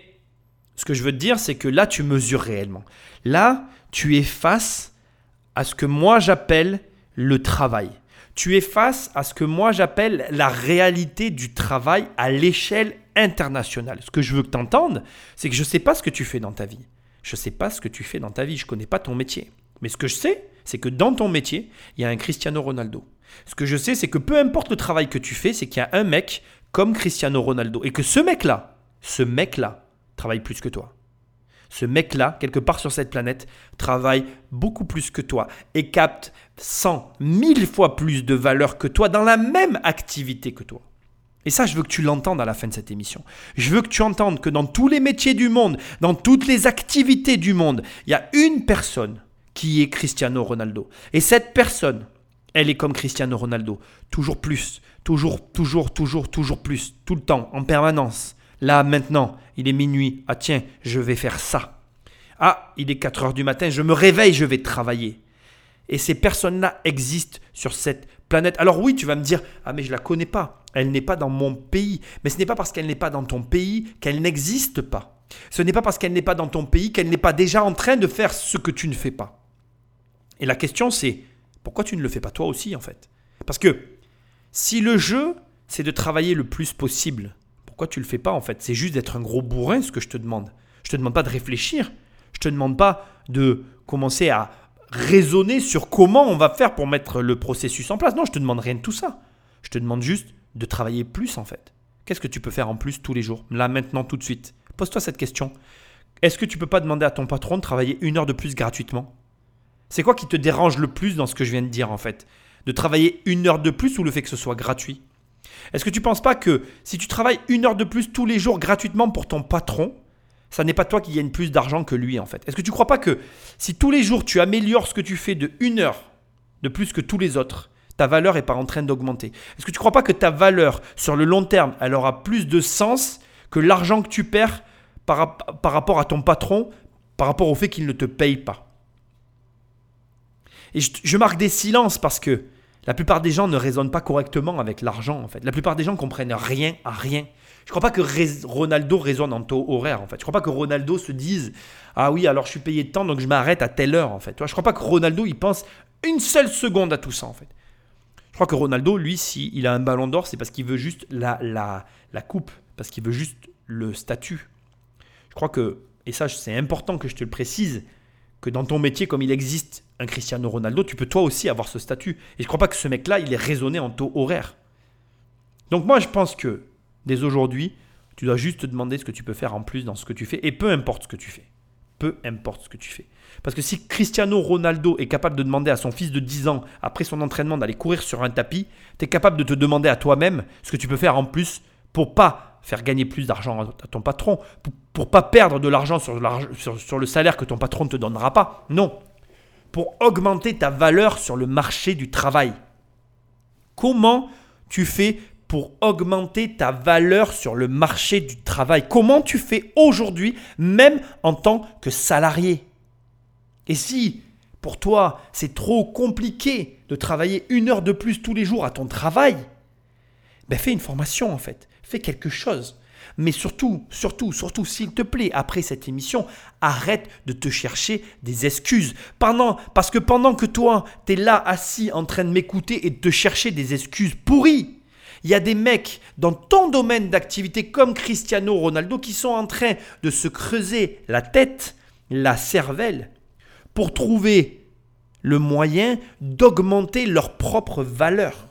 [0.76, 2.84] ce que je veux te dire, c'est que là, tu mesures réellement.
[3.24, 4.92] Là, tu es face
[5.54, 6.80] à ce que moi j'appelle
[7.14, 7.90] le travail.
[8.34, 14.00] Tu es face à ce que moi j'appelle la réalité du travail à l'échelle internationale.
[14.02, 15.04] Ce que je veux que tu entendes,
[15.36, 16.84] c'est que je ne sais pas ce que tu fais dans ta vie.
[17.22, 18.56] Je ne sais pas ce que tu fais dans ta vie.
[18.56, 19.50] Je ne connais pas ton métier.
[19.80, 22.60] Mais ce que je sais, c'est que dans ton métier, il y a un Cristiano
[22.60, 23.04] Ronaldo.
[23.46, 25.80] Ce que je sais, c'est que peu importe le travail que tu fais, c'est qu'il
[25.80, 26.42] y a un mec
[26.72, 27.82] comme Cristiano Ronaldo.
[27.84, 29.83] Et que ce mec-là, ce mec-là,
[30.16, 30.94] travaille plus que toi.
[31.70, 37.12] Ce mec-là, quelque part sur cette planète, travaille beaucoup plus que toi et capte 100,
[37.20, 40.82] 1000 fois plus de valeur que toi dans la même activité que toi.
[41.44, 43.24] Et ça, je veux que tu l'entendes à la fin de cette émission.
[43.56, 46.66] Je veux que tu entendes que dans tous les métiers du monde, dans toutes les
[46.66, 49.20] activités du monde, il y a une personne
[49.52, 50.88] qui est Cristiano Ronaldo.
[51.12, 52.06] Et cette personne,
[52.54, 53.78] elle est comme Cristiano Ronaldo.
[54.10, 58.36] Toujours plus, toujours, toujours, toujours, toujours plus, tout le temps, en permanence.
[58.64, 60.24] Là, maintenant, il est minuit.
[60.26, 61.82] Ah tiens, je vais faire ça.
[62.38, 65.20] Ah, il est 4 heures du matin, je me réveille, je vais travailler.
[65.90, 68.56] Et ces personnes-là existent sur cette planète.
[68.58, 70.64] Alors oui, tu vas me dire, ah mais je la connais pas.
[70.72, 72.00] Elle n'est pas dans mon pays.
[72.24, 75.22] Mais ce n'est pas parce qu'elle n'est pas dans ton pays qu'elle n'existe pas.
[75.50, 77.74] Ce n'est pas parce qu'elle n'est pas dans ton pays qu'elle n'est pas déjà en
[77.74, 79.46] train de faire ce que tu ne fais pas.
[80.40, 81.20] Et la question c'est,
[81.62, 83.10] pourquoi tu ne le fais pas toi aussi en fait?
[83.44, 83.78] Parce que
[84.52, 85.36] si le jeu,
[85.68, 87.36] c'est de travailler le plus possible,
[87.74, 89.98] pourquoi tu le fais pas en fait C'est juste d'être un gros bourrin ce que
[89.98, 90.50] je te demande.
[90.84, 91.90] Je te demande pas de réfléchir.
[92.32, 94.52] Je te demande pas de commencer à
[94.92, 98.14] raisonner sur comment on va faire pour mettre le processus en place.
[98.14, 99.18] Non, je te demande rien de tout ça.
[99.62, 101.74] Je te demande juste de travailler plus en fait.
[102.04, 103.44] Qu'est-ce que tu peux faire en plus tous les jours?
[103.50, 104.54] Là, maintenant, tout de suite.
[104.76, 105.52] Pose-toi cette question.
[106.22, 108.54] Est-ce que tu peux pas demander à ton patron de travailler une heure de plus
[108.54, 109.16] gratuitement?
[109.88, 111.98] C'est quoi qui te dérange le plus dans ce que je viens de dire en
[111.98, 112.28] fait?
[112.66, 115.02] De travailler une heure de plus ou le fait que ce soit gratuit?
[115.72, 118.26] Est-ce que tu ne penses pas que si tu travailles une heure de plus tous
[118.26, 119.94] les jours gratuitement pour ton patron,
[120.50, 122.42] ça n'est pas toi qui gagne plus d'argent que lui en fait?
[122.46, 123.18] Est-ce que tu ne crois pas que
[123.58, 126.02] si tous les jours tu améliores ce que tu fais de une heure
[126.62, 129.32] de plus que tous les autres, ta valeur n'est pas en train d'augmenter?
[129.58, 132.22] Est-ce que tu ne crois pas que ta valeur sur le long terme, elle aura
[132.22, 133.20] plus de sens
[133.50, 134.62] que l'argent que tu perds
[135.06, 136.70] par, rapport à ton patron,
[137.16, 138.70] par rapport au fait qu'il ne te paye pas?
[140.74, 142.44] Et je marque des silences parce que
[142.86, 145.44] la plupart des gens ne raisonnent pas correctement avec l'argent en fait.
[145.44, 147.24] La plupart des gens comprennent rien à rien.
[147.64, 148.02] Je crois pas que
[148.46, 150.16] Ronaldo raisonne en taux horaire, en fait.
[150.16, 151.52] Je ne crois pas que Ronaldo se dise
[151.96, 154.20] Ah oui, alors je suis payé de temps, donc je m'arrête à telle heure, en
[154.20, 154.36] fait.
[154.38, 155.64] Je ne crois pas que Ronaldo, il pense
[156.06, 157.48] une seule seconde à tout ça, en fait.
[158.32, 161.06] Je crois que Ronaldo, lui, s'il a un ballon d'or, c'est parce qu'il veut juste
[161.10, 164.50] la, la, la coupe, parce qu'il veut juste le statut.
[165.30, 167.84] Je crois que, et ça, c'est important que je te le précise,
[168.50, 171.78] dans ton métier, comme il existe un Cristiano Ronaldo, tu peux toi aussi avoir ce
[171.78, 172.18] statut.
[172.38, 174.56] Et je crois pas que ce mec-là, il est raisonné en taux horaire.
[175.70, 176.62] Donc moi, je pense que
[177.06, 177.74] Dès aujourd'hui,
[178.16, 180.12] tu dois juste te demander ce que tu peux faire en plus dans ce que
[180.12, 181.44] tu fais, et peu importe ce que tu fais.
[181.98, 183.06] Peu importe ce que tu fais.
[183.42, 186.64] Parce que si Cristiano Ronaldo est capable de demander à son fils de 10 ans,
[186.82, 188.66] après son entraînement, d'aller courir sur un tapis,
[188.98, 191.62] tu es capable de te demander à toi-même ce que tu peux faire en plus
[191.92, 194.38] pour pas faire gagner plus d'argent à ton patron,
[194.94, 198.32] pour, ne pas perdre de l'argent sur, le salaire que ton patron ne te donnera
[198.32, 198.64] pas.
[198.70, 198.98] Non.
[199.70, 202.54] Pour augmenter ta valeur sur le marché du travail.
[203.76, 204.30] Comment
[204.70, 208.86] tu fais pour augmenter ta valeur sur le marché du travail?
[208.88, 212.64] Comment tu fais aujourd'hui, même en tant que salarié?
[213.66, 214.22] Et si
[214.62, 218.70] pour toi c'est trop compliqué de travailler une heure de plus tous les jours à
[218.70, 219.36] ton travail,
[220.48, 221.68] ben fais une formation en fait,
[222.00, 222.78] quelque chose.
[223.16, 226.26] Mais surtout, surtout, surtout, s'il te plaît, après cette émission,
[226.60, 228.94] arrête de te chercher des excuses.
[229.18, 232.90] Pendant, parce que pendant que toi, tu es là assis en train de m'écouter et
[232.90, 234.80] de te chercher des excuses pourries,
[235.22, 239.46] il y a des mecs dans ton domaine d'activité comme Cristiano Ronaldo qui sont en
[239.46, 241.76] train de se creuser la tête,
[242.10, 243.10] la cervelle,
[243.72, 244.66] pour trouver
[245.22, 248.48] le moyen d'augmenter leur propre valeur.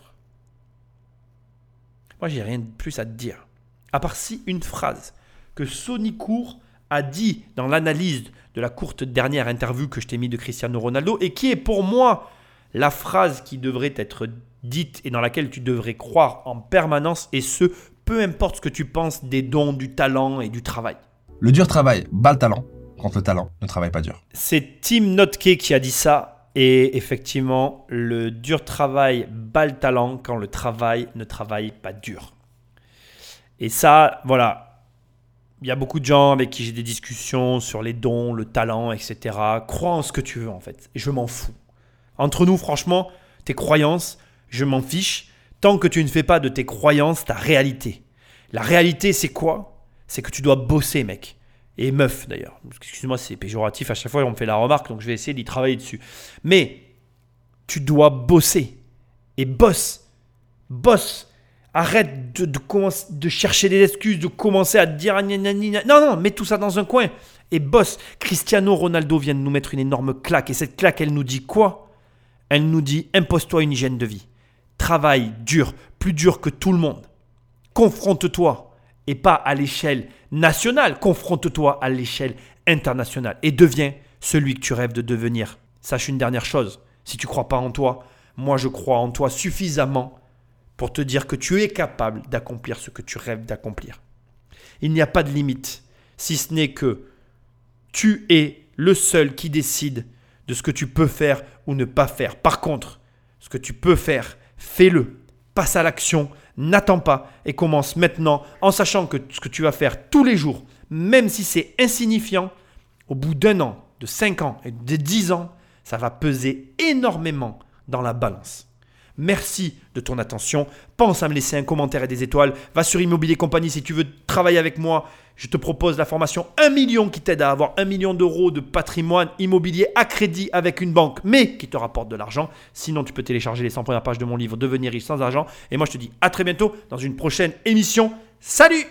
[2.23, 3.45] Moi, j'ai rien de plus à te dire.
[3.91, 5.13] À part si une phrase
[5.55, 6.57] que Sony Court
[6.89, 8.23] a dit dans l'analyse
[8.55, 11.57] de la courte dernière interview que je t'ai mis de Cristiano Ronaldo et qui est
[11.57, 12.31] pour moi
[12.73, 14.29] la phrase qui devrait être
[14.63, 17.65] dite et dans laquelle tu devrais croire en permanence, et ce,
[18.05, 20.95] peu importe ce que tu penses des dons, du talent et du travail.
[21.41, 22.63] Le dur travail bat le talent,
[23.01, 24.23] quand le talent ne travaille pas dur.
[24.31, 30.17] C'est Tim Notke qui a dit ça, et effectivement, le dur travail bat le talent
[30.17, 32.33] quand le travail ne travaille pas dur.
[33.59, 34.85] Et ça, voilà,
[35.61, 38.45] il y a beaucoup de gens avec qui j'ai des discussions sur les dons, le
[38.45, 39.37] talent, etc.
[39.67, 40.89] Crois en ce que tu veux en fait.
[40.93, 41.53] Et je m'en fous.
[42.17, 43.09] Entre nous, franchement,
[43.45, 44.19] tes croyances,
[44.49, 45.29] je m'en fiche,
[45.61, 48.03] tant que tu ne fais pas de tes croyances ta réalité.
[48.51, 49.85] La réalité, c'est quoi?
[50.05, 51.37] C'est que tu dois bosser, mec.
[51.77, 52.59] Et meuf, d'ailleurs.
[52.79, 53.89] Excuse-moi, c'est péjoratif.
[53.89, 55.99] À chaque fois, on me fait la remarque, donc je vais essayer d'y travailler dessus.
[56.43, 56.81] Mais
[57.67, 58.77] tu dois bosser.
[59.37, 60.07] Et bosse.
[60.69, 61.29] Bosse.
[61.73, 62.59] Arrête de, de,
[63.11, 66.85] de chercher des excuses, de commencer à dire non, non, mets tout ça dans un
[66.85, 67.09] coin
[67.49, 67.97] et bosse.
[68.19, 71.45] Cristiano Ronaldo vient de nous mettre une énorme claque et cette claque, elle nous dit
[71.45, 71.91] quoi?
[72.49, 74.27] Elle nous dit impose-toi une hygiène de vie.
[74.77, 77.07] Travaille dur, plus dur que tout le monde.
[77.73, 78.72] Confronte-toi
[79.07, 82.35] et pas à l'échelle nationale, confronte-toi à l'échelle
[82.67, 85.57] internationale et deviens celui que tu rêves de devenir.
[85.81, 88.05] Sache une dernière chose, si tu crois pas en toi,
[88.37, 90.19] moi je crois en toi suffisamment
[90.77, 94.01] pour te dire que tu es capable d'accomplir ce que tu rêves d'accomplir.
[94.81, 95.83] Il n'y a pas de limite,
[96.17, 97.05] si ce n'est que
[97.91, 100.05] tu es le seul qui décide
[100.47, 102.35] de ce que tu peux faire ou ne pas faire.
[102.35, 102.99] Par contre,
[103.39, 105.22] ce que tu peux faire, fais-le.
[105.55, 109.71] Passe à l'action, n'attends pas et commence maintenant en sachant que ce que tu vas
[109.71, 112.51] faire tous les jours, même si c'est insignifiant,
[113.07, 115.51] au bout d'un an, de cinq ans et de dix ans,
[115.83, 118.67] ça va peser énormément dans la balance.
[119.17, 120.65] Merci de ton attention.
[120.97, 122.53] Pense à me laisser un commentaire et des étoiles.
[122.73, 125.05] Va sur Immobilier Compagnie si tu veux travailler avec moi.
[125.35, 128.59] Je te propose la formation 1 million qui t'aide à avoir 1 million d'euros de
[128.59, 132.49] patrimoine immobilier à crédit avec une banque, mais qui te rapporte de l'argent.
[132.73, 135.45] Sinon, tu peux télécharger les 100 premières pages de mon livre Devenir riche sans argent.
[135.71, 138.11] Et moi, je te dis à très bientôt dans une prochaine émission.
[138.39, 138.85] Salut